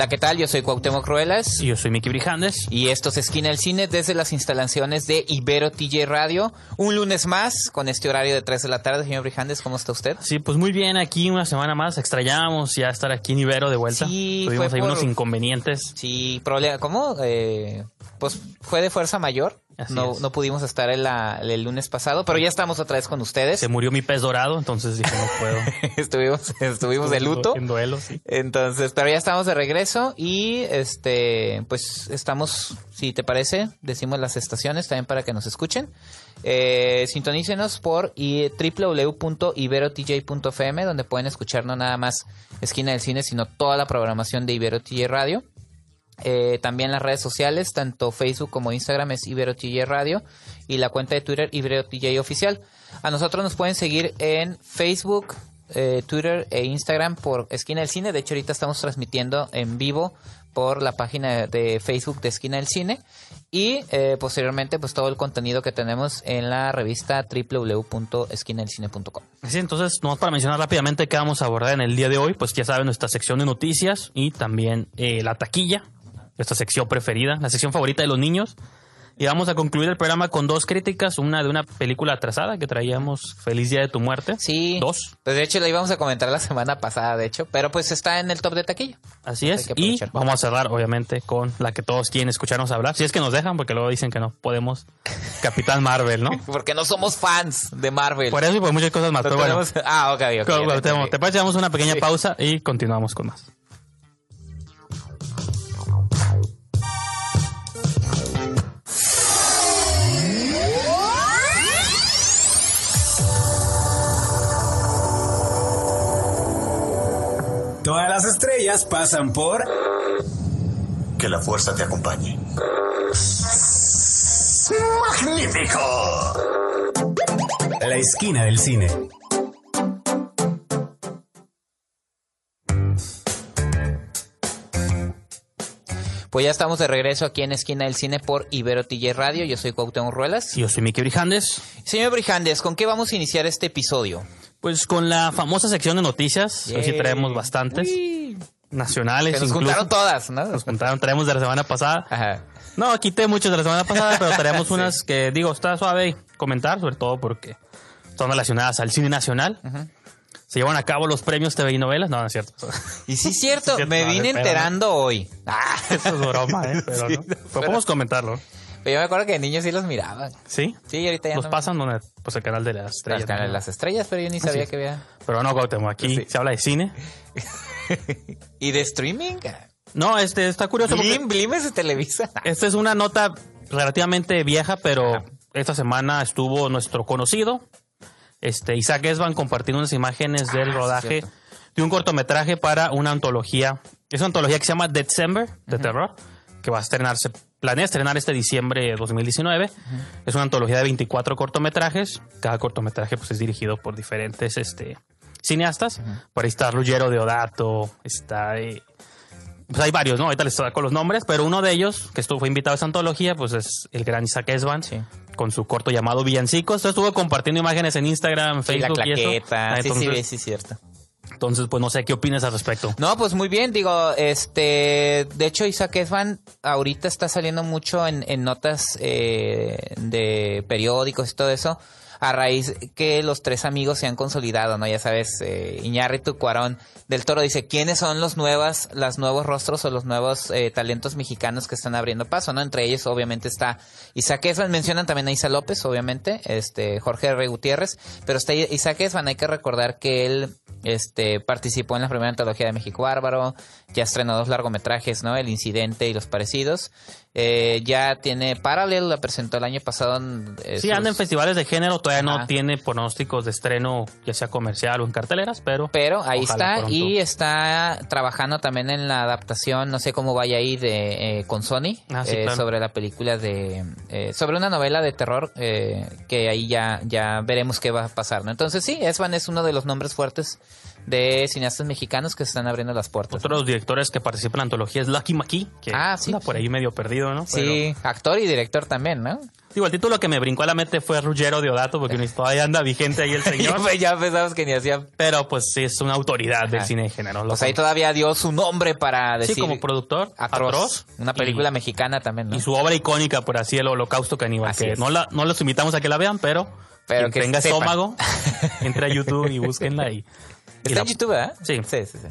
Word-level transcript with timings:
Hola, 0.00 0.08
¿qué 0.08 0.16
tal? 0.16 0.38
Yo 0.38 0.48
soy 0.48 0.62
Cuauhtémoc 0.62 1.06
Ruelas. 1.06 1.60
Y 1.60 1.66
yo 1.66 1.76
soy 1.76 1.90
Miki 1.90 2.08
Brijandes. 2.08 2.66
Y 2.70 2.88
esto 2.88 3.10
es 3.10 3.18
Esquina 3.18 3.48
del 3.50 3.58
Cine 3.58 3.86
desde 3.86 4.14
las 4.14 4.32
instalaciones 4.32 5.06
de 5.06 5.26
Ibero 5.28 5.70
TJ 5.70 6.06
Radio. 6.06 6.54
Un 6.78 6.94
lunes 6.96 7.26
más 7.26 7.68
con 7.70 7.86
este 7.86 8.08
horario 8.08 8.32
de 8.32 8.40
3 8.40 8.62
de 8.62 8.68
la 8.70 8.82
tarde. 8.82 9.04
Señor 9.04 9.20
Brijandes, 9.24 9.60
¿cómo 9.60 9.76
está 9.76 9.92
usted? 9.92 10.16
Sí, 10.22 10.38
pues 10.38 10.56
muy 10.56 10.72
bien, 10.72 10.96
aquí 10.96 11.28
una 11.28 11.44
semana 11.44 11.74
más. 11.74 11.98
Extrañábamos 11.98 12.74
ya 12.76 12.88
estar 12.88 13.12
aquí 13.12 13.32
en 13.32 13.40
Ibero 13.40 13.68
de 13.68 13.76
vuelta. 13.76 14.06
Sí, 14.06 14.44
Tuvimos 14.46 14.68
fue 14.70 14.78
ahí 14.78 14.80
por- 14.80 14.90
unos 14.92 15.02
inconvenientes. 15.02 15.92
Sí, 15.94 16.40
problema. 16.42 16.78
¿Cómo? 16.78 17.16
Eh, 17.22 17.84
pues 18.18 18.40
fue 18.62 18.80
de 18.80 18.88
fuerza 18.88 19.18
mayor. 19.18 19.60
Así 19.80 19.94
No, 19.94 20.12
es. 20.12 20.20
no 20.20 20.30
pudimos 20.32 20.62
estar 20.62 20.90
el, 20.90 21.06
el 21.06 21.62
lunes 21.62 21.88
pasado, 21.88 22.24
pero 22.24 22.38
ya 22.38 22.48
estamos 22.48 22.78
otra 22.80 22.96
vez 22.96 23.08
con 23.08 23.20
ustedes. 23.20 23.60
Se 23.60 23.68
murió 23.68 23.90
mi 23.90 24.02
pez 24.02 24.22
dorado, 24.22 24.58
entonces 24.58 24.98
dije, 24.98 25.10
no 25.16 25.26
puedo. 25.38 25.58
estuvimos, 25.96 26.52
estuvimos 26.60 27.10
de 27.10 27.20
luto. 27.20 27.54
En 27.56 27.66
duelo, 27.66 27.98
sí. 27.98 28.20
Entonces, 28.26 28.92
pero 28.94 29.08
ya 29.08 29.16
estamos 29.16 29.46
de 29.46 29.54
regreso 29.54 30.14
y 30.16 30.62
este, 30.70 31.64
pues 31.68 32.08
estamos, 32.10 32.74
si 32.92 33.12
te 33.12 33.24
parece, 33.24 33.68
decimos 33.80 34.18
las 34.18 34.36
estaciones 34.36 34.88
también 34.88 35.06
para 35.06 35.22
que 35.22 35.32
nos 35.32 35.46
escuchen. 35.46 35.88
Eh, 36.42 37.06
sintonícenos 37.08 37.78
por 37.80 38.12
www.iberotj.fm 38.16 40.84
donde 40.84 41.04
pueden 41.04 41.26
escuchar 41.26 41.64
no 41.66 41.76
nada 41.76 41.96
más 41.96 42.24
Esquina 42.60 42.90
del 42.92 43.00
Cine, 43.00 43.22
sino 43.22 43.46
toda 43.46 43.76
la 43.76 43.86
programación 43.86 44.46
de 44.46 44.52
Ibero 44.54 44.80
TJ 44.80 45.06
Radio. 45.08 45.42
Eh, 46.24 46.58
también 46.62 46.90
las 46.90 47.02
redes 47.02 47.20
sociales, 47.20 47.72
tanto 47.72 48.10
Facebook 48.10 48.50
como 48.50 48.72
Instagram 48.72 49.12
es 49.12 49.26
Ibero 49.26 49.54
TJ 49.54 49.84
Radio 49.86 50.22
y 50.68 50.78
la 50.78 50.88
cuenta 50.88 51.14
de 51.14 51.20
Twitter 51.20 51.48
Ibero 51.52 51.84
TJ 51.84 52.18
Oficial. 52.18 52.60
A 53.02 53.10
nosotros 53.10 53.44
nos 53.44 53.56
pueden 53.56 53.74
seguir 53.74 54.14
en 54.18 54.58
Facebook, 54.62 55.34
eh, 55.74 56.02
Twitter 56.06 56.46
e 56.50 56.64
Instagram 56.64 57.16
por 57.16 57.46
Esquina 57.50 57.80
del 57.80 57.88
Cine. 57.88 58.12
De 58.12 58.18
hecho, 58.18 58.34
ahorita 58.34 58.52
estamos 58.52 58.80
transmitiendo 58.80 59.48
en 59.52 59.78
vivo 59.78 60.14
por 60.52 60.82
la 60.82 60.92
página 60.92 61.46
de 61.46 61.80
Facebook 61.80 62.20
de 62.20 62.28
Esquina 62.28 62.56
del 62.56 62.66
Cine 62.66 63.00
y 63.50 63.80
eh, 63.90 64.16
posteriormente 64.18 64.78
pues 64.78 64.94
todo 64.94 65.08
el 65.08 65.16
contenido 65.16 65.62
que 65.62 65.72
tenemos 65.72 66.22
en 66.24 66.50
la 66.50 66.70
revista 66.72 67.26
www.esquinadelcine.com. 67.28 69.22
Sí, 69.46 69.58
entonces, 69.58 69.98
nomás 70.02 70.18
para 70.18 70.32
mencionar 70.32 70.58
rápidamente 70.58 71.08
qué 71.08 71.16
vamos 71.16 71.42
a 71.42 71.46
abordar 71.46 71.74
en 71.74 71.80
el 71.80 71.96
día 71.96 72.08
de 72.08 72.18
hoy, 72.18 72.34
pues 72.34 72.52
ya 72.52 72.64
saben, 72.64 72.84
nuestra 72.84 73.08
sección 73.08 73.38
de 73.38 73.46
noticias 73.46 74.10
y 74.14 74.30
también 74.30 74.88
eh, 74.96 75.22
la 75.22 75.34
taquilla, 75.36 75.84
nuestra 76.40 76.56
sección 76.56 76.88
preferida, 76.88 77.36
la 77.38 77.50
sección 77.50 77.70
favorita 77.70 78.02
de 78.02 78.08
los 78.08 78.18
niños. 78.18 78.56
Y 79.18 79.26
vamos 79.26 79.50
a 79.50 79.54
concluir 79.54 79.90
el 79.90 79.98
programa 79.98 80.28
con 80.28 80.46
dos 80.46 80.64
críticas, 80.64 81.18
una 81.18 81.42
de 81.42 81.50
una 81.50 81.64
película 81.64 82.14
atrasada 82.14 82.56
que 82.56 82.66
traíamos, 82.66 83.36
Feliz 83.44 83.68
Día 83.68 83.80
de 83.80 83.88
tu 83.88 84.00
Muerte. 84.00 84.36
Sí. 84.38 84.78
Dos. 84.80 85.18
Pues 85.22 85.36
de 85.36 85.42
hecho 85.42 85.60
la 85.60 85.68
íbamos 85.68 85.90
a 85.90 85.98
comentar 85.98 86.30
la 86.30 86.38
semana 86.38 86.78
pasada, 86.78 87.18
de 87.18 87.26
hecho, 87.26 87.44
pero 87.44 87.70
pues 87.70 87.92
está 87.92 88.20
en 88.20 88.30
el 88.30 88.40
top 88.40 88.54
de 88.54 88.64
taquilla. 88.64 88.98
Así 89.22 89.50
es. 89.50 89.68
Y 89.76 90.00
vamos 90.14 90.32
a 90.32 90.36
cerrar, 90.38 90.68
obviamente, 90.68 91.20
con 91.20 91.52
la 91.58 91.72
que 91.72 91.82
todos 91.82 92.08
quieren 92.08 92.30
escucharnos 92.30 92.70
hablar. 92.70 92.96
Si 92.96 93.04
es 93.04 93.12
que 93.12 93.20
nos 93.20 93.34
dejan, 93.34 93.58
porque 93.58 93.74
luego 93.74 93.90
dicen 93.90 94.10
que 94.10 94.20
no 94.20 94.30
podemos. 94.30 94.86
Capitán 95.42 95.82
Marvel, 95.82 96.22
¿no? 96.22 96.30
Porque 96.46 96.72
no 96.72 96.86
somos 96.86 97.16
fans 97.16 97.68
de 97.76 97.90
Marvel. 97.90 98.30
Por 98.30 98.42
eso 98.42 98.56
y 98.56 98.60
por 98.60 98.72
muchas 98.72 98.90
cosas 98.90 99.12
más. 99.12 99.22
Pero 99.22 99.36
bueno, 99.36 99.60
Ah, 99.84 100.14
ok, 100.14 100.22
ok. 100.48 100.80
Te, 100.80 100.92
te 101.10 101.18
parece, 101.18 101.36
damos 101.36 101.56
una 101.56 101.68
pequeña 101.68 101.96
pausa 101.96 102.36
y 102.38 102.60
continuamos 102.60 103.14
con 103.14 103.26
más. 103.26 103.52
Todas 117.82 118.08
las 118.08 118.24
estrellas 118.24 118.84
pasan 118.84 119.32
por 119.32 119.64
Que 121.18 121.28
la 121.28 121.40
fuerza 121.40 121.74
te 121.74 121.82
acompañe. 121.82 122.38
¡Magnífico! 125.08 126.50
la 127.90 127.96
esquina 127.96 128.44
del 128.44 128.58
cine. 128.58 128.88
Pues 136.30 136.44
ya 136.44 136.52
estamos 136.52 136.78
de 136.78 136.86
regreso 136.86 137.24
aquí 137.24 137.42
en 137.42 137.50
Esquina 137.50 137.86
del 137.86 137.96
Cine 137.96 138.20
por 138.20 138.46
Ibero 138.52 138.84
TJ 138.84 139.12
Radio. 139.14 139.44
Yo 139.44 139.56
soy 139.56 139.72
Cuauhtémoc 139.72 140.14
Ruelas. 140.14 140.54
Yo 140.54 140.68
soy 140.68 140.84
Miki 140.84 141.00
Brijandes. 141.00 141.60
Señor 141.84 142.12
Brijandes, 142.12 142.62
¿con 142.62 142.76
qué 142.76 142.86
vamos 142.86 143.12
a 143.12 143.16
iniciar 143.16 143.46
este 143.46 143.66
episodio? 143.66 144.22
Pues 144.60 144.86
con 144.86 145.08
la 145.08 145.32
famosa 145.32 145.68
sección 145.68 145.96
de 145.96 146.02
noticias, 146.02 146.68
hoy 146.74 146.84
sí 146.84 146.92
traemos 146.92 147.32
bastantes. 147.34 147.88
Uy, 147.88 148.38
Nacionales, 148.70 149.34
que 149.34 149.40
nos 149.40 149.48
incluso. 149.48 149.64
juntaron 149.66 149.88
todas, 149.88 150.30
¿no? 150.30 150.44
Nos 150.44 150.62
juntaron, 150.64 151.00
traemos 151.00 151.26
de 151.26 151.34
la 151.34 151.40
semana 151.40 151.64
pasada. 151.64 152.06
Ajá. 152.08 152.44
No, 152.76 152.98
quité 153.00 153.26
muchos 153.26 153.50
de 153.50 153.56
la 153.56 153.62
semana 153.64 153.82
pasada, 153.84 154.16
pero 154.18 154.30
traemos 154.36 154.66
Sí. 154.68 154.74
unas 154.74 155.02
que, 155.02 155.32
digo, 155.32 155.50
está 155.50 155.76
suave 155.76 156.16
comentar, 156.36 156.78
sobre 156.78 156.94
todo 156.94 157.18
porque 157.18 157.56
son 158.16 158.30
relacionadas 158.30 158.78
al 158.78 158.90
cine 158.92 159.08
nacional. 159.08 159.60
Se 160.46 160.58
llevan 160.60 160.76
a 160.76 160.82
cabo 160.84 161.06
los 161.08 161.22
premios 161.22 161.54
TV 161.56 161.72
y 161.72 161.78
novelas. 161.78 162.10
No, 162.10 162.20
no 162.20 162.26
es 162.26 162.32
cierto. 162.32 162.52
Y 163.08 163.16
sí, 163.16 163.30
es 163.30 163.40
cierto, 163.40 163.76
me 163.88 164.04
no, 164.04 164.10
vine 164.12 164.30
enterando 164.30 164.92
hoy. 164.94 165.28
Ah, 165.46 165.74
Eso 165.90 166.08
es 166.10 166.18
broma, 166.20 166.64
¿eh? 166.66 166.82
Pero 166.84 167.08
Sí, 167.08 167.16
no. 167.16 167.22
pero- 167.22 167.40
podemos 167.52 167.86
comentarlo. 167.86 168.38
Pero 168.82 168.94
yo 168.94 168.98
me 169.00 169.04
acuerdo 169.04 169.26
que 169.26 169.32
de 169.32 169.38
niños 169.40 169.62
sí 169.64 169.72
los 169.72 169.84
miraban. 169.84 170.32
¿Sí? 170.46 170.74
Sí, 170.86 170.98
y 170.98 171.06
ahorita 171.06 171.28
ya 171.28 171.34
Los 171.36 171.44
no. 171.44 171.50
pasan 171.50 171.76
donde, 171.78 172.00
pues 172.22 172.34
el 172.36 172.42
canal 172.42 172.64
de 172.64 172.72
las 172.72 172.84
Las, 172.84 172.96
estrellas. 172.96 173.26
canales- 173.26 173.48
¿no? 173.48 173.52
las 173.54 173.68
estrellas, 173.68 174.06
pero 174.08 174.22
yo 174.22 174.30
ni 174.30 174.40
sabía 174.40 174.62
es. 174.62 174.70
que 174.70 174.76
había. 174.76 175.02
Pero 175.26 175.42
no, 175.42 175.52
Cuauhtémoc, 175.52 175.90
aquí 175.90 176.16
Sí. 176.16 176.24
se 176.28 176.38
habla 176.38 176.52
de 176.52 176.58
cine. 176.58 176.92
¿Y 178.58 178.72
de 178.72 178.80
streaming? 178.80 179.36
No, 179.94 180.18
este 180.18 180.48
está 180.48 180.68
curioso 180.68 180.94
porque 180.96 181.08
Blim, 181.18 181.28
Blim 181.28 181.54
es 181.54 181.64
de 181.64 181.72
Televisa. 181.72 182.30
esta 182.44 182.66
es 182.66 182.74
una 182.74 182.94
nota 182.94 183.34
relativamente 183.70 184.42
vieja, 184.44 184.76
pero 184.76 185.24
esta 185.52 185.74
semana 185.74 186.22
estuvo 186.22 186.68
nuestro 186.68 187.04
conocido, 187.04 187.60
este 188.40 188.76
Isaac 188.76 189.04
Esban, 189.04 189.34
compartiendo 189.34 189.80
unas 189.80 189.92
imágenes 189.92 190.52
del 190.52 190.70
Ah, 190.70 190.74
rodaje 190.74 191.24
de 191.74 191.82
un 191.82 191.90
cortometraje 191.90 192.56
para 192.56 192.92
una 192.92 193.10
antología. 193.10 193.80
Es 194.10 194.20
una 194.20 194.26
antología 194.26 194.58
que 194.58 194.64
se 194.64 194.72
llama 194.72 194.88
December, 194.88 195.48
de 195.66 195.78
terror, 195.78 196.14
que 196.62 196.70
va 196.70 196.78
a 196.78 196.82
estrenarse, 196.82 197.30
planea 197.60 197.84
estrenar 197.84 198.16
este 198.16 198.32
diciembre 198.32 198.86
de 198.86 198.96
2019. 198.96 199.70
Es 200.26 200.34
una 200.34 200.42
antología 200.44 200.78
de 200.78 200.82
24 200.84 201.36
cortometrajes. 201.36 202.22
Cada 202.40 202.58
cortometraje 202.58 203.16
pues, 203.16 203.30
es 203.30 203.38
dirigido 203.38 203.76
por 203.76 203.94
diferentes 203.94 204.56
este, 204.56 204.96
cineastas. 205.42 206.00
Por 206.32 206.44
ahí 206.44 206.48
está 206.48 206.70
Ruggiero 206.70 207.10
Deodato, 207.10 207.90
está... 208.04 208.58
eh, 208.58 208.82
pues 209.68 209.82
hay 209.82 209.92
varios, 209.92 210.18
¿no? 210.18 210.24
Ahorita 210.24 210.42
les 210.42 210.54
saco 210.54 210.80
los 210.82 210.90
nombres, 210.90 211.22
pero 211.24 211.44
uno 211.44 211.62
de 211.62 211.70
ellos, 211.70 212.10
que 212.12 212.20
estuvo, 212.20 212.40
fue 212.40 212.48
invitado 212.48 212.72
a 212.72 212.76
esa 212.76 212.86
antología, 212.86 213.36
pues 213.36 213.52
es 213.52 213.88
el 213.92 214.02
gran 214.02 214.24
Isaac 214.24 214.48
Esban, 214.48 214.82
Sí. 214.82 215.00
con 215.36 215.52
su 215.52 215.64
corto 215.64 215.92
llamado 215.92 216.24
Villancicos. 216.24 216.80
Entonces 216.80 216.90
estuvo 216.98 217.12
compartiendo 217.14 217.60
imágenes 217.60 217.94
en 217.94 218.06
Instagram, 218.06 218.64
Sí, 218.64 218.78
la 218.78 218.88
Facebook 218.88 219.06
y 219.06 219.12
eso. 219.12 219.22
claqueta. 219.22 219.72
Ah, 219.74 219.76
Sí, 219.76 219.82
sí, 219.82 219.88
entonces, 219.90 220.26
sí, 220.26 220.38
cierto. 220.38 220.76
Entonces, 221.32 221.66
pues 221.70 221.80
no 221.80 221.90
sé 221.90 222.04
qué 222.04 222.12
opinas 222.12 222.44
al 222.44 222.52
respecto. 222.52 222.94
No, 222.98 223.16
pues 223.16 223.34
muy 223.34 223.48
bien, 223.48 223.72
digo, 223.72 224.12
este, 224.16 225.26
de 225.34 225.46
hecho 225.46 225.66
Isaac 225.66 225.96
Esban 225.96 226.40
ahorita 226.62 227.08
está 227.08 227.28
saliendo 227.28 227.62
mucho 227.62 228.06
en, 228.06 228.24
en 228.28 228.44
notas 228.44 228.98
eh, 229.00 229.78
de 229.96 230.64
periódicos 230.68 231.30
y 231.30 231.34
todo 231.34 231.50
eso, 231.50 231.78
a 232.20 232.32
raíz 232.32 232.74
que 232.94 233.22
los 233.22 233.42
tres 233.42 233.64
amigos 233.64 233.98
se 233.98 234.06
han 234.06 234.14
consolidado, 234.14 234.76
¿no? 234.78 234.86
Ya 234.86 234.98
sabes, 234.98 235.40
eh, 235.40 235.80
Iñárritu, 235.82 236.36
Cuarón, 236.36 236.78
Del 237.08 237.24
Toro 237.24 237.40
dice, 237.40 237.66
¿quiénes 237.66 237.98
son 237.98 238.20
los 238.20 238.36
nuevas, 238.36 238.90
las 238.92 239.18
nuevos 239.18 239.46
rostros 239.46 239.84
o 239.86 239.90
los 239.90 240.04
nuevos 240.04 240.50
eh, 240.50 240.70
talentos 240.70 241.16
mexicanos 241.16 241.66
que 241.66 241.74
están 241.74 241.94
abriendo 241.94 242.26
paso, 242.26 242.52
¿no? 242.52 242.60
Entre 242.60 242.84
ellos, 242.84 243.06
obviamente, 243.06 243.48
está 243.48 243.78
Isaac 244.14 244.44
Esban, 244.44 244.70
mencionan 244.70 245.06
también 245.06 245.28
a 245.28 245.32
Isa 245.32 245.48
López, 245.48 245.84
obviamente, 245.86 246.40
este, 246.44 247.00
Jorge 247.00 247.28
R. 247.28 247.46
Gutiérrez, 247.48 247.98
pero 248.26 248.38
está 248.38 248.52
Isaac 248.52 249.00
Esban, 249.00 249.26
hay 249.26 249.36
que 249.36 249.46
recordar 249.46 249.98
que 249.98 250.26
él 250.26 250.56
este 250.84 251.40
participó 251.40 251.96
en 251.96 252.02
la 252.02 252.08
primera 252.08 252.30
antología 252.30 252.66
de 252.66 252.72
México 252.72 253.02
Bárbaro, 253.02 253.54
ya 253.94 254.04
estrenó 254.04 254.36
dos 254.36 254.48
largometrajes, 254.48 255.22
¿no? 255.22 255.36
El 255.36 255.48
incidente 255.48 256.08
y 256.08 256.14
los 256.14 256.26
parecidos. 256.26 256.90
Eh, 257.32 257.82
ya 257.84 258.16
tiene 258.16 258.56
Parallel, 258.56 259.08
la 259.08 259.18
presentó 259.18 259.56
el 259.58 259.62
año 259.64 259.80
pasado. 259.80 260.16
en, 260.16 260.56
eh, 260.64 260.80
Sí, 260.80 260.88
sus- 260.88 260.96
anda 260.96 261.10
en 261.10 261.14
festivales 261.14 261.54
de 261.54 261.64
género, 261.64 262.00
todavía 262.00 262.24
no 262.24 262.44
tiene 262.48 262.76
pronósticos 262.76 263.44
de 263.44 263.52
estreno, 263.52 264.06
ya 264.26 264.34
sea 264.34 264.48
comercial 264.48 265.00
o 265.00 265.04
en 265.04 265.12
carteleras, 265.12 265.60
pero. 265.60 265.86
Pero 265.92 266.22
ahí 266.24 266.40
está 266.42 266.78
pronto. 266.78 266.90
y 266.92 267.18
está 267.18 268.00
trabajando 268.08 268.58
también 268.58 268.90
en 268.90 269.06
la 269.06 269.22
adaptación, 269.22 269.90
no 269.92 270.00
sé 270.00 270.12
cómo 270.12 270.34
vaya 270.34 270.56
a 270.56 270.60
ir 270.60 270.80
de, 270.80 271.38
eh, 271.40 271.44
con 271.46 271.62
Sony 271.62 271.98
Ah, 272.12 272.24
sí, 272.24 272.32
eh, 272.34 272.42
claro. 272.42 272.56
sobre 272.56 272.80
la 272.80 272.88
película 272.92 273.38
de 273.38 273.84
eh, 274.08 274.32
sobre 274.32 274.56
una 274.56 274.68
novela 274.68 275.00
de 275.00 275.12
terror 275.12 275.52
eh, 275.54 276.04
que 276.26 276.48
ahí 276.48 276.66
ya 276.66 277.00
ya 277.04 277.42
veremos 277.42 277.78
qué 277.78 277.92
va 277.92 278.06
a 278.06 278.08
pasar, 278.08 278.44
¿no? 278.44 278.50
Entonces 278.50 278.84
sí, 278.84 278.98
Esban 279.00 279.34
es 279.34 279.46
uno 279.46 279.62
de 279.62 279.72
los 279.72 279.84
nombres 279.86 280.14
fuertes 280.14 280.58
de 281.06 281.46
cineastas 281.48 281.86
mexicanos 281.86 282.36
que 282.36 282.44
se 282.44 282.50
están 282.50 282.66
abriendo 282.68 282.92
las 282.92 283.08
puertas. 283.08 283.36
Otro 283.44 283.56
de 283.56 283.60
los 283.62 283.66
directores 283.66 284.10
que 284.10 284.20
participa 284.20 284.56
en 284.56 284.58
la 284.58 284.62
antología 284.64 285.02
es 285.02 285.08
Lucky 285.08 285.34
McKee, 285.34 285.66
que 285.82 285.92
Ah, 285.94 286.16
sí, 286.16 286.30
anda 286.32 286.40
por 286.44 286.56
ahí 286.56 286.68
medio 286.68 286.92
perdido, 286.92 287.34
¿no? 287.34 287.46
Sí, 287.46 287.94
actor 288.02 288.38
y 288.38 288.46
director 288.46 288.86
también, 288.86 289.22
¿no? 289.22 289.40
Digo, 289.74 289.86
el 289.86 289.92
título 289.92 290.18
que 290.18 290.26
me 290.26 290.40
brincó 290.40 290.64
a 290.64 290.66
la 290.66 290.74
mente 290.74 291.00
fue 291.00 291.20
Ruggero 291.20 291.60
Deodato, 291.60 292.00
porque 292.00 292.18
todavía 292.28 292.64
anda 292.64 292.82
vigente 292.82 293.22
ahí 293.22 293.32
el 293.34 293.42
señor. 293.44 293.80
ya 293.98 294.16
pensamos 294.18 294.52
que 294.54 294.66
ni 294.66 294.72
hacía 294.72 295.06
pero 295.16 295.46
pues 295.48 295.70
sí, 295.72 295.84
es 295.84 296.00
una 296.00 296.14
autoridad 296.14 296.68
del 296.68 296.80
Ajá. 296.80 296.86
cine 296.88 297.02
de 297.04 297.10
género. 297.10 297.46
Pues 297.46 297.62
ahí 297.62 297.72
todavía 297.72 298.12
dio 298.12 298.34
su 298.34 298.50
nombre 298.50 298.94
para 298.96 299.38
decir 299.38 299.54
Sí, 299.54 299.60
como 299.60 299.78
productor. 299.78 300.32
Atroz, 300.38 301.06
una 301.18 301.34
película 301.34 301.68
Y- 301.68 301.72
mexicana 301.72 302.20
también, 302.20 302.48
¿no? 302.48 302.56
Y 302.56 302.60
su 302.60 302.72
obra 302.72 302.94
icónica, 302.94 303.42
por 303.42 303.58
así, 303.58 303.78
el 303.78 303.86
Holocausto 303.86 304.36
Caníbal. 304.36 304.70
Así 304.70 304.84
que 304.86 304.92
es. 304.92 304.98
no, 304.98 305.08
la, 305.08 305.28
no 305.30 305.44
los 305.44 305.60
invitamos 305.60 305.94
a 305.94 306.00
que 306.00 306.08
la 306.08 306.16
vean, 306.18 306.40
pero, 306.40 306.68
Pero 307.06 307.30
quien 307.30 307.32
que 307.32 307.40
tenga 307.42 307.60
sepan. 307.60 307.78
estómago, 307.82 308.16
entre 308.80 309.06
a 309.06 309.08
YouTube 309.14 309.46
y 309.50 309.58
búsquenla. 309.60 310.10
Y 310.10 310.24
Está 310.84 310.94
la- 310.94 311.00
en 311.02 311.06
YouTube, 311.06 311.30
¿verdad? 311.30 311.54
Sí. 311.62 311.80
Sí, 311.86 312.06
sí, 312.06 312.18
sí. 312.22 312.28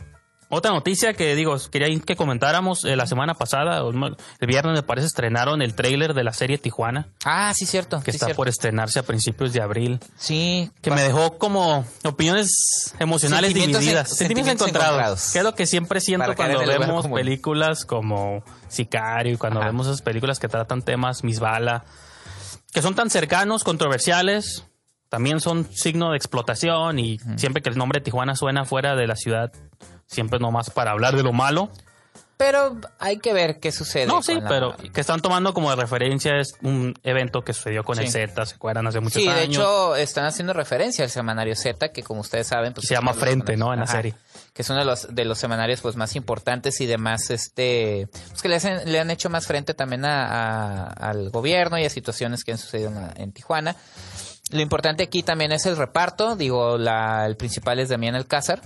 Otra 0.52 0.72
noticia 0.72 1.14
que 1.14 1.36
digo, 1.36 1.56
quería 1.72 1.88
que 2.00 2.16
comentáramos 2.16 2.84
eh, 2.84 2.96
la 2.96 3.06
semana 3.06 3.36
pasada, 3.36 3.84
el 3.88 4.48
viernes 4.48 4.74
me 4.74 4.82
parece, 4.82 5.06
estrenaron 5.06 5.62
el 5.62 5.76
tráiler 5.76 6.16
de 6.16 6.24
la 6.24 6.34
serie 6.34 6.58
Tijuana, 6.58 7.10
Ah, 7.24 7.54
sí, 7.56 7.68
cierto. 7.68 8.00
que 8.02 8.12
sí, 8.12 8.16
está 8.16 8.26
cierto. 8.26 8.38
por 8.38 8.48
estrenarse 8.50 8.98
a 8.98 9.04
principios 9.04 9.54
de 9.54 9.62
abril, 9.62 10.00
Sí. 10.18 10.72
que 10.82 10.90
me 10.90 11.04
dejó 11.04 11.38
como 11.38 11.86
opiniones 12.04 12.50
emocionales 12.98 13.50
Sentimientos 13.50 13.82
divididas, 13.82 14.10
en- 14.10 14.18
sentimientos 14.18 14.18
sentimientos 14.18 14.68
encontrados, 14.68 14.90
encontrados. 14.96 15.32
que 15.34 15.38
es 15.38 15.44
lo 15.44 15.54
que 15.54 15.66
siempre 15.68 16.02
siento 16.02 16.36
cuando 16.36 16.60
vemos 16.66 17.06
películas 17.08 17.86
como 17.86 18.44
Sicario 18.70 19.34
y 19.34 19.38
cuando 19.38 19.60
Ajá. 19.60 19.70
vemos 19.70 19.86
esas 19.86 20.02
películas 20.02 20.40
que 20.40 20.48
tratan 20.48 20.82
temas 20.82 21.24
Misbala, 21.24 21.86
que 22.74 22.82
son 22.82 22.96
tan 22.96 23.12
cercanos, 23.12 23.64
controversiales, 23.64 24.64
también 25.10 25.40
son 25.40 25.68
signo 25.74 26.12
de 26.12 26.18
explotación 26.18 27.00
y 27.00 27.20
siempre 27.36 27.62
que 27.62 27.70
el 27.70 27.78
nombre 27.78 28.00
Tijuana 28.02 28.36
suena 28.36 28.64
fuera 28.66 28.96
de 28.96 29.08
la 29.08 29.16
ciudad, 29.16 29.52
siempre 30.08 30.40
nomás 30.40 30.70
para 30.70 30.92
hablar 30.92 31.16
de 31.16 31.24
lo 31.24 31.34
malo. 31.34 31.70
Pero 32.38 32.80
hay 33.00 33.18
que 33.18 33.34
ver 33.34 33.60
qué 33.60 33.70
sucede. 33.74 34.06
No, 34.06 34.24
sí, 34.24 34.36
con 34.36 34.44
la- 34.46 34.50
pero 34.50 34.78
que 34.94 35.02
están 35.02 35.20
tomando 35.20 35.54
como 35.54 35.72
de 35.72 35.76
referencia 35.76 36.40
es 36.40 36.54
un 36.62 36.94
evento 37.04 37.42
que 37.44 37.52
sucedió 37.52 37.84
con 37.84 38.00
el 38.00 38.06
Sí. 38.06 38.14
Z, 38.14 38.46
se 38.46 38.56
acuerdan 38.56 38.88
hace 38.88 39.02
muchos 39.02 39.22
Sí, 39.22 39.28
años. 39.28 39.40
de 39.40 39.44
hecho, 39.46 39.96
están 39.98 40.24
haciendo 40.26 40.54
referencia 40.54 41.04
al 41.04 41.10
semanario 41.10 41.54
Z, 41.58 41.92
que 41.92 42.02
como 42.02 42.22
ustedes 42.22 42.48
saben... 42.48 42.72
Pues, 42.74 42.88
Se 42.88 42.94
llama 42.94 43.12
de 43.12 43.20
Frente, 43.20 43.58
¿no? 43.58 43.74
En 43.74 43.80
la 43.80 43.84
Ajá. 43.84 43.92
serie. 43.98 44.16
Que 44.54 44.62
es 44.62 44.70
uno 44.70 44.80
de 44.80 44.86
los, 44.86 45.14
de 45.14 45.26
los 45.26 45.38
semanarios 45.38 45.82
pues 45.82 45.98
más 45.98 46.16
importantes 46.16 46.80
y 46.80 46.86
demás, 46.86 47.30
este... 47.30 48.08
Pues 48.30 48.42
que 48.42 48.48
le, 48.48 48.56
hacen- 48.56 48.86
le 48.90 49.02
han 49.02 49.12
hecho 49.12 49.30
más 49.30 49.46
frente 49.46 49.74
también 49.74 50.06
a, 50.06 50.26
a- 50.26 50.84
al 51.10 51.32
gobierno 51.32 51.78
y 51.78 51.84
a 51.84 51.90
situaciones 51.90 52.46
que 52.46 52.54
han 52.54 52.58
sucedido 52.58 52.88
en, 52.88 52.96
la- 52.96 53.14
en 53.18 53.34
Tijuana. 53.34 53.76
Lo 54.50 54.62
importante 54.62 55.04
aquí 55.04 55.24
también 55.24 55.52
es 55.52 55.66
el 55.66 55.78
reparto. 55.78 56.36
Digo, 56.36 56.78
la, 56.78 57.26
el 57.26 57.38
principal 57.38 57.80
es 57.80 57.90
Damián 57.90 58.16
Alcázar. 58.16 58.62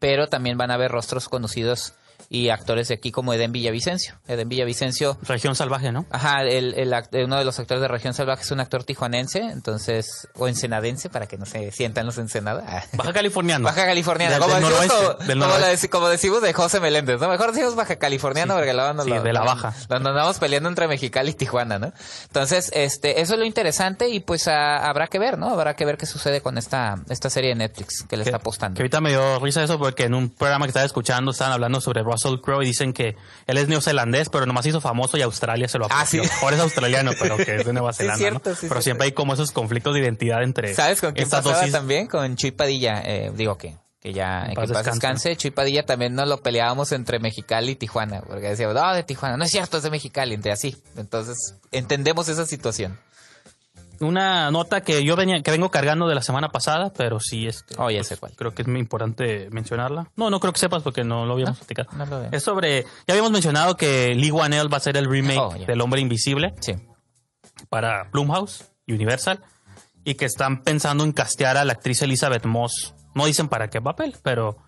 Pero 0.00 0.26
también 0.28 0.58
van 0.58 0.70
a 0.70 0.74
haber 0.74 0.90
rostros 0.90 1.28
conocidos 1.28 1.94
y 2.28 2.48
actores 2.50 2.88
de 2.88 2.94
aquí 2.94 3.10
como 3.12 3.32
Eden 3.32 3.52
Villavicencio. 3.52 4.14
Eden 4.26 4.48
Villavicencio 4.48 5.18
Región 5.22 5.54
salvaje, 5.56 5.92
¿no? 5.92 6.06
Ajá, 6.10 6.42
el, 6.42 6.74
el 6.74 6.92
act- 6.92 7.24
uno 7.24 7.38
de 7.38 7.44
los 7.44 7.58
actores 7.58 7.80
de 7.80 7.88
Región 7.88 8.14
Salvaje 8.14 8.42
es 8.42 8.50
un 8.50 8.60
actor 8.60 8.84
tijuanense, 8.84 9.40
entonces, 9.40 10.28
o 10.34 10.48
ensenadense, 10.48 11.08
para 11.08 11.26
que 11.26 11.36
no 11.38 11.46
se 11.46 11.70
sientan 11.72 12.06
los 12.06 12.18
Ensenada. 12.18 12.84
Baja 12.94 13.12
californiano. 13.12 13.64
Baja 13.64 13.84
Californiana, 13.86 14.32
Del- 14.34 14.40
como, 14.42 14.54
del 14.54 14.62
decimos, 14.64 14.86
noroeste, 14.88 15.06
como- 15.16 15.26
del 15.26 15.38
como 15.38 15.52
noroeste. 15.52 15.66
lo 15.70 15.76
deci- 15.76 15.88
como 15.90 16.08
decimos 16.08 16.42
de 16.42 16.52
José 16.52 16.80
Meléndez, 16.80 17.20
¿no? 17.20 17.28
Mejor 17.28 17.52
decimos 17.52 17.74
Baja 17.74 17.96
Californiano 17.96 18.54
porque 18.54 18.72
luego 18.74 18.92
nos 18.94 19.04
sí, 19.04 19.10
lo- 19.10 19.22
de 19.22 19.32
la 19.32 19.40
Baja. 19.42 19.74
Nos 19.88 20.04
andamos 20.04 20.38
peleando 20.38 20.68
entre 20.68 20.88
Mexicali 20.88 21.30
y 21.30 21.34
Tijuana, 21.34 21.78
¿no? 21.78 21.92
Entonces, 22.24 22.70
este, 22.74 23.20
eso 23.20 23.34
es 23.34 23.38
lo 23.38 23.44
interesante 23.44 24.08
y 24.08 24.20
pues 24.20 24.48
ah, 24.48 24.78
habrá 24.88 25.06
que 25.06 25.18
ver, 25.18 25.38
¿no? 25.38 25.50
Habrá 25.50 25.74
que 25.74 25.84
ver 25.84 25.96
qué 25.96 26.06
sucede 26.06 26.40
con 26.40 26.58
esta, 26.58 26.96
esta 27.08 27.30
serie 27.30 27.50
de 27.50 27.56
Netflix 27.56 28.04
que 28.08 28.16
le 28.16 28.24
Que- 28.24 28.30
está 28.30 28.38
apostando. 28.38 28.76
Que 28.76 28.82
ahorita 28.82 29.00
me 29.00 29.10
dio 29.10 29.38
risa 29.38 29.62
eso 29.62 29.78
porque 29.78 30.04
en 30.04 30.14
un 30.14 30.30
programa 30.30 30.66
que 30.66 30.70
estaba 30.70 30.86
escuchando 30.86 31.30
estaban 31.30 31.52
hablando 31.52 31.80
sobre 31.80 32.02
Russell 32.24 32.40
Crowe 32.40 32.62
y 32.62 32.66
dicen 32.66 32.92
que 32.92 33.16
él 33.46 33.56
es 33.58 33.68
neozelandés, 33.68 34.28
pero 34.28 34.46
nomás 34.46 34.66
hizo 34.66 34.80
famoso 34.80 35.16
y 35.16 35.22
Australia 35.22 35.68
se 35.68 35.78
lo 35.78 35.86
Ah, 35.90 36.00
apropió. 36.02 36.24
sí. 36.24 36.30
Ahora 36.42 36.56
es 36.56 36.62
australiano, 36.62 37.12
pero 37.20 37.36
que 37.36 37.56
es 37.56 37.64
de 37.64 37.72
Nueva 37.72 37.92
Sí, 37.92 37.98
Zelanda. 37.98 38.18
cierto, 38.18 38.50
¿no? 38.50 38.56
sí, 38.56 38.66
pero 38.68 38.82
siempre 38.82 39.04
hay 39.06 39.12
como 39.12 39.34
esos 39.34 39.52
conflictos 39.52 39.94
de 39.94 40.00
identidad 40.00 40.42
entre 40.42 40.74
¿Sabes 40.74 41.00
con 41.00 41.12
quién 41.12 41.28
pasaba 41.28 41.56
dosis. 41.58 41.72
también? 41.72 42.06
Con 42.06 42.36
Chuy 42.36 42.50
Padilla. 42.50 43.00
Eh, 43.04 43.30
digo 43.34 43.56
que, 43.58 43.76
que 44.00 44.12
ya 44.12 44.44
En 44.44 44.50
que 44.50 44.54
paz 44.56 44.68
en 44.68 44.72
paz 44.74 44.84
descanse. 44.84 44.90
descanse. 45.30 45.36
Chuy 45.36 45.50
Padilla 45.50 45.84
también 45.84 46.14
nos 46.14 46.28
lo 46.28 46.42
peleábamos 46.42 46.92
entre 46.92 47.18
Mexicali 47.18 47.72
y 47.72 47.76
Tijuana. 47.76 48.20
Porque 48.22 48.48
decíamos, 48.48 48.74
no, 48.74 48.94
de 48.94 49.02
Tijuana. 49.02 49.36
No 49.36 49.44
es 49.44 49.50
cierto, 49.50 49.76
es 49.76 49.82
de 49.82 49.90
Mexicali. 49.90 50.34
Entre 50.34 50.52
así. 50.52 50.76
Entonces, 50.96 51.54
entendemos 51.72 52.28
esa 52.28 52.46
situación. 52.46 52.98
Una 54.00 54.50
nota 54.50 54.80
que 54.82 55.04
yo 55.04 55.16
venía, 55.16 55.42
que 55.42 55.50
vengo 55.50 55.70
cargando 55.70 56.06
de 56.08 56.14
la 56.14 56.22
semana 56.22 56.48
pasada, 56.50 56.92
pero 56.96 57.20
sí 57.20 57.46
este, 57.46 57.74
Oh, 57.78 57.90
ya 57.90 58.02
sé 58.04 58.16
cuál. 58.16 58.32
creo 58.36 58.54
que 58.54 58.62
es 58.62 58.68
muy 58.68 58.80
importante 58.80 59.48
mencionarla. 59.50 60.10
No, 60.16 60.30
no 60.30 60.40
creo 60.40 60.52
que 60.52 60.60
sepas 60.60 60.82
porque 60.82 61.04
no 61.04 61.26
lo 61.26 61.34
habíamos 61.34 61.58
platicado. 61.58 61.88
no 61.96 62.06
lo 62.06 62.22
es 62.30 62.42
sobre, 62.42 62.82
ya 62.82 63.12
habíamos 63.14 63.32
mencionado 63.32 63.76
que 63.76 64.14
Lee 64.14 64.30
Wanell 64.30 64.72
va 64.72 64.76
a 64.78 64.80
ser 64.80 64.96
el 64.96 65.08
remake 65.10 65.38
Oh, 65.40 65.54
del 65.66 65.80
Hombre 65.80 66.00
Invisible. 66.00 66.54
Sí. 66.60 66.74
para 67.68 68.04
Blumhouse 68.12 68.70
y 68.86 68.92
Universal 68.92 69.40
y 70.04 70.14
que 70.14 70.24
están 70.24 70.62
pensando 70.62 71.04
en 71.04 71.12
castear 71.12 71.56
a 71.56 71.64
la 71.64 71.72
actriz 71.72 72.02
Elizabeth 72.02 72.44
Moss. 72.44 72.94
No 73.14 73.26
dicen 73.26 73.48
para 73.48 73.68
qué 73.70 73.80
papel, 73.80 74.14
pero 74.22 74.58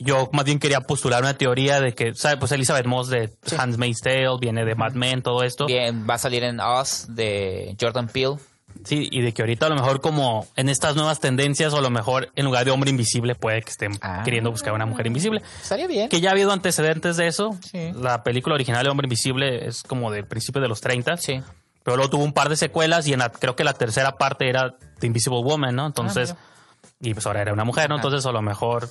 yo 0.00 0.28
más 0.32 0.44
bien 0.44 0.58
quería 0.58 0.80
postular 0.80 1.22
una 1.22 1.34
teoría 1.34 1.80
de 1.80 1.94
que, 1.94 2.14
¿sabe? 2.14 2.36
Pues 2.38 2.50
Elizabeth 2.52 2.86
Moss 2.86 3.08
de 3.08 3.30
Handmaid's 3.56 4.00
Tale, 4.00 4.36
viene 4.40 4.64
de 4.64 4.74
Mad 4.74 4.92
Men, 4.92 5.22
todo 5.22 5.42
esto. 5.44 5.66
Bien, 5.66 6.06
va 6.08 6.14
a 6.14 6.18
salir 6.18 6.42
en 6.42 6.58
Oz 6.60 7.06
de 7.08 7.76
Jordan 7.80 8.08
Peele. 8.08 8.36
Sí, 8.84 9.08
y 9.10 9.20
de 9.20 9.32
que 9.34 9.42
ahorita 9.42 9.66
a 9.66 9.68
lo 9.68 9.74
mejor 9.74 10.00
como 10.00 10.46
en 10.56 10.68
estas 10.68 10.94
nuevas 10.96 11.20
tendencias 11.20 11.72
o 11.74 11.78
a 11.78 11.80
lo 11.82 11.90
mejor 11.90 12.30
en 12.36 12.44
lugar 12.44 12.64
de 12.64 12.70
hombre 12.70 12.88
invisible 12.88 13.34
puede 13.34 13.62
que 13.62 13.70
estén 13.70 13.98
Ah. 14.00 14.22
queriendo 14.24 14.50
buscar 14.50 14.72
una 14.72 14.86
mujer 14.86 15.06
invisible. 15.08 15.42
Estaría 15.60 15.86
bien. 15.88 16.08
Que 16.08 16.20
ya 16.20 16.30
ha 16.30 16.32
habido 16.32 16.52
antecedentes 16.52 17.16
de 17.16 17.26
eso. 17.26 17.50
Sí. 17.68 17.92
La 17.94 18.22
película 18.22 18.54
original 18.54 18.84
de 18.84 18.90
Hombre 18.90 19.06
Invisible 19.06 19.66
es 19.66 19.82
como 19.82 20.10
del 20.12 20.24
principio 20.26 20.62
de 20.62 20.68
los 20.68 20.80
30. 20.80 21.16
Sí. 21.16 21.42
Pero 21.82 21.96
luego 21.96 22.10
tuvo 22.10 22.24
un 22.24 22.32
par 22.32 22.48
de 22.48 22.56
secuelas 22.56 23.06
y 23.08 23.12
en 23.12 23.18
la- 23.18 23.30
creo 23.30 23.56
que 23.56 23.64
la 23.64 23.72
tercera 23.74 24.12
parte 24.16 24.48
era 24.48 24.76
The 25.00 25.06
Invisible 25.08 25.40
Woman, 25.42 25.74
¿no? 25.74 25.86
Entonces, 25.86 26.34
y 27.00 27.12
pues 27.12 27.26
ahora 27.26 27.42
era 27.42 27.52
una 27.52 27.64
mujer, 27.64 27.88
¿no? 27.90 27.96
Entonces 27.96 28.24
a 28.24 28.32
lo 28.32 28.40
mejor, 28.40 28.88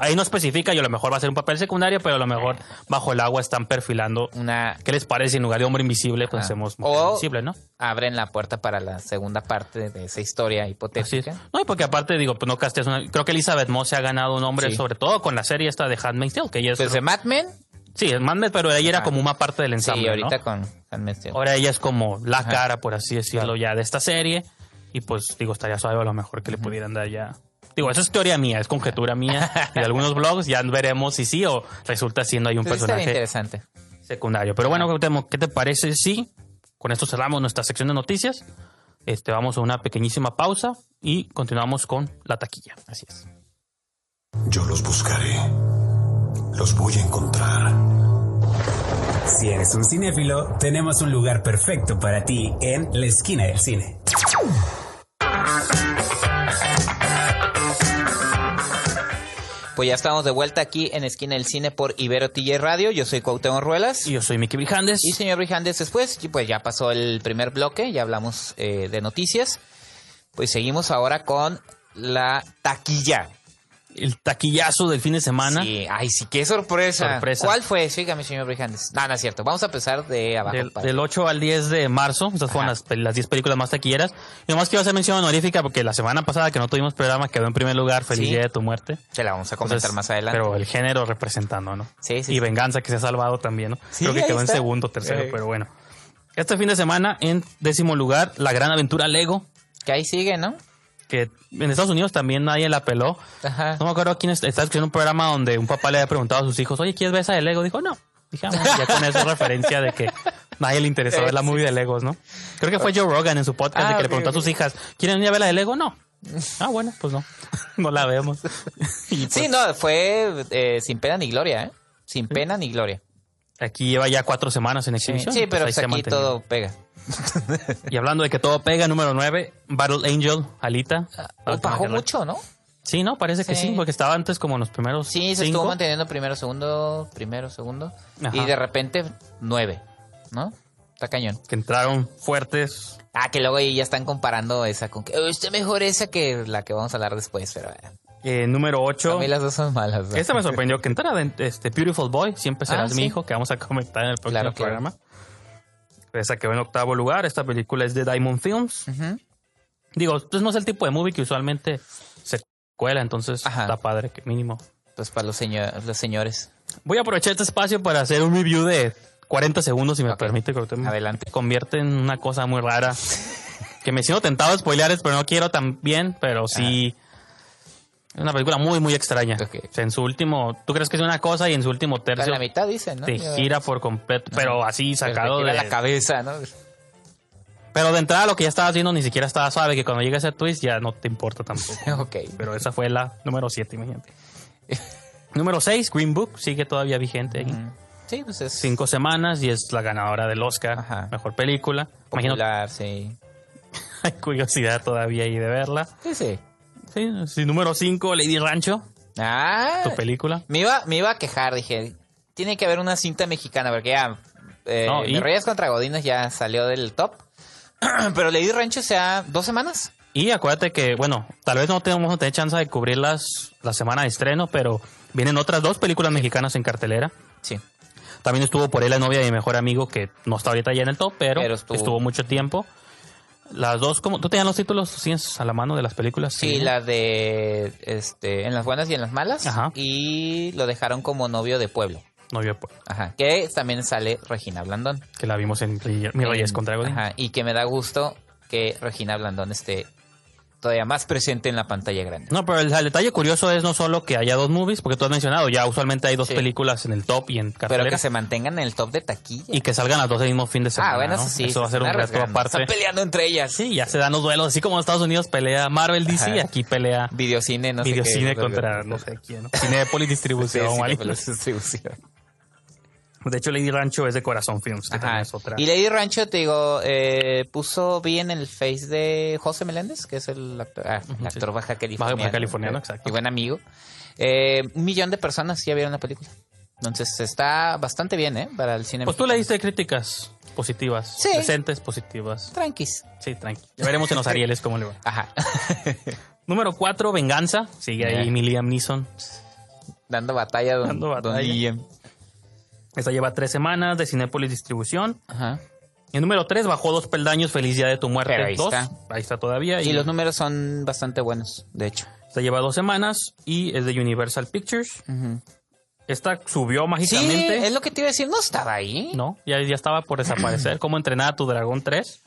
ahí 0.00 0.16
no 0.16 0.22
especifica 0.22 0.74
y 0.74 0.78
a 0.78 0.82
lo 0.82 0.88
mejor 0.88 1.12
va 1.12 1.18
a 1.18 1.20
ser 1.20 1.28
un 1.28 1.34
papel 1.34 1.58
secundario, 1.58 2.00
pero 2.00 2.16
a 2.16 2.18
lo 2.18 2.26
mejor 2.26 2.56
bajo 2.88 3.12
el 3.12 3.20
agua 3.20 3.40
están 3.40 3.66
perfilando. 3.66 4.28
Una... 4.34 4.76
¿Qué 4.84 4.90
les 4.92 5.04
parece? 5.06 5.36
En 5.36 5.44
lugar 5.44 5.60
de 5.60 5.66
hombre 5.66 5.82
invisible, 5.82 6.26
pues 6.26 6.42
Ah. 6.42 6.44
hacemos 6.46 6.78
mujer 6.78 6.96
O- 6.98 7.08
invisible, 7.10 7.42
¿no? 7.42 7.54
Abren 7.78 8.16
la 8.16 8.26
puerta 8.32 8.60
para 8.60 8.80
la 8.80 8.98
segunda 8.98 9.40
parte 9.42 9.90
de 9.90 10.04
esa 10.06 10.20
historia 10.20 10.66
hipotética. 10.66 11.36
No, 11.52 11.60
y 11.60 11.64
porque 11.64 11.84
aparte, 11.84 12.18
digo, 12.18 12.34
pues 12.34 12.48
no 12.48 12.56
casteas 12.58 12.86
una. 12.86 13.06
Creo 13.10 13.24
que 13.24 13.32
Elizabeth 13.32 13.68
Moss 13.68 13.88
se 13.90 13.96
ha 13.96 14.00
ganado 14.00 14.34
un 14.34 14.40
nombre, 14.40 14.70
Sí. 14.70 14.76
sobre 14.76 14.94
todo 14.96 15.22
con 15.22 15.34
la 15.34 15.44
serie 15.44 15.68
esta 15.68 15.86
de 15.88 15.98
Handmaid's 16.02 16.34
Tale, 16.34 16.50
que 16.50 16.58
ella 16.60 16.72
es. 16.72 16.78
Pues 16.78 16.92
de 16.92 17.00
Mad 17.00 17.20
Men. 17.24 17.46
sí, 17.94 18.06
es 18.10 18.20
Mad 18.20 18.36
Men, 18.36 18.50
pero 18.52 18.72
ella 18.72 18.88
era 18.88 18.98
Ajá. 18.98 19.04
como 19.04 19.20
una 19.20 19.34
parte 19.34 19.62
del 19.62 19.72
ensamble. 19.74 20.02
Sí, 20.04 20.08
ahorita 20.08 20.38
¿no? 20.38 20.42
con 20.44 20.66
Handmaid's 20.90 21.20
Tale. 21.20 21.34
Ahora 21.34 21.54
ella 21.54 21.70
es 21.70 21.78
como 21.78 22.18
la 22.24 22.38
Ajá. 22.38 22.50
cara, 22.50 22.80
por 22.80 22.94
así 22.94 23.14
decirlo, 23.16 23.56
ya 23.56 23.74
de 23.74 23.82
esta 23.82 24.00
serie. 24.00 24.44
Y 24.92 25.02
pues, 25.02 25.36
digo, 25.38 25.52
estaría 25.52 25.78
suave 25.78 26.00
a 26.00 26.04
lo 26.04 26.12
mejor 26.12 26.42
que 26.42 26.50
le 26.50 26.58
pudieran 26.58 26.92
dar 26.94 27.08
ya. 27.08 27.32
Digo, 27.76 27.90
eso 27.90 28.00
es 28.00 28.10
teoría 28.10 28.36
mía, 28.38 28.60
es 28.60 28.68
conjetura 28.68 29.14
mía 29.14 29.50
y 29.74 29.78
de 29.78 29.84
algunos 29.84 30.14
blogs. 30.14 30.46
Ya 30.46 30.62
veremos 30.62 31.14
si 31.14 31.24
sí 31.24 31.44
o 31.44 31.62
resulta 31.86 32.24
siendo 32.24 32.50
ahí 32.50 32.58
un 32.58 32.64
personaje 32.64 33.02
interesante. 33.02 33.62
secundario. 34.00 34.54
Pero 34.54 34.68
bueno, 34.68 34.98
¿qué 35.28 35.38
te 35.38 35.48
parece 35.48 35.94
si 35.94 36.32
con 36.78 36.92
esto 36.92 37.06
cerramos 37.06 37.40
nuestra 37.40 37.64
sección 37.64 37.88
de 37.88 37.94
noticias? 37.94 38.44
Este, 39.06 39.32
vamos 39.32 39.56
a 39.56 39.60
una 39.60 39.80
pequeñísima 39.82 40.36
pausa 40.36 40.72
y 41.00 41.28
continuamos 41.28 41.86
con 41.86 42.10
la 42.24 42.36
taquilla. 42.36 42.74
Así 42.86 43.06
es. 43.08 43.26
Yo 44.46 44.64
los 44.64 44.82
buscaré. 44.82 45.36
Los 46.54 46.76
voy 46.76 46.94
a 46.94 47.00
encontrar. 47.00 47.72
Si 49.26 49.48
eres 49.48 49.74
un 49.74 49.84
cinéfilo, 49.84 50.56
tenemos 50.58 51.00
un 51.02 51.10
lugar 51.10 51.42
perfecto 51.42 51.98
para 51.98 52.24
ti 52.24 52.52
en 52.60 52.88
la 52.92 53.06
esquina 53.06 53.44
del 53.44 53.58
cine. 53.58 54.00
Pues 59.76 59.88
ya 59.88 59.94
estamos 59.94 60.24
de 60.24 60.30
vuelta 60.30 60.60
aquí 60.60 60.90
en 60.92 61.04
Esquina 61.04 61.34
del 61.34 61.46
Cine 61.46 61.70
por 61.70 61.94
Ibero 61.96 62.30
TJ 62.30 62.58
Radio. 62.58 62.90
Yo 62.90 63.06
soy 63.06 63.20
Cuauhtémoc 63.20 63.62
Ruelas. 63.62 64.06
Y 64.06 64.12
yo 64.12 64.22
soy 64.22 64.36
Miki 64.36 64.56
Brijandes. 64.56 65.04
Y 65.04 65.12
señor 65.12 65.38
Brijandes, 65.38 65.78
después, 65.78 66.18
pues 66.30 66.48
ya 66.48 66.60
pasó 66.60 66.90
el 66.90 67.20
primer 67.22 67.50
bloque, 67.50 67.92
ya 67.92 68.02
hablamos 68.02 68.54
eh, 68.56 68.88
de 68.90 69.00
noticias. 69.00 69.60
Pues 70.34 70.50
seguimos 70.50 70.90
ahora 70.90 71.24
con 71.24 71.60
la 71.94 72.44
taquilla. 72.62 73.30
El 73.96 74.18
taquillazo 74.20 74.88
del 74.88 75.00
fin 75.00 75.12
de 75.14 75.20
semana. 75.20 75.62
Sí, 75.62 75.86
ay, 75.90 76.08
sí, 76.08 76.26
qué 76.30 76.44
sorpresa. 76.46 77.12
Sorpresa. 77.12 77.46
¿Cuál 77.46 77.62
fue? 77.62 77.88
Sígame, 77.90 78.24
señor 78.24 78.46
Brijandes. 78.46 78.90
No, 78.94 79.06
no 79.06 79.14
es 79.14 79.20
cierto. 79.20 79.44
Vamos 79.44 79.62
a 79.62 79.66
empezar 79.66 80.06
de 80.06 80.38
abajo. 80.38 80.56
Del, 80.56 80.70
para- 80.72 80.86
del 80.86 80.98
8 80.98 81.28
al 81.28 81.40
10 81.40 81.68
de 81.70 81.88
marzo, 81.88 82.30
estas 82.32 82.50
fueron 82.50 82.68
las, 82.68 82.84
las 82.88 83.14
10 83.14 83.26
películas 83.26 83.58
más 83.58 83.70
taquilleras. 83.70 84.12
Y 84.46 84.52
nomás 84.52 84.68
quiero 84.68 84.80
hacer 84.80 84.94
mención 84.94 85.18
honorífica 85.18 85.62
porque 85.62 85.82
la 85.84 85.92
semana 85.92 86.22
pasada 86.22 86.50
que 86.50 86.58
no 86.58 86.68
tuvimos 86.68 86.94
programa 86.94 87.28
quedó 87.28 87.46
en 87.46 87.52
primer 87.52 87.76
lugar 87.76 88.04
Feliz 88.04 88.26
Sí. 88.28 88.30
Día 88.34 88.42
de 88.42 88.48
tu 88.48 88.62
muerte. 88.62 88.98
Se 89.12 89.24
la 89.24 89.32
vamos 89.32 89.52
a 89.52 89.56
comentar 89.56 89.76
Entonces, 89.78 89.94
más 89.94 90.10
adelante. 90.10 90.38
Pero 90.38 90.56
el 90.56 90.66
género 90.66 91.04
representando, 91.04 91.76
¿no? 91.76 91.84
Sí, 92.00 92.22
sí, 92.22 92.32
Y 92.32 92.34
sí. 92.36 92.40
Venganza 92.40 92.80
que 92.80 92.90
se 92.90 92.96
ha 92.96 93.00
salvado 93.00 93.38
también, 93.38 93.70
¿no? 93.72 93.78
Sí, 93.90 94.04
Creo 94.04 94.14
que 94.14 94.24
quedó 94.24 94.38
en 94.38 94.44
está. 94.44 94.54
segundo, 94.54 94.88
tercero, 94.90 95.20
Eh. 95.20 95.28
pero 95.30 95.46
bueno. 95.46 95.66
Este 96.36 96.56
fin 96.56 96.68
de 96.68 96.76
semana, 96.76 97.18
en 97.20 97.44
décimo 97.58 97.96
lugar, 97.96 98.32
La 98.36 98.52
Gran 98.52 98.70
Aventura 98.70 99.08
Lego, 99.08 99.44
Que 99.84 99.92
ahí 99.92 100.04
sigue, 100.04 100.36
¿no? 100.36 100.54
Que 101.10 101.30
en 101.52 101.70
Estados 101.70 101.90
Unidos 101.90 102.12
también 102.12 102.44
nadie 102.44 102.68
la 102.70 102.84
peló. 102.84 103.18
Ajá. 103.42 103.76
No 103.78 103.84
me 103.84 103.90
acuerdo 103.90 104.16
quién 104.18 104.30
est- 104.30 104.44
estaba 104.44 104.64
escuchando 104.64 104.86
un 104.86 104.90
programa 104.92 105.26
donde 105.26 105.58
un 105.58 105.66
papá 105.66 105.90
le 105.90 105.98
había 105.98 106.06
preguntado 106.06 106.42
a 106.42 106.46
sus 106.46 106.58
hijos, 106.58 106.80
oye, 106.80 106.94
¿quieres 106.94 107.12
ver 107.12 107.20
esa 107.22 107.34
de 107.34 107.42
Lego? 107.42 107.62
Dijo, 107.62 107.82
no. 107.82 107.98
Dije, 108.30 108.46
"Ah, 108.46 108.50
bueno", 108.50 108.64
ya 108.78 108.86
con 108.86 109.04
eso 109.04 109.18
es 109.18 109.24
referencia 109.24 109.80
de 109.80 109.92
que 109.92 110.08
nadie 110.60 110.80
le 110.80 110.86
interesó 110.86 111.20
ver 111.22 111.34
la 111.34 111.42
movie 111.42 111.64
de 111.64 111.72
Legos, 111.72 112.04
¿no? 112.04 112.16
Creo 112.60 112.70
que 112.70 112.78
fue 112.78 112.94
Joe 112.94 113.04
Rogan 113.12 113.36
en 113.38 113.44
su 113.44 113.54
podcast 113.54 113.88
de 113.88 113.94
Ah, 113.94 113.96
que 113.96 114.02
le 114.04 114.08
preguntó 114.08 114.30
a 114.30 114.32
sus 114.32 114.46
hijas, 114.46 114.74
¿quieren 114.96 115.20
ir 115.20 115.26
a 115.28 115.32
ver 115.32 115.40
la 115.40 115.46
de 115.46 115.52
Lego? 115.52 115.74
No. 115.76 115.96
Ah, 116.60 116.68
bueno, 116.68 116.92
pues 117.00 117.12
no. 117.12 117.24
No 117.76 117.90
la 117.90 118.06
vemos. 118.06 118.38
Y, 119.10 119.26
pues, 119.26 119.32
Sí, 119.34 119.48
no, 119.48 119.74
fue 119.74 120.44
eh, 120.50 120.78
sin 120.80 120.98
pena 121.00 121.16
ni 121.18 121.28
gloria, 121.30 121.64
¿eh? 121.64 121.70
Sin 122.04 122.28
pena 122.28 122.56
ni 122.56 122.70
gloria. 122.70 123.00
Aquí 123.60 123.90
lleva 123.90 124.08
ya 124.08 124.22
cuatro 124.22 124.50
semanas 124.50 124.88
en 124.88 124.94
exhibición. 124.94 125.34
Sí, 125.34 125.46
pero 125.46 125.66
pues 125.66 125.76
aquí 125.78 125.86
mantenido. 125.86 126.18
todo 126.20 126.40
pega. 126.40 126.72
Y 127.90 127.96
hablando 127.96 128.22
de 128.24 128.30
que 128.30 128.38
todo 128.38 128.62
pega, 128.62 128.88
número 128.88 129.12
9, 129.14 129.52
Battle 129.68 130.08
Angel, 130.10 130.44
Alita. 130.60 131.08
Oh, 131.46 131.58
bajó 131.58 131.86
mucho, 131.88 132.24
¿no? 132.24 132.36
Sí, 132.82 133.02
¿no? 133.02 133.18
Parece 133.18 133.44
que 133.44 133.54
Sí. 133.54 133.72
porque 133.76 133.90
estaba 133.90 134.14
antes 134.14 134.38
como 134.38 134.54
en 134.54 134.60
los 134.60 134.70
primeros 134.70 135.06
Sí, 135.08 135.36
se 135.36 135.44
estuvo 135.46 135.66
manteniendo 135.66 136.06
primero, 136.06 136.34
segundo, 136.36 137.08
primero, 137.14 137.50
segundo. 137.50 137.92
Ajá. 138.24 138.34
Y 138.36 138.44
de 138.46 138.56
repente, 138.56 139.04
nueve, 139.40 139.80
¿no? 140.30 140.52
Está 140.94 141.08
cañón. 141.08 141.38
Que 141.48 141.54
entraron 141.54 142.08
fuertes. 142.18 142.98
Ah, 143.12 143.30
que 143.30 143.40
luego 143.40 143.56
ahí 143.56 143.74
ya 143.74 143.82
están 143.82 144.04
comparando 144.04 144.64
esa 144.64 144.88
con 144.88 145.02
que 145.04 145.16
"Oh, 145.18 145.26
está 145.26 145.50
mejor 145.50 145.82
esa 145.82 146.06
que 146.08 146.44
la 146.46 146.62
que 146.62 146.72
vamos 146.72 146.92
a 146.94 146.96
hablar 146.96 147.14
después, 147.16 147.50
pero 147.54 147.70
eh, 147.70 147.76
Eh, 148.22 148.46
número 148.46 148.82
8. 148.82 149.12
a 149.16 149.18
mí 149.18 149.28
las 149.28 149.40
dos 149.40 149.54
son 149.54 149.72
malas. 149.72 150.08
¿no? 150.10 150.16
Esta 150.16 150.34
me 150.34 150.42
sorprendió 150.42 150.80
que 150.80 150.88
entrara 150.88 151.14
de- 151.14 151.32
este 151.46 151.70
Beautiful 151.70 152.10
Boy, 152.10 152.34
siempre 152.36 152.66
serás 152.66 152.92
Ah, 152.92 152.94
mi 152.94 153.02
sí. 153.02 153.06
hijo, 153.06 153.24
que 153.24 153.32
vamos 153.34 153.50
a 153.50 153.56
comentar 153.58 154.04
en 154.04 154.10
el 154.10 154.16
próximo 154.16 154.40
Claro, 154.40 154.54
claro. 154.54 154.72
programa. 154.80 154.94
Esa 156.12 156.36
quedó 156.36 156.52
en 156.52 156.58
octavo 156.58 156.94
lugar. 156.94 157.24
Esta 157.24 157.44
película 157.44 157.84
es 157.84 157.94
de 157.94 158.04
Diamond 158.04 158.40
Films. 158.40 158.86
Digo, 159.94 160.18
pues 160.30 160.42
no 160.42 160.50
es 160.50 160.56
el 160.56 160.64
tipo 160.64 160.84
de 160.84 160.90
movie 160.90 161.12
que 161.12 161.22
usualmente 161.22 161.80
se 162.22 162.40
cuela, 162.76 163.00
entonces 163.00 163.46
Ajá. 163.46 163.62
está 163.62 163.76
padre 163.76 164.10
que 164.10 164.22
mínimo. 164.24 164.58
Pues 164.96 165.10
para 165.10 165.26
los, 165.28 165.36
señor- 165.40 165.82
los 165.84 165.96
señores. 165.96 166.50
Voy 166.84 166.98
a 166.98 167.00
aprovechar 167.02 167.30
este 167.32 167.42
espacio 167.44 167.82
para 167.82 168.00
hacer 168.00 168.22
un 168.22 168.34
review 168.34 168.64
de 168.64 168.92
40 169.28 169.62
segundos, 169.62 169.96
si 169.96 170.04
me 170.04 170.10
Ok. 170.10 170.18
permite. 170.18 170.52
que 170.52 170.76
me 170.76 170.88
Adelante. 170.88 171.30
convierte 171.30 171.78
en 171.78 171.86
una 171.94 172.16
cosa 172.18 172.46
muy 172.46 172.60
rara. 172.60 172.92
que 173.84 173.92
me 173.92 174.02
siento 174.02 174.20
tentado 174.20 174.52
de 174.52 174.58
spoilear, 174.58 174.96
pero 175.02 175.14
no 175.14 175.24
quiero 175.24 175.50
también, 175.50 176.16
pero 176.20 176.46
sí. 176.48 176.94
Es 178.14 178.20
una 178.20 178.32
película 178.32 178.58
muy, 178.58 178.80
muy 178.80 178.94
extraña. 178.94 179.36
Ok. 179.40 179.56
O 179.70 179.72
sea, 179.72 179.84
en 179.84 179.90
su 179.92 180.02
último, 180.02 180.56
tú 180.66 180.74
crees 180.74 180.88
que 180.88 180.96
es 180.96 181.02
una 181.02 181.18
cosa 181.20 181.48
y 181.48 181.54
en 181.54 181.62
su 181.62 181.70
último 181.70 182.02
tercio 182.02 182.32
la 182.32 182.38
mitad, 182.40 182.66
dicen, 182.66 182.98
¿no? 183.00 183.06
te 183.06 183.18
Ya- 183.18 183.34
gira 183.36 183.60
por 183.60 183.80
completo, 183.80 184.32
pero 184.34 184.64
así 184.64 184.94
pero 184.98 185.14
sacado 185.14 185.38
gira 185.38 185.52
de... 185.52 185.58
la 185.58 185.68
cabeza, 185.68 186.22
¿no? 186.22 186.32
Pero 187.72 187.92
de 187.92 188.00
entrada 188.00 188.26
lo 188.26 188.34
que 188.34 188.42
ya 188.42 188.48
estaba 188.48 188.68
haciendo 188.68 188.92
ni 188.92 189.02
siquiera 189.02 189.28
estaba 189.28 189.48
suave, 189.52 189.76
que 189.76 189.84
cuando 189.84 190.02
llega 190.02 190.18
ese 190.18 190.32
twist 190.32 190.60
ya 190.62 190.80
no 190.80 190.92
te 190.92 191.06
importa 191.06 191.44
tampoco. 191.44 191.72
ok. 192.02 192.16
Pero 192.36 192.54
esa 192.56 192.72
fue 192.72 192.88
la 192.90 193.12
número 193.24 193.48
7, 193.48 193.76
imagínate. 193.76 194.12
número 195.34 195.60
6, 195.60 195.90
Green 195.92 196.12
Book, 196.12 196.38
sigue 196.40 196.64
todavía 196.64 196.98
vigente 196.98 197.42
aquí. 197.42 197.54
Sí, 198.06 198.24
pues 198.24 198.40
es 198.40 198.52
Cinco 198.54 198.88
semanas 198.88 199.40
y 199.44 199.50
es 199.50 199.68
la 199.70 199.82
ganadora 199.82 200.26
del 200.26 200.42
Oscar, 200.42 200.80
Ajá. 200.80 201.08
mejor 201.12 201.36
película. 201.36 201.88
Imagino 202.10 202.34
popular, 202.34 202.68
sí. 202.68 203.16
hay 204.02 204.12
curiosidad 204.12 204.82
todavía 204.82 205.22
ahí 205.22 205.38
de 205.38 205.46
verla. 205.46 205.86
Sí, 206.02 206.16
sí. 206.16 206.38
Sí, 206.92 207.10
sí, 207.26 207.44
número 207.44 207.74
5, 207.74 208.14
Lady 208.14 208.38
Rancho, 208.38 208.82
Ah, 209.18 209.80
tu 209.84 209.94
película. 209.94 210.42
me 210.48 210.60
iba, 210.60 210.82
me 210.86 210.96
iba 210.96 211.10
a 211.10 211.18
quejar, 211.18 211.54
dije, 211.54 211.94
tiene 212.34 212.56
que 212.56 212.64
haber 212.64 212.78
una 212.78 212.96
cinta 212.96 213.26
mexicana, 213.26 213.70
porque 213.70 213.90
ya, 213.90 214.18
eh, 214.66 214.86
No, 214.86 215.02
Reyes 215.20 215.44
contra 215.44 215.68
Godines 215.68 216.04
ya 216.04 216.30
salió 216.30 216.66
del 216.66 216.92
top. 216.92 217.12
Pero 218.14 218.30
Lady 218.30 218.50
Rancho 218.52 218.82
sea 218.82 219.24
dos 219.26 219.44
semanas. 219.46 219.92
Y 220.12 220.30
acuérdate 220.32 220.72
que, 220.72 220.96
bueno, 220.96 221.26
tal 221.44 221.58
vez 221.58 221.68
no 221.68 221.80
tenemos 221.80 222.18
tener 222.18 222.32
chance 222.32 222.56
de 222.56 222.66
cubrirlas 222.66 223.52
la 223.62 223.72
semana 223.72 224.02
de 224.02 224.08
estreno, 224.08 224.48
pero 224.48 224.80
vienen 225.12 225.36
otras 225.36 225.62
dos 225.62 225.78
películas 225.78 226.10
mexicanas 226.10 226.56
en 226.56 226.64
cartelera. 226.64 227.12
Sí. 227.42 227.60
También 228.22 228.42
estuvo 228.42 228.68
por 228.68 228.82
ahí 228.82 228.88
la 228.88 228.98
novia 228.98 229.20
de 229.20 229.24
mi 229.26 229.30
mejor 229.32 229.54
amigo, 229.56 229.86
que 229.86 230.10
no 230.24 230.36
está 230.36 230.50
ahorita 230.50 230.72
ya 230.74 230.82
en 230.82 230.88
el 230.88 230.96
top, 230.98 231.14
pero, 231.16 231.40
Pero 231.40 231.54
estuvo... 231.54 231.76
estuvo- 231.76 232.00
mucho 232.00 232.24
tiempo. 232.24 232.66
Las 233.52 233.80
dos, 233.80 234.00
como 234.00 234.20
¿tú 234.20 234.28
tenías 234.28 234.46
los 234.46 234.56
títulos 234.56 234.94
tienes 235.02 235.40
a 235.40 235.44
la 235.44 235.52
mano 235.52 235.76
de 235.76 235.82
las 235.82 235.94
películas? 235.94 236.34
Sí, 236.34 236.60
la 236.60 236.80
de 236.80 237.72
este, 237.82 238.46
en 238.46 238.54
las 238.54 238.64
buenas 238.64 238.88
y 238.90 238.94
en 238.94 239.00
las 239.00 239.12
malas. 239.12 239.46
Ajá. 239.46 239.72
Y 239.74 240.52
lo 240.52 240.66
dejaron 240.66 241.02
como 241.02 241.28
novio 241.28 241.58
de 241.58 241.68
pueblo. 241.68 242.00
Novia, 242.32 242.54
pues, 242.54 242.72
Ajá. 242.86 243.14
Que 243.18 243.48
también 243.52 243.82
sale 243.82 244.18
Regina 244.28 244.62
Blandón. 244.62 245.00
que 245.18 245.26
la 245.26 245.36
vimos 245.36 245.62
en 245.62 245.80
Mi 246.14 246.24
Reyes 246.24 246.50
En- 246.50 246.54
contra 246.54 246.76
Godín. 246.76 246.92
Ajá. 246.92 247.12
Y 247.16 247.30
que 247.30 247.42
me 247.42 247.52
da 247.52 247.64
gusto 247.64 248.14
que 248.48 248.76
Regina 248.80 249.16
Blandón 249.16 249.50
esté 249.50 249.86
todavía 250.60 250.84
más 250.84 251.06
presente 251.06 251.48
en 251.48 251.56
la 251.56 251.66
pantalla 251.66 252.04
grande. 252.04 252.28
No, 252.30 252.44
pero 252.44 252.60
el, 252.60 252.72
el 252.72 252.84
detalle 252.84 253.10
curioso 253.12 253.50
es 253.50 253.62
no 253.62 253.74
solo 253.74 254.04
que 254.04 254.16
haya 254.16 254.36
dos 254.36 254.50
movies, 254.50 254.82
porque 254.82 254.96
tú 254.96 255.04
has 255.06 255.10
mencionado, 255.10 255.48
ya 255.48 255.66
usualmente 255.66 256.06
hay 256.08 256.16
dos 256.16 256.28
Sí. 256.28 256.34
películas 256.34 256.84
en 256.84 256.92
el 256.92 257.04
top 257.04 257.30
y 257.30 257.38
en 257.38 257.48
Pero 257.52 257.58
cartelera. 257.60 257.90
que 257.90 257.98
se 257.98 258.10
mantengan 258.10 258.54
en 258.58 258.64
el 258.64 258.74
top 258.74 258.90
de 258.92 259.00
taquilla. 259.00 259.44
Y 259.48 259.62
que 259.62 259.74
salgan 259.74 259.98
las 259.98 260.08
dos 260.08 260.20
el 260.20 260.28
mismo 260.28 260.46
fin 260.46 260.62
de 260.64 260.70
semana. 260.70 260.92
ah, 260.92 260.96
bueno, 260.96 261.16
¿no? 261.16 261.22
eso 261.22 261.30
sí. 261.34 261.44
Eso 261.44 261.60
va 261.60 261.66
a 261.66 261.68
se 261.70 261.72
ser 261.78 261.82
un 261.82 261.92
reto 261.92 262.22
aparte. 262.22 262.58
Están 262.60 262.66
peleando 262.66 263.02
entre 263.02 263.24
ellas. 263.26 263.52
Sí, 263.52 263.74
ya 263.74 263.86
se 263.86 263.98
dan 263.98 264.12
los 264.12 264.22
duelos. 264.22 264.48
Así 264.48 264.60
como 264.60 264.76
en 264.76 264.80
Estados 264.80 265.02
Unidos 265.02 265.28
pelea 265.28 265.68
Marvel 265.70 266.04
DC, 266.04 266.30
Ajá. 266.32 266.42
aquí 266.42 266.62
pelea 266.62 267.08
Videocine, 267.12 267.72
no 267.72 267.82
sé 267.82 267.90
Videocine 267.90 268.34
qué. 268.34 268.40
contra 268.40 268.82
no 268.84 268.98
sé 268.98 269.18
quién. 269.26 269.44
¿no? 269.44 269.50
Cinepolis 269.58 270.08
Distribución. 270.20 270.68
sí, 270.88 270.96
pero 270.98 271.14
distribución. 271.14 271.94
De 273.24 273.36
hecho, 273.36 273.50
Lady 273.50 273.70
Rancho 273.70 274.06
es 274.06 274.14
de 274.14 274.22
Corazón 274.22 274.62
Films, 274.62 274.90
Ajá. 274.92 275.20
es 275.20 275.34
otra. 275.34 275.56
Y 275.58 275.66
Lady 275.66 275.88
Rancho, 275.88 276.26
te 276.28 276.38
digo, 276.38 276.80
eh, 276.82 277.44
puso 277.52 278.00
bien 278.00 278.30
el 278.30 278.46
face 278.46 278.86
de 278.86 279.38
José 279.40 279.64
Meléndez, 279.66 280.06
que 280.06 280.16
es 280.16 280.28
el 280.28 280.58
actor, 280.58 280.86
ah, 280.88 281.02
el 281.20 281.26
actor 281.26 281.52
baja 281.52 281.74
californiano. 281.74 282.16
Baja 282.16 282.30
californiano, 282.30 282.78
exacto. 282.78 283.08
Y 283.08 283.12
buen 283.12 283.26
amigo. 283.26 283.60
Eh, 284.16 284.62
un 284.74 284.84
millón 284.84 285.10
de 285.10 285.18
personas 285.18 285.62
ya 285.64 285.74
vieron 285.74 285.92
la 285.92 285.98
película. 285.98 286.28
Entonces 286.78 287.20
está 287.20 287.76
bastante 287.76 288.16
bien, 288.16 288.38
¿eh? 288.38 288.48
Para 288.56 288.74
el 288.76 288.86
cine. 288.86 289.04
Pues 289.04 289.16
tú 289.18 289.26
le 289.26 289.34
diste 289.36 289.58
críticas 289.60 290.30
positivas. 290.56 291.14
Sí. 291.18 291.28
Decentes, 291.36 291.78
positivas. 291.80 292.50
Tranquis. 292.54 293.04
Sí, 293.18 293.34
tranqui. 293.34 293.66
Ya 293.76 293.84
veremos 293.84 294.10
en 294.10 294.16
los 294.16 294.26
Arieles 294.26 294.62
cómo 294.62 294.78
le 294.78 294.86
va. 294.86 294.94
Ajá. 295.04 295.28
Número 296.46 296.72
4, 296.72 297.12
Venganza. 297.12 297.68
Sigue 297.78 298.06
ahí 298.06 298.30
mi 298.30 298.40
Liam 298.40 298.66
Neeson. 298.68 299.06
Dando 300.08 300.32
batalla, 300.34 300.76
don, 300.76 300.88
Dando 300.88 301.06
don 301.06 301.14
batalla. 301.22 301.42
Liam. 301.42 301.86
Esta 302.96 303.10
lleva 303.10 303.34
tres 303.34 303.50
semanas 303.50 303.96
de 303.98 304.06
Cinepolis 304.06 304.50
Distribución. 304.50 305.20
Ajá. 305.28 305.60
Y 306.12 306.16
el 306.16 306.22
número 306.22 306.44
3 306.46 306.66
bajó 306.66 306.90
dos 306.90 307.06
peldaños, 307.06 307.52
Feliz 307.52 307.76
Día 307.76 307.86
de 307.86 307.96
tu 307.96 308.08
Muerte 308.08 308.32
Pero 308.34 308.46
ahí 308.48 308.56
2. 308.56 308.74
está. 308.74 308.90
Ahí 309.10 309.20
está 309.20 309.38
todavía. 309.38 309.80
Y 309.80 309.92
los 309.92 310.06
números 310.06 310.34
son 310.34 310.84
bastante 310.84 311.20
buenos, 311.20 311.66
de 311.72 311.86
hecho. 311.86 312.06
Esta 312.26 312.40
lleva 312.40 312.58
dos 312.58 312.74
semanas 312.74 313.34
y 313.44 313.76
es 313.76 313.84
de 313.84 313.92
Universal 314.00 314.46
Pictures. 314.48 315.04
Ujú. 315.08 315.40
Esta 316.08 316.40
subió 316.46 316.82
Sí, 316.82 316.88
mágicamente. 316.88 317.66
es 317.66 317.72
lo 317.72 317.80
que 317.80 317.92
te 317.92 318.00
iba 318.00 318.08
a 318.08 318.10
decir. 318.10 318.26
No 318.28 318.40
estaba 318.40 318.74
ahí. 318.74 319.12
No, 319.14 319.38
ya, 319.46 319.62
ya 319.62 319.74
estaba 319.76 320.02
por 320.02 320.18
desaparecer. 320.18 320.78
Como 320.80 320.96
entrenar 320.96 321.28
a 321.34 321.36
tu 321.36 321.46
dragón 321.46 321.82
3 321.82 322.22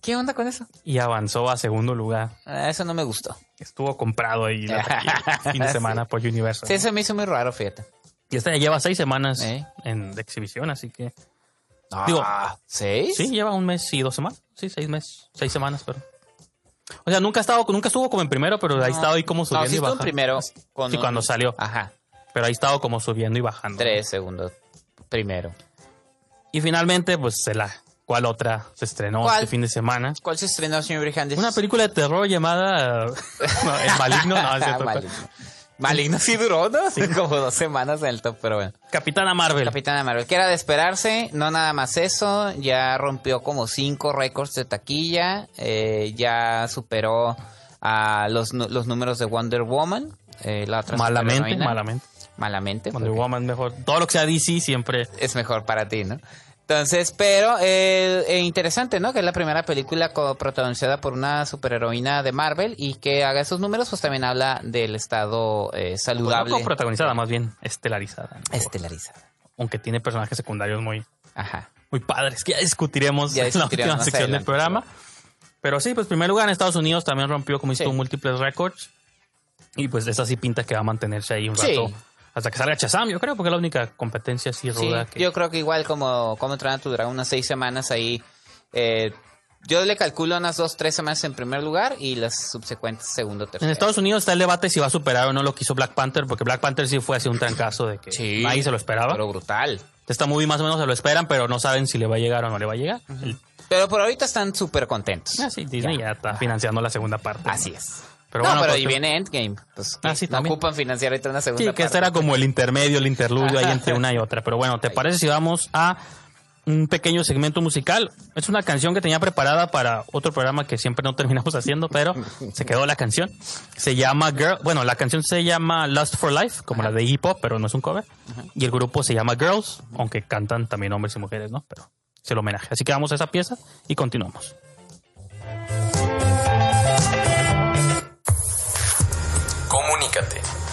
¿Qué 0.00 0.14
onda 0.16 0.34
con 0.34 0.46
eso? 0.48 0.66
y 0.84 0.98
avanzó 0.98 1.48
a 1.50 1.56
segundo 1.56 1.94
lugar. 1.96 2.30
Ah, 2.44 2.68
eso 2.70 2.84
no 2.84 2.94
me 2.94 3.02
gustó. 3.04 3.36
Estuvo 3.58 3.96
comprado 3.96 4.44
ahí 4.44 4.66
la 4.66 4.82
fin 5.52 5.62
de 5.62 5.68
semana 5.72 6.04
por 6.06 6.20
Universal. 6.20 6.68
Sí, 6.68 6.74
eso 6.74 6.92
me 6.92 7.00
hizo 7.00 7.14
muy 7.16 7.24
raro, 7.24 7.52
fíjate. 7.52 7.84
Y 8.32 8.36
esta 8.38 8.50
ya 8.50 8.56
lleva 8.56 8.80
seis 8.80 8.96
semanas 8.96 9.40
¿Eh? 9.42 9.64
en 9.84 10.14
de 10.14 10.22
exhibición, 10.22 10.70
así 10.70 10.90
que. 10.90 11.12
Ah, 11.90 12.04
Digo, 12.06 12.24
¿seis? 12.66 13.14
Sí, 13.16 13.28
lleva 13.28 13.52
un 13.52 13.66
mes 13.66 13.92
y 13.92 14.00
dos 14.02 14.14
semanas. 14.14 14.42
Sí, 14.56 14.68
seis 14.70 14.88
meses. 14.88 15.28
Seis 15.34 15.52
semanas, 15.52 15.82
pero. 15.84 16.00
O 17.04 17.10
sea, 17.10 17.20
nunca 17.20 17.40
ha 17.40 17.42
estado, 17.42 17.64
nunca 17.68 17.88
estuvo 17.88 18.08
como 18.10 18.22
en 18.22 18.28
primero, 18.28 18.58
pero 18.58 18.82
ahí 18.82 18.90
estaba 18.92 19.14
ahí 19.14 19.22
como 19.24 19.42
No, 19.42 19.46
subiendo 19.46 19.68
sí 19.68 19.74
y 19.74 19.76
estuvo 19.76 19.86
en 19.88 19.98
bajando. 19.98 20.02
primero. 20.02 20.40
Con 20.72 20.90
Sí, 20.90 20.96
un- 20.96 21.02
cuando 21.02 21.22
salió. 21.22 21.54
Ajá. 21.58 21.92
Pero 22.34 22.46
ahí 22.46 22.52
estaba 22.52 22.80
como 22.80 22.98
subiendo 23.00 23.38
y 23.38 23.42
bajando. 23.42 23.78
Tres 23.78 24.08
segundos. 24.08 24.52
Primero. 25.10 25.54
Y 26.52 26.60
finalmente, 26.62 27.18
pues, 27.18 27.42
se 27.44 27.54
la. 27.54 27.70
¿Cuál 28.04 28.24
otra 28.26 28.66
se 28.74 28.84
estrenó 28.84 29.22
¿Cuál? 29.22 29.36
este 29.44 29.46
fin 29.46 29.60
de 29.62 29.68
semana? 29.68 30.12
¿Cuál 30.22 30.36
se 30.36 30.46
estrenó, 30.46 30.82
señor 30.82 31.02
Brijandes? 31.02 31.38
Una 31.38 31.52
película 31.52 31.84
de 31.84 31.94
terror 31.94 32.26
llamada. 32.26 33.06
no, 33.64 33.78
El 33.78 33.98
Maligno, 33.98 34.42
no, 34.42 34.56
es 34.56 34.64
cierto. 34.64 34.84
Maligno. 34.84 35.10
Maligno 35.78 36.18
sí 36.18 36.36
duró, 36.36 36.68
¿no? 36.68 36.78
Como 37.16 37.36
dos 37.36 37.54
semanas 37.54 38.00
en 38.02 38.08
el 38.08 38.22
top, 38.22 38.36
pero 38.40 38.56
bueno. 38.56 38.72
Capitana 38.90 39.34
Marvel. 39.34 39.64
Capitana 39.64 40.04
Marvel, 40.04 40.26
que 40.26 40.34
era 40.34 40.46
de 40.46 40.54
esperarse, 40.54 41.30
no 41.32 41.50
nada 41.50 41.72
más 41.72 41.96
eso, 41.96 42.52
ya 42.52 42.96
rompió 42.98 43.42
como 43.42 43.66
cinco 43.66 44.12
récords 44.12 44.54
de 44.54 44.64
taquilla, 44.64 45.48
eh, 45.58 46.12
ya 46.16 46.68
superó 46.68 47.36
a 47.80 48.28
los, 48.30 48.52
los 48.52 48.86
números 48.86 49.18
de 49.18 49.24
Wonder 49.24 49.62
Woman, 49.62 50.16
eh, 50.42 50.66
la 50.68 50.80
otra 50.80 50.96
Malamente, 50.96 51.56
malamente. 51.56 52.06
Malamente. 52.36 52.90
Wonder 52.90 53.08
porque- 53.10 53.20
Woman 53.20 53.46
mejor. 53.46 53.72
Todo 53.84 54.00
lo 54.00 54.06
que 54.06 54.12
sea 54.12 54.26
DC 54.26 54.60
siempre. 54.60 55.08
es 55.18 55.34
mejor 55.34 55.64
para 55.64 55.88
ti, 55.88 56.04
¿no? 56.04 56.18
Entonces, 56.68 57.12
pero 57.12 57.56
eh, 57.60 58.24
eh, 58.28 58.38
interesante, 58.40 58.98
¿no? 59.00 59.12
Que 59.12 59.18
es 59.18 59.24
la 59.24 59.32
primera 59.32 59.64
película 59.64 60.12
protagonizada 60.38 61.00
por 61.00 61.12
una 61.12 61.44
superheroína 61.44 62.22
de 62.22 62.32
Marvel 62.32 62.74
y 62.78 62.94
que 62.94 63.24
haga 63.24 63.40
esos 63.40 63.60
números, 63.60 63.88
pues 63.90 64.00
también 64.00 64.24
habla 64.24 64.60
del 64.62 64.94
estado 64.94 65.70
eh, 65.74 65.98
saludable. 65.98 66.50
No 66.50 66.64
protagonizada, 66.64 67.14
más 67.14 67.28
bien 67.28 67.52
estelarizada. 67.62 68.38
¿no? 68.50 68.56
Estelarizada. 68.56 69.28
Aunque 69.58 69.78
tiene 69.78 70.00
personajes 70.00 70.36
secundarios 70.36 70.80
muy, 70.80 71.04
Ajá. 71.34 71.68
muy 71.90 72.00
padres, 72.00 72.42
que 72.44 72.52
ya 72.52 72.58
discutiremos 72.58 73.34
Ya 73.34 73.46
en 73.46 73.58
la 73.58 73.64
última 73.64 73.98
sección 74.02 74.30
del 74.30 74.44
programa. 74.44 74.84
Pero 75.60 75.78
sí, 75.78 75.94
pues 75.94 76.06
primer 76.06 76.28
lugar 76.28 76.46
en 76.48 76.50
Estados 76.52 76.76
Unidos 76.76 77.04
también 77.04 77.28
rompió, 77.28 77.58
como 77.60 77.74
Sí. 77.74 77.84
tú, 77.84 77.92
múltiples 77.92 78.38
récords. 78.38 78.88
Y 79.76 79.88
pues 79.88 80.06
esa 80.06 80.24
sí 80.26 80.36
pinta 80.36 80.64
que 80.64 80.74
va 80.74 80.80
a 80.80 80.84
mantenerse 80.84 81.34
ahí 81.34 81.48
un 81.48 81.56
Sí. 81.56 81.76
Hasta 82.34 82.50
que 82.50 82.58
salga 82.58 82.74
Shazam, 82.74 83.08
yo 83.10 83.20
creo, 83.20 83.36
porque 83.36 83.48
es 83.48 83.52
la 83.52 83.58
única 83.58 83.88
competencia 83.96 84.50
así 84.50 84.70
Sí, 84.72 84.76
ruda 84.88 85.04
que... 85.06 85.20
yo 85.20 85.32
creo 85.32 85.50
que 85.50 85.58
igual 85.58 85.84
como, 85.84 86.36
como 86.38 86.54
entrenar 86.54 86.80
tu 86.80 86.90
dragón 86.90 87.12
unas 87.14 87.28
seis 87.28 87.46
semanas 87.46 87.90
ahí. 87.90 88.22
eh, 88.72 89.12
yo 89.64 89.84
le 89.84 89.96
calculo 89.96 90.36
unas 90.38 90.56
dos, 90.56 90.76
tres 90.76 90.92
semanas 90.92 91.22
en 91.22 91.34
primer 91.34 91.62
lugar 91.62 91.94
y 92.00 92.16
las 92.16 92.50
subsecuentes 92.50 93.06
segundo, 93.06 93.46
tercero. 93.46 93.66
En 93.66 93.70
Estados 93.70 93.96
Unidos 93.96 94.22
está 94.22 94.32
el 94.32 94.40
debate 94.40 94.68
si 94.68 94.80
va 94.80 94.86
a 94.86 94.90
superar 94.90 95.28
o 95.28 95.32
no 95.32 95.44
lo 95.44 95.54
que 95.54 95.62
hizo 95.62 95.72
Black 95.76 95.92
Panther, 95.94 96.24
porque 96.26 96.42
Black 96.42 96.60
Panther 96.60 96.88
sí 96.88 96.98
fue 96.98 97.18
así 97.18 97.28
un 97.28 97.38
trancazo 97.38 97.86
de 97.86 97.98
que 97.98 98.10
Sí, 98.10 98.42
nadie 98.42 98.64
se 98.64 98.72
lo 98.72 98.76
esperaba. 98.76 99.12
Pero 99.12 99.28
brutal. 99.28 99.80
Esta 100.08 100.26
movie 100.26 100.48
más 100.48 100.60
o 100.60 100.64
menos 100.64 100.80
se 100.80 100.86
lo 100.86 100.92
esperan, 100.92 101.28
pero 101.28 101.46
no 101.46 101.60
saben 101.60 101.86
si 101.86 101.96
le 101.98 102.08
va 102.08 102.16
a 102.16 102.18
llegar 102.18 102.44
o 102.44 102.50
no 102.50 102.58
le 102.58 102.66
va 102.66 102.72
a 102.72 102.76
llegar. 102.76 103.00
El- 103.22 103.38
Pero 103.68 103.88
por 103.88 104.00
ahorita 104.00 104.24
están 104.24 104.52
súper 104.52 104.88
contentos. 104.88 105.38
Ah, 105.38 105.48
sí, 105.48 105.64
Disney 105.64 105.96
ya, 105.98 106.10
está 106.10 106.34
financiando 106.34 106.80
la 106.80 106.90
segunda 106.90 107.18
parte. 107.18 107.48
Así 107.48 107.70
es. 107.72 108.02
Pero 108.32 108.44
no, 108.44 108.50
bueno, 108.50 108.62
pero 108.62 108.72
pues, 108.72 108.82
y 108.82 108.86
viene 108.86 109.16
Endgame. 109.16 109.54
Pues 109.76 109.98
Ah, 110.02 110.14
sí, 110.16 110.24
no 110.26 110.32
también. 110.32 110.52
ocupan 110.54 110.74
financiar 110.74 111.12
ahorita 111.12 111.28
una 111.28 111.42
segunda 111.42 111.58
Sí, 111.70 111.74
que 111.76 111.82
este 111.82 111.84
parte. 111.84 111.98
era 111.98 112.10
como 112.12 112.34
el 112.34 112.42
intermedio, 112.42 112.96
el 112.98 113.06
interludio 113.06 113.58
ahí 113.58 113.70
entre 113.70 113.92
una 113.94 114.12
y 114.12 114.16
otra. 114.18 114.42
Pero 114.42 114.56
bueno, 114.56 114.80
¿te 114.80 114.88
parece 114.90 115.18
si 115.18 115.26
vamos 115.28 115.68
a 115.74 115.98
un 116.64 116.86
pequeño 116.88 117.24
segmento 117.24 117.60
musical? 117.60 118.10
Es 118.34 118.48
una 118.48 118.62
canción 118.62 118.94
que 118.94 119.02
tenía 119.02 119.20
preparada 119.20 119.70
para 119.70 120.04
otro 120.12 120.32
programa 120.32 120.66
que 120.66 120.78
siempre 120.78 121.02
no 121.02 121.14
terminamos 121.16 121.54
haciendo, 121.54 121.88
pero 121.90 122.14
se 122.54 122.64
quedó 122.64 122.86
la 122.86 122.96
canción. 122.96 123.30
Se 123.76 123.96
llama 123.96 124.30
Girl, 124.32 124.58
bueno, 124.64 124.82
la 124.84 124.94
canción 124.96 125.22
se 125.22 125.44
llama 125.44 125.86
Lust 125.86 126.16
for 126.16 126.32
Life, 126.32 126.62
como 126.64 126.82
la 126.82 126.90
de 126.90 127.04
hip 127.04 127.22
hop, 127.26 127.36
pero 127.42 127.58
no 127.58 127.66
es 127.66 127.74
un 127.74 127.82
cover. 127.82 128.04
Y 128.54 128.64
el 128.64 128.70
grupo 128.70 129.02
se 129.02 129.12
llama 129.12 129.34
Girls, 129.38 129.82
aunque 129.98 130.22
cantan 130.22 130.68
también 130.68 130.94
hombres 130.94 131.14
y 131.16 131.18
mujeres, 131.18 131.50
¿no? 131.50 131.66
Pero 131.68 131.90
es 132.24 132.30
el 132.30 132.38
homenaje. 132.38 132.68
Así 132.70 132.82
que 132.84 132.92
vamos 132.92 133.12
a 133.12 133.16
esa 133.16 133.26
pieza 133.26 133.56
y 133.88 133.94
continuamos. 133.94 134.54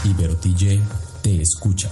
Ibero 0.06 0.36
TJ 0.36 0.82
te 1.22 1.41
escucha. 1.41 1.89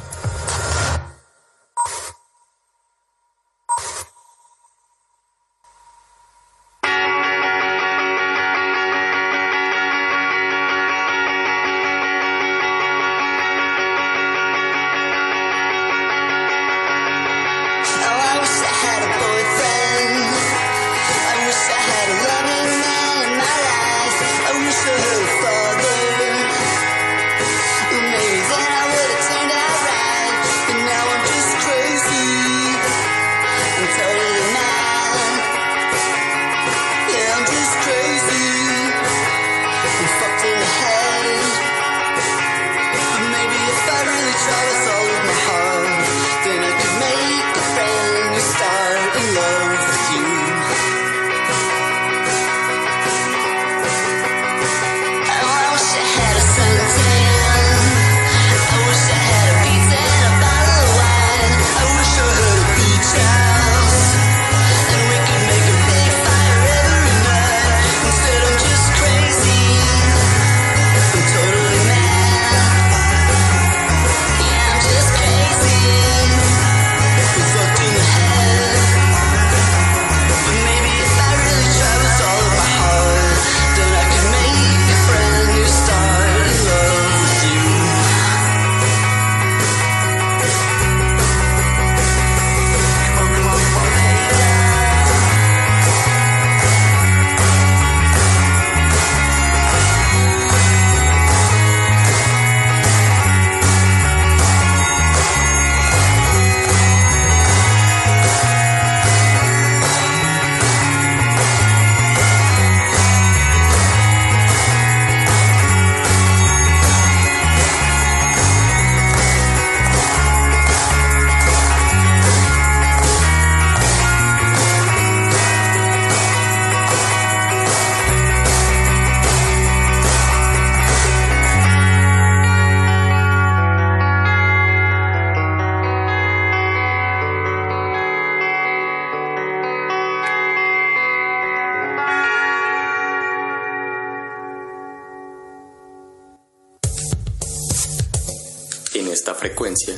En 148.98 149.06
esta 149.10 149.36
frecuencia, 149.36 149.94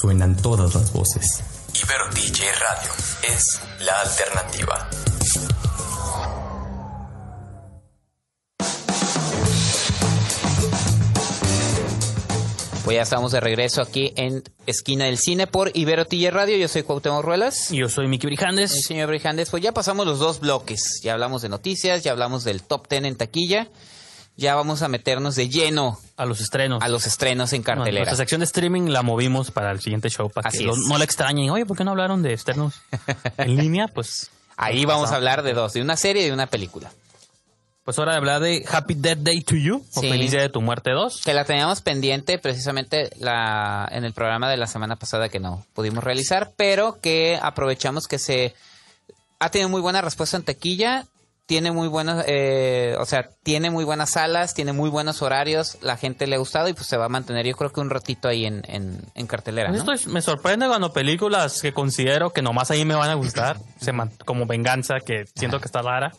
Suenan 0.00 0.36
todas 0.36 0.72
las 0.72 0.92
voces. 0.92 1.42
Ibero 1.82 2.04
DJ 2.14 2.46
Radio 2.52 2.92
es 3.24 3.60
la 3.80 4.02
alternativa. 4.02 4.88
Pues 12.84 12.94
ya 12.94 13.02
estamos 13.02 13.32
de 13.32 13.40
regreso 13.40 13.82
aquí 13.82 14.12
en 14.14 14.44
Esquina 14.66 15.06
del 15.06 15.18
Cine 15.18 15.48
por 15.48 15.72
Ibero 15.74 16.04
TJ 16.04 16.30
Radio. 16.30 16.56
Yo 16.56 16.68
soy 16.68 16.84
Cuauhtémoc 16.84 17.24
Ruelas. 17.24 17.70
Yo 17.70 17.88
soy 17.88 18.06
Miki 18.06 18.28
El 18.28 18.30
Brijandes. 18.30 18.84
señor 18.86 19.08
Brijandes, 19.08 19.50
pues 19.50 19.60
ya 19.60 19.72
pasamos 19.72 20.06
los 20.06 20.20
dos 20.20 20.38
bloques. 20.38 21.00
Ya 21.02 21.14
hablamos 21.14 21.42
de 21.42 21.48
noticias, 21.48 22.04
ya 22.04 22.12
hablamos 22.12 22.44
del 22.44 22.62
top 22.62 22.86
10 22.88 23.06
en 23.06 23.16
taquilla. 23.16 23.68
Ya 24.38 24.54
vamos 24.54 24.82
a 24.82 24.88
meternos 24.88 25.34
de 25.34 25.48
lleno 25.48 25.98
A 26.16 26.26
los 26.26 26.40
estrenos. 26.40 26.82
a 26.82 26.88
los 26.88 27.06
estrenos 27.06 27.52
en 27.54 27.62
Bueno, 27.62 27.80
cartelera. 27.80 28.04
nuestra 28.04 28.16
sección 28.18 28.40
de 28.40 28.44
streaming 28.44 28.88
la 28.90 29.02
movimos 29.02 29.50
para 29.50 29.70
el 29.70 29.80
siguiente 29.80 30.10
show 30.10 30.28
para 30.30 30.48
Así 30.50 30.58
que 30.58 30.64
lo- 30.64 30.76
no 30.76 30.98
la 30.98 31.04
extrañen. 31.04 31.48
Oye, 31.50 31.64
¿por 31.64 31.76
qué 31.76 31.84
no 31.84 31.92
hablaron 31.92 32.22
de 32.22 32.32
externos 32.34 32.74
en 33.38 33.56
línea? 33.56 33.88
Pues, 33.88 34.30
Ahí 34.58 34.84
vamos 34.84 35.10
a 35.12 35.16
hablar 35.16 35.42
de 35.42 35.52
dos, 35.54 35.72
de 35.74 35.80
una 35.82 35.96
serie 35.96 36.22
y 36.22 36.26
de 36.26 36.32
una 36.32 36.46
película. 36.46 36.90
pues 37.84 37.98
hora 38.00 38.12
de 38.12 38.18
hablar 38.18 38.40
de 38.40 38.64
Happy 38.68 38.94
Death 38.94 39.18
Day 39.20 39.42
to 39.42 39.54
You 39.54 39.84
o 39.94 40.00
Sí. 40.00 40.10
Feliz 40.10 40.32
Día 40.32 40.40
de 40.40 40.48
tu 40.48 40.60
Muerte 40.60 40.90
2. 40.90 41.22
Que 41.24 41.32
la 41.34 41.44
teníamos 41.44 41.82
pendiente 41.82 42.36
precisamente 42.38 43.10
la, 43.20 43.88
en 43.92 44.04
el 44.04 44.12
programa 44.12 44.50
de 44.50 44.56
la 44.56 44.66
semana 44.66 44.96
pasada 44.96 45.28
que 45.28 45.38
no 45.40 45.64
pudimos 45.72 46.02
realizar, 46.02 46.52
pero 46.56 46.98
que 47.00 47.38
aprovechamos 47.40 48.08
que 48.08 48.18
se 48.18 48.54
ha 49.38 49.50
tenido 49.50 49.68
muy 49.68 49.80
buena 49.80 50.00
respuesta 50.02 50.36
en 50.36 50.42
taquilla. 50.42 51.06
Tiene 51.46 51.70
muy 51.70 51.86
buenos, 51.88 52.24
eh, 52.26 52.96
o 52.98 53.06
sea, 53.06 53.28
tiene 53.44 53.70
muy 53.70 53.84
buenas 53.84 54.10
salas, 54.10 54.52
tiene 54.52 54.72
muy 54.72 54.90
buenos 54.90 55.22
horarios, 55.22 55.78
la 55.80 55.96
gente 55.96 56.26
le 56.26 56.34
ha 56.34 56.38
gustado 56.38 56.68
y 56.68 56.72
pues 56.72 56.86
se 56.86 56.96
va 56.96 57.04
a 57.04 57.08
mantener 57.08 57.46
yo 57.46 57.54
creo 57.56 57.70
que 57.72 57.80
un 57.80 57.88
ratito 57.90 58.26
ahí 58.28 58.44
en, 58.46 58.62
en, 58.66 59.00
en 59.14 59.26
cartelera, 59.28 59.70
¿no? 59.70 59.76
Esto 59.78 59.92
es- 59.92 60.08
me 60.08 60.22
sorprende 60.22 60.66
cuando 60.66 60.92
películas 60.92 61.62
que 61.62 61.72
considero 61.72 62.30
que 62.30 62.42
nomás 62.42 62.70
ahí 62.72 62.84
me 62.84 62.94
van 62.96 63.10
a 63.10 63.14
gustar, 63.14 63.58
se 63.80 63.92
man- 63.92 64.10
como 64.24 64.46
Venganza, 64.46 64.96
que 65.06 65.26
siento 65.36 65.60
que 65.60 65.66
está 65.66 65.82
rara, 65.82 66.12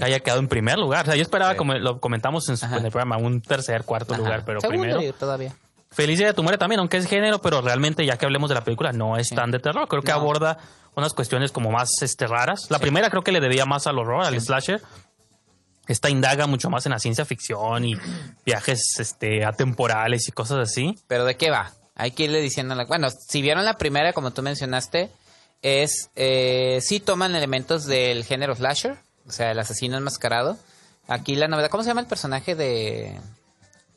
haya 0.00 0.20
quedado 0.20 0.38
en 0.40 0.46
primer 0.46 0.78
lugar. 0.78 1.02
O 1.02 1.06
sea, 1.06 1.16
yo 1.16 1.22
esperaba, 1.22 1.52
Sí. 1.52 1.58
como 1.58 1.74
lo 1.74 1.98
comentamos 1.98 2.48
en, 2.48 2.56
su- 2.56 2.66
en 2.66 2.74
el 2.84 2.92
programa, 2.92 3.16
un 3.16 3.40
tercer, 3.42 3.82
cuarto 3.84 4.14
Ajá. 4.14 4.22
lugar, 4.22 4.44
pero 4.46 4.60
Segundo 4.60 4.82
primero. 4.82 5.12
todavía. 5.14 5.52
Felicia 5.92 6.26
de 6.26 6.34
tu 6.34 6.42
muerte 6.42 6.58
también, 6.58 6.80
aunque 6.80 6.96
es 6.96 7.06
género, 7.06 7.40
pero 7.40 7.60
realmente 7.60 8.04
ya 8.06 8.16
que 8.16 8.24
hablemos 8.24 8.48
de 8.48 8.54
la 8.54 8.64
película, 8.64 8.92
no 8.92 9.16
es 9.16 9.28
tan 9.30 9.50
de 9.50 9.58
terror. 9.58 9.86
Creo 9.88 10.02
que 10.02 10.10
No. 10.12 10.18
aborda 10.18 10.58
unas 10.94 11.12
cuestiones 11.14 11.52
como 11.52 11.70
más 11.70 11.90
este, 12.02 12.26
raras. 12.26 12.70
La 12.70 12.78
primera 12.78 13.10
creo 13.10 13.22
que 13.22 13.32
le 13.32 13.40
debía 13.40 13.64
más 13.66 13.86
al 13.86 13.98
horror, 13.98 14.24
al 14.24 14.40
slasher. 14.40 14.80
Esta 15.88 16.08
indaga 16.10 16.46
mucho 16.46 16.70
más 16.70 16.86
en 16.86 16.92
la 16.92 16.98
ciencia 16.98 17.24
ficción 17.24 17.84
y 17.84 17.94
viajes 18.46 18.98
este, 18.98 19.44
atemporales 19.44 20.28
y 20.28 20.32
cosas 20.32 20.58
así. 20.60 20.98
Pero 21.08 21.24
¿de 21.24 21.36
qué 21.36 21.50
va? 21.50 21.72
Hay 21.94 22.12
que 22.12 22.24
irle 22.24 22.40
diciendo. 22.40 22.74
La... 22.74 22.84
Bueno, 22.86 23.08
si 23.10 23.42
vieron 23.42 23.64
la 23.64 23.76
primera, 23.76 24.12
como 24.12 24.30
tú 24.32 24.42
mencionaste, 24.42 25.10
es. 25.60 26.08
Eh, 26.16 26.78
sí 26.80 27.00
toman 27.00 27.34
elementos 27.34 27.84
del 27.86 28.24
género 28.24 28.54
slasher, 28.54 28.96
o 29.26 29.32
sea, 29.32 29.50
el 29.50 29.58
asesino 29.58 29.98
enmascarado. 29.98 30.56
Aquí 31.08 31.34
la 31.34 31.48
novedad. 31.48 31.68
¿Cómo 31.68 31.82
se 31.82 31.90
llama 31.90 32.00
el 32.00 32.06
personaje 32.06 32.54
de 32.54 33.20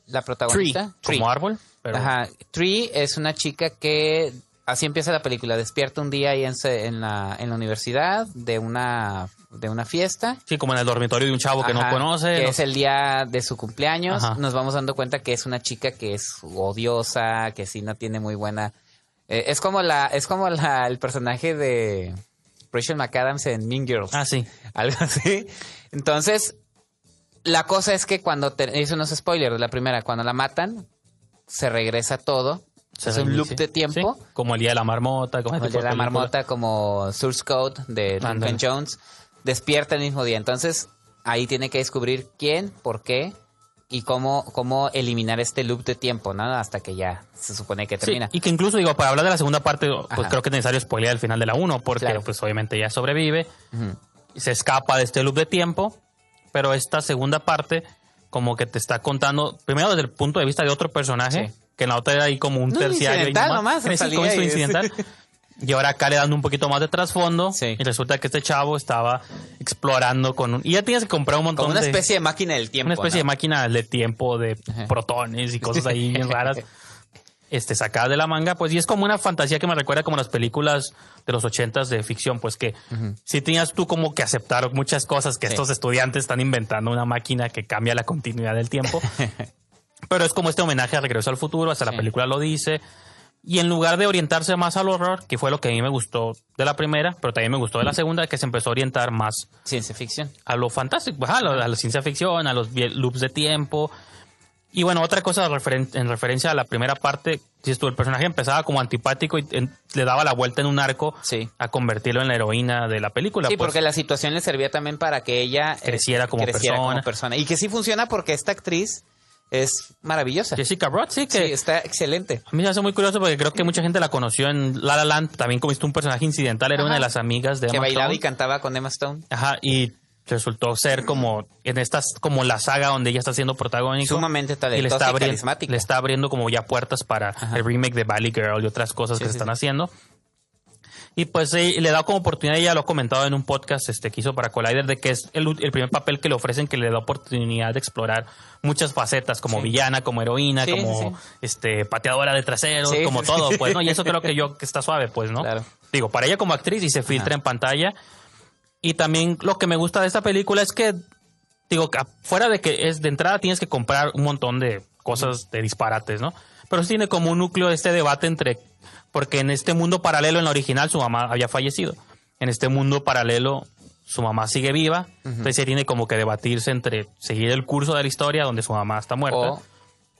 la 0.07 0.21
Tree, 0.21 0.25
protagonista? 0.25 0.93
como 1.03 1.29
árbol. 1.29 1.57
Pero 1.81 1.97
Ajá. 1.97 2.27
Tree 2.51 2.89
es 2.93 3.17
una 3.17 3.33
chica 3.33 3.69
que. 3.69 4.33
Así 4.65 4.87
empieza 4.87 5.11
la 5.11 5.21
película. 5.21 5.57
Despierta 5.57 6.01
un 6.01 6.09
día 6.09 6.31
ahí 6.31 6.43
en, 6.43 6.55
en, 6.63 6.99
la, 6.99 7.35
en 7.39 7.49
la 7.49 7.55
universidad 7.55 8.25
de 8.33 8.57
una, 8.57 9.29
de 9.51 9.69
una 9.69 9.85
fiesta. 9.85 10.37
Sí, 10.45 10.57
como 10.57 10.73
en 10.73 10.79
el 10.79 10.85
dormitorio 10.87 11.27
de 11.27 11.33
un 11.33 11.37
chavo 11.39 11.63
que 11.63 11.73
no 11.75 11.87
conoce. 11.91 12.37
que 12.37 12.45
es 12.49 12.59
el 12.59 12.73
día 12.73 13.25
de 13.29 13.43
su 13.43 13.57
cumpleaños. 13.57 14.23
Ajá. 14.23 14.35
Nos 14.39 14.53
vamos 14.55 14.73
dando 14.73 14.95
cuenta 14.95 15.19
que 15.19 15.33
es 15.33 15.45
una 15.45 15.61
chica 15.61 15.91
que 15.91 16.15
es 16.15 16.37
odiosa, 16.41 17.51
que 17.51 17.65
sí 17.67 17.81
no 17.83 17.93
tiene 17.93 18.19
muy 18.19 18.33
buena. 18.33 18.73
eh, 19.27 19.43
es 19.47 19.61
como 19.61 19.83
la, 19.83 20.07
es 20.07 20.25
como 20.25 20.49
la, 20.49 20.87
el 20.87 20.97
personaje 20.97 21.53
de 21.55 22.15
Rachel 22.71 22.95
McAdams 22.95 23.45
en 23.45 23.67
Mean 23.67 23.85
Girls. 23.85 24.15
Ah, 24.15 24.25
sí. 24.25 24.45
Algo 24.73 24.97
así. 24.99 25.45
Entonces, 25.91 26.55
la 27.45 27.63
cosa 27.63 27.93
es 27.93 28.05
que 28.05 28.21
cuando 28.21 28.51
te, 28.53 28.81
eso 28.81 28.95
no 28.97 29.03
es 29.05 29.15
spoiler 29.15 29.53
de 29.53 29.59
la 29.59 29.69
primera, 29.69 30.01
cuando 30.01 30.23
la 30.25 30.33
matan, 30.33 30.87
se 31.47 31.69
regresa 31.69 32.17
todo. 32.17 32.63
Se 32.97 33.09
es 33.11 33.17
un 33.17 33.35
loop 33.35 33.49
de 33.49 33.67
tiempo. 33.67 34.15
Sí, 34.17 34.23
como 34.33 34.55
el 34.55 34.59
día 34.61 34.69
de 34.69 34.75
la 34.75 34.83
marmota, 34.85 35.43
como, 35.43 35.55
Como 35.55 35.55
el 35.57 35.61
de 35.63 35.67
tipo 35.77 35.83
la 35.83 35.89
película. 35.91 36.09
marmota, 36.11 36.43
como 36.45 37.11
Source 37.13 37.43
Code 37.43 37.83
de. 37.87 38.19
Duncan 38.19 38.57
Jones, 38.59 38.99
despierta 39.43 39.95
el 39.95 40.01
mismo 40.01 40.23
día. 40.23 40.37
Entonces, 40.37 40.87
ahí 41.25 41.45
tiene 41.45 41.69
que 41.69 41.77
descubrir 41.79 42.27
quién, 42.39 42.69
por 42.69 43.03
qué 43.03 43.33
y 43.89 44.01
cómo, 44.03 44.45
cómo 44.53 44.89
eliminar 44.93 45.39
este 45.41 45.63
loop 45.65 45.83
de 45.83 45.95
tiempo, 45.95 46.33
¿no? 46.33 46.43
Hasta 46.55 46.79
que 46.79 46.95
ya 46.95 47.25
se 47.33 47.53
supone 47.53 47.85
que 47.85 47.97
Sí, 47.97 48.05
termina. 48.05 48.29
y 48.31 48.39
que 48.39 48.49
incluso, 48.49 48.77
digo, 48.77 48.95
para 48.95 49.09
hablar 49.09 49.25
de 49.25 49.31
la 49.31 49.37
segunda 49.37 49.59
parte, 49.59 49.87
pues 49.89 50.05
Ajá. 50.21 50.29
creo 50.29 50.41
que 50.41 50.49
es 50.49 50.53
necesario 50.53 50.79
spoilear 50.79 51.13
el 51.13 51.19
final 51.19 51.39
de 51.39 51.45
la 51.45 51.53
1, 51.53 51.81
porque 51.81 52.05
Claro. 52.05 52.21
pues 52.21 52.41
obviamente 52.41 52.79
ya 52.79 52.89
sobrevive, 52.89 53.45
se 54.35 54.51
escapa 54.51 54.97
de 54.97 55.03
este 55.03 55.21
loop 55.21 55.35
de 55.35 55.45
tiempo, 55.45 55.95
pero 56.55 56.73
esta 56.73 57.01
segunda 57.01 57.39
parte 57.39 57.83
como 58.29 58.55
que 58.55 58.65
te 58.65 58.77
está 58.79 58.99
contando, 58.99 59.57
primero 59.65 59.89
desde 59.89 60.03
el 60.03 60.09
punto 60.09 60.39
de 60.39 60.45
vista 60.45 60.63
de 60.63 60.69
otro 60.69 60.89
personaje, 60.89 61.49
Sí. 61.49 61.53
que 61.75 61.83
en 61.83 61.89
la 61.89 61.97
otra 61.97 62.13
era 62.13 62.23
ahí 62.23 62.37
como 62.37 62.61
un 62.61 62.69
No, 62.69 62.79
terciario. 62.79 63.27
incidental 63.27 63.55
nomás, 63.55 63.83
Sí, 63.83 63.97
salía 63.97 64.15
como 64.15 64.25
eso 64.25 64.41
y- 64.41 64.45
incidental. 64.45 64.89
Y 65.61 65.73
ahora 65.73 65.89
acá 65.89 66.09
le 66.09 66.15
dando 66.15 66.33
un 66.33 66.41
poquito 66.41 66.69
más 66.69 66.79
de 66.79 66.87
trasfondo. 66.87 67.51
Sí. 67.51 67.75
Y 67.77 67.83
resulta 67.83 68.17
que 68.19 68.27
este 68.27 68.41
chavo 68.41 68.77
estaba 68.77 69.21
explorando 69.59 70.33
con 70.33 70.53
un... 70.53 70.61
Y 70.63 70.71
ya 70.71 70.83
tienes 70.83 71.03
que 71.03 71.09
comprar 71.09 71.39
un 71.39 71.45
montón 71.45 71.65
Como 71.65 71.71
una 71.73 71.81
de... 71.81 71.87
especie 71.87 72.15
de 72.15 72.19
máquina 72.21 72.53
del 72.53 72.69
tiempo. 72.71 72.87
Una 72.87 72.93
especie 72.93 73.17
¿no? 73.19 73.23
de 73.23 73.23
máquina 73.25 73.67
de 73.67 73.83
tiempo, 73.83 74.37
de 74.37 74.55
protones 74.87 75.53
y 75.53 75.59
cosas 75.59 75.85
ahí 75.87 76.11
bien 76.13 76.29
raras. 76.29 76.57
Este, 77.51 77.75
sacadas 77.75 78.09
de 78.09 78.17
la 78.17 78.25
manga, 78.27 78.55
pues, 78.55 78.73
y 78.73 78.77
es 78.79 78.87
como 78.87 79.05
una 79.05 79.17
fantasía 79.19 79.59
que 79.59 79.67
me 79.67 79.75
recuerda 79.75 80.01
como 80.03 80.17
las 80.17 80.29
películas 80.29 80.89
de 81.27 81.31
los 81.33 81.45
ochentas 81.45 81.89
de 81.89 82.01
ficción, 82.01 82.39
pues 82.39 82.57
que 82.57 82.73
si 83.23 83.39
tenías 83.41 83.71
tú 83.73 83.85
como 83.85 84.13
que 84.15 84.23
aceptar 84.23 84.73
muchas 84.73 85.05
cosas 85.05 85.37
que 85.37 85.47
Sí. 85.47 85.53
estos 85.53 85.69
estudiantes 85.69 86.21
están 86.23 86.41
inventando 86.41 86.89
una 86.91 87.05
máquina 87.05 87.49
que 87.49 87.63
cambia 87.63 87.93
la 87.93 88.03
continuidad 88.03 88.55
del 88.55 88.69
tiempo. 88.69 88.99
Pero 90.09 90.25
es 90.25 90.33
como 90.33 90.49
este 90.49 90.61
homenaje 90.61 90.97
a 90.97 91.01
Regreso 91.01 91.29
al 91.29 91.37
Futuro, 91.37 91.71
hasta 91.71 91.85
la 91.85 91.91
película 91.93 92.25
lo 92.25 92.39
dice. 92.39 92.81
Y 93.43 93.59
en 93.59 93.69
lugar 93.69 93.97
de 93.97 94.07
orientarse 94.07 94.55
más 94.55 94.75
al 94.75 94.89
horror, 94.89 95.23
que 95.27 95.37
fue 95.37 95.51
lo 95.51 95.59
que 95.61 95.69
a 95.69 95.71
mí 95.71 95.81
me 95.81 95.89
gustó 95.89 96.31
de 96.57 96.65
la 96.65 96.75
primera, 96.75 97.15
pero 97.21 97.31
también 97.31 97.51
me 97.51 97.57
gustó 97.59 97.77
de 97.77 97.85
la 97.85 97.93
segunda, 97.93 98.25
que 98.27 98.37
se 98.39 98.45
empezó 98.47 98.69
a 98.69 98.71
orientar 98.71 99.11
más 99.11 99.49
Ciencia 99.63 99.93
ficción. 99.95 100.31
a 100.45 100.55
lo 100.55 100.69
fantástico, 100.71 101.23
a, 101.27 101.41
lo- 101.41 101.51
a 101.51 101.67
la 101.67 101.75
ciencia 101.75 102.01
ficción, 102.01 102.47
a 102.47 102.53
los 102.53 102.69
loops 102.73 103.19
de 103.19 103.29
tiempo. 103.29 103.91
Y 104.75 104.83
bueno, 104.83 105.01
otra 105.01 105.21
cosa 105.21 105.47
referen- 105.49 105.89
en 105.93 106.07
referencia 106.09 106.51
a 106.51 106.53
la 106.53 106.65
primera 106.65 106.95
parte, 106.95 107.39
si 107.63 107.75
tú, 107.75 107.87
el 107.87 107.95
personaje 107.95 108.25
empezaba 108.25 108.63
como 108.63 108.79
antipático 108.81 109.37
y 109.39 109.47
en- 109.51 109.73
le 109.93 110.05
daba 110.05 110.23
la 110.23 110.33
vuelta 110.33 110.61
en 110.61 110.67
un 110.67 110.79
arco 110.79 111.15
Sí. 111.21 111.49
a 111.57 111.69
convertirlo 111.69 112.21
en 112.21 112.27
la 112.27 112.35
heroína 112.35 112.87
de 112.87 112.99
la 112.99 113.09
película. 113.11 113.47
Sí, 113.47 113.55
pues. 113.57 113.67
porque 113.67 113.81
la 113.81 113.93
situación 113.93 114.33
le 114.33 114.41
servía 114.41 114.69
también 114.69 114.97
para 114.97 115.21
que 115.23 115.41
ella 115.41 115.73
eh, 115.73 115.85
Creciera 115.85 116.27
como 116.27 116.45
persona. 116.45 117.01
persona. 117.01 117.37
Y 117.37 117.45
que 117.45 117.57
sí 117.57 117.69
funciona 117.69 118.07
porque 118.07 118.33
esta 118.33 118.51
actriz 118.51 119.03
es 119.51 119.93
maravillosa. 120.01 120.55
Jessica 120.55 120.89
Broad, 120.89 121.09
sí, 121.09 121.27
que 121.27 121.47
Sí, 121.47 121.53
está 121.53 121.77
excelente. 121.79 122.41
a 122.45 122.55
mí 122.55 122.63
me 122.63 122.67
hace 122.69 122.81
muy 122.81 122.93
curioso 122.93 123.19
porque 123.19 123.37
creo 123.37 123.53
que 123.53 123.63
mucha 123.63 123.81
gente 123.81 123.99
la 123.99 124.09
conoció 124.09 124.49
en 124.49 124.83
La 124.85 124.97
La 124.97 125.05
Land, 125.05 125.35
también 125.37 125.59
como 125.59 125.71
un 125.83 125.93
personaje 125.93 126.25
incidental, 126.25 126.71
era 126.71 126.81
Ajá. 126.81 126.87
una 126.87 126.95
de 126.95 126.99
las 127.01 127.15
amigas 127.15 127.61
de 127.61 127.67
Que 127.67 127.77
Emma 127.77 127.85
bailaba 127.85 128.05
Stone. 128.07 128.15
y 128.15 128.19
cantaba 128.19 128.59
con 128.59 128.75
Emma 128.75 128.89
Stone. 128.89 129.21
Ajá, 129.29 129.57
y 129.61 129.93
resultó 130.27 130.75
ser 130.75 131.05
como 131.05 131.47
en 131.63 131.77
estas 131.77 132.05
como 132.19 132.43
la 132.43 132.59
saga 132.59 132.87
donde 132.87 133.11
ella 133.11 133.19
está 133.19 133.33
siendo 133.33 133.55
protagónico 133.55 134.15
Sumamente 134.15 134.53
y 134.53 134.55
le 134.55 134.59
talentosa 134.59 134.95
está, 135.05 135.11
y 135.11 135.19
carismática. 135.19 135.71
le 135.71 135.77
está 135.77 135.97
abriendo 135.97 136.29
como 136.29 136.49
ya 136.49 136.65
puertas 136.65 137.03
para 137.03 137.35
el 137.55 137.63
remake 137.63 137.93
de 137.93 138.03
Valley 138.05 138.31
Girl 138.33 138.63
y 138.63 138.67
otras 138.67 138.93
cosas 138.93 139.17
Sí, 139.17 139.23
que 139.23 139.27
se 139.29 139.33
sí, 139.33 139.37
están 139.37 139.55
sí. 139.55 139.59
haciendo. 139.59 139.89
Y 141.17 141.25
pues 141.25 141.53
eh, 141.53 141.75
le 141.79 141.91
da 141.91 142.03
como 142.03 142.17
oportunidad 142.17 142.59
ella 142.59 142.73
lo 142.73 142.81
ha 142.81 142.85
comentado 142.85 143.25
en 143.25 143.33
un 143.33 143.43
podcast 143.43 143.87
este 143.87 144.11
que 144.11 144.19
hizo 144.19 144.33
para 144.35 144.49
Collider 144.49 144.85
de 144.85 144.97
que 144.97 145.11
es 145.11 145.29
el, 145.31 145.47
el 145.61 145.71
primer 145.71 145.89
papel 145.89 146.19
que 146.19 146.27
le 146.27 146.35
ofrecen 146.35 146.67
que 146.67 146.75
le 146.75 146.89
da 146.89 146.97
oportunidad 146.97 147.71
de 147.71 147.79
explorar 147.79 148.25
muchas 148.61 148.91
facetas 148.93 149.39
como 149.39 149.61
villana 149.61 150.01
como 150.01 150.21
heroína 150.21 150.65
como 150.65 151.17
este 151.41 151.85
pateadora 151.85 152.33
de 152.33 152.43
traseros 152.43 152.93
como 153.05 153.23
todo 153.23 153.51
pues 153.57 153.73
no 153.73 153.81
y 153.81 153.87
eso 153.87 154.03
creo 154.03 154.19
que 154.21 154.35
yo 154.35 154.57
que 154.57 154.65
está 154.65 154.81
suave 154.81 155.07
pues 155.07 155.31
no 155.31 155.41
Claro. 155.43 155.63
digo 155.93 156.09
para 156.09 156.25
ella 156.25 156.35
como 156.35 156.53
actriz 156.53 156.83
y 156.83 156.89
se 156.89 157.01
filtra 157.01 157.33
en 157.33 157.39
pantalla 157.41 157.93
y 158.89 158.93
también 158.95 159.37
lo 159.41 159.57
que 159.57 159.67
me 159.67 159.75
gusta 159.75 160.01
de 160.01 160.07
esta 160.07 160.21
película 160.21 160.61
es 160.61 160.71
que, 160.71 160.93
digo, 161.69 161.89
que 161.89 161.99
fuera 162.23 162.49
de 162.49 162.59
que 162.61 162.87
es 162.87 163.01
de 163.01 163.09
entrada 163.09 163.39
tienes 163.39 163.59
que 163.59 163.67
comprar 163.67 164.11
un 164.13 164.23
montón 164.23 164.59
de 164.59 164.81
cosas 165.03 165.49
de 165.51 165.61
disparates, 165.61 166.21
¿no? 166.21 166.33
Pero 166.69 166.83
sí 166.83 166.89
tiene 166.89 167.07
como 167.07 167.31
un 167.31 167.37
núcleo 167.39 167.69
este 167.69 167.91
debate 167.91 168.27
entre, 168.27 168.59
porque 169.11 169.39
en 169.39 169.49
este 169.51 169.73
mundo 169.73 170.01
paralelo, 170.01 170.39
en 170.39 170.45
la 170.45 170.51
original, 170.51 170.89
su 170.89 170.99
mamá 170.99 171.23
había 171.29 171.47
fallecido. 171.47 171.95
En 172.39 172.49
este 172.49 172.69
mundo 172.69 173.03
paralelo, 173.03 173.65
su 174.05 174.21
mamá 174.21 174.47
sigue 174.47 174.71
viva. 174.71 175.07
Entonces 175.23 175.55
se 175.55 175.65
tiene 175.65 175.85
como 175.85 176.07
que 176.07 176.15
debatirse 176.17 176.71
entre 176.71 177.07
seguir 177.19 177.49
el 177.51 177.65
curso 177.65 177.93
de 177.95 178.01
la 178.03 178.07
historia 178.07 178.43
donde 178.43 178.61
su 178.61 178.73
mamá 178.73 178.99
está 178.99 179.15
muerta 179.15 179.37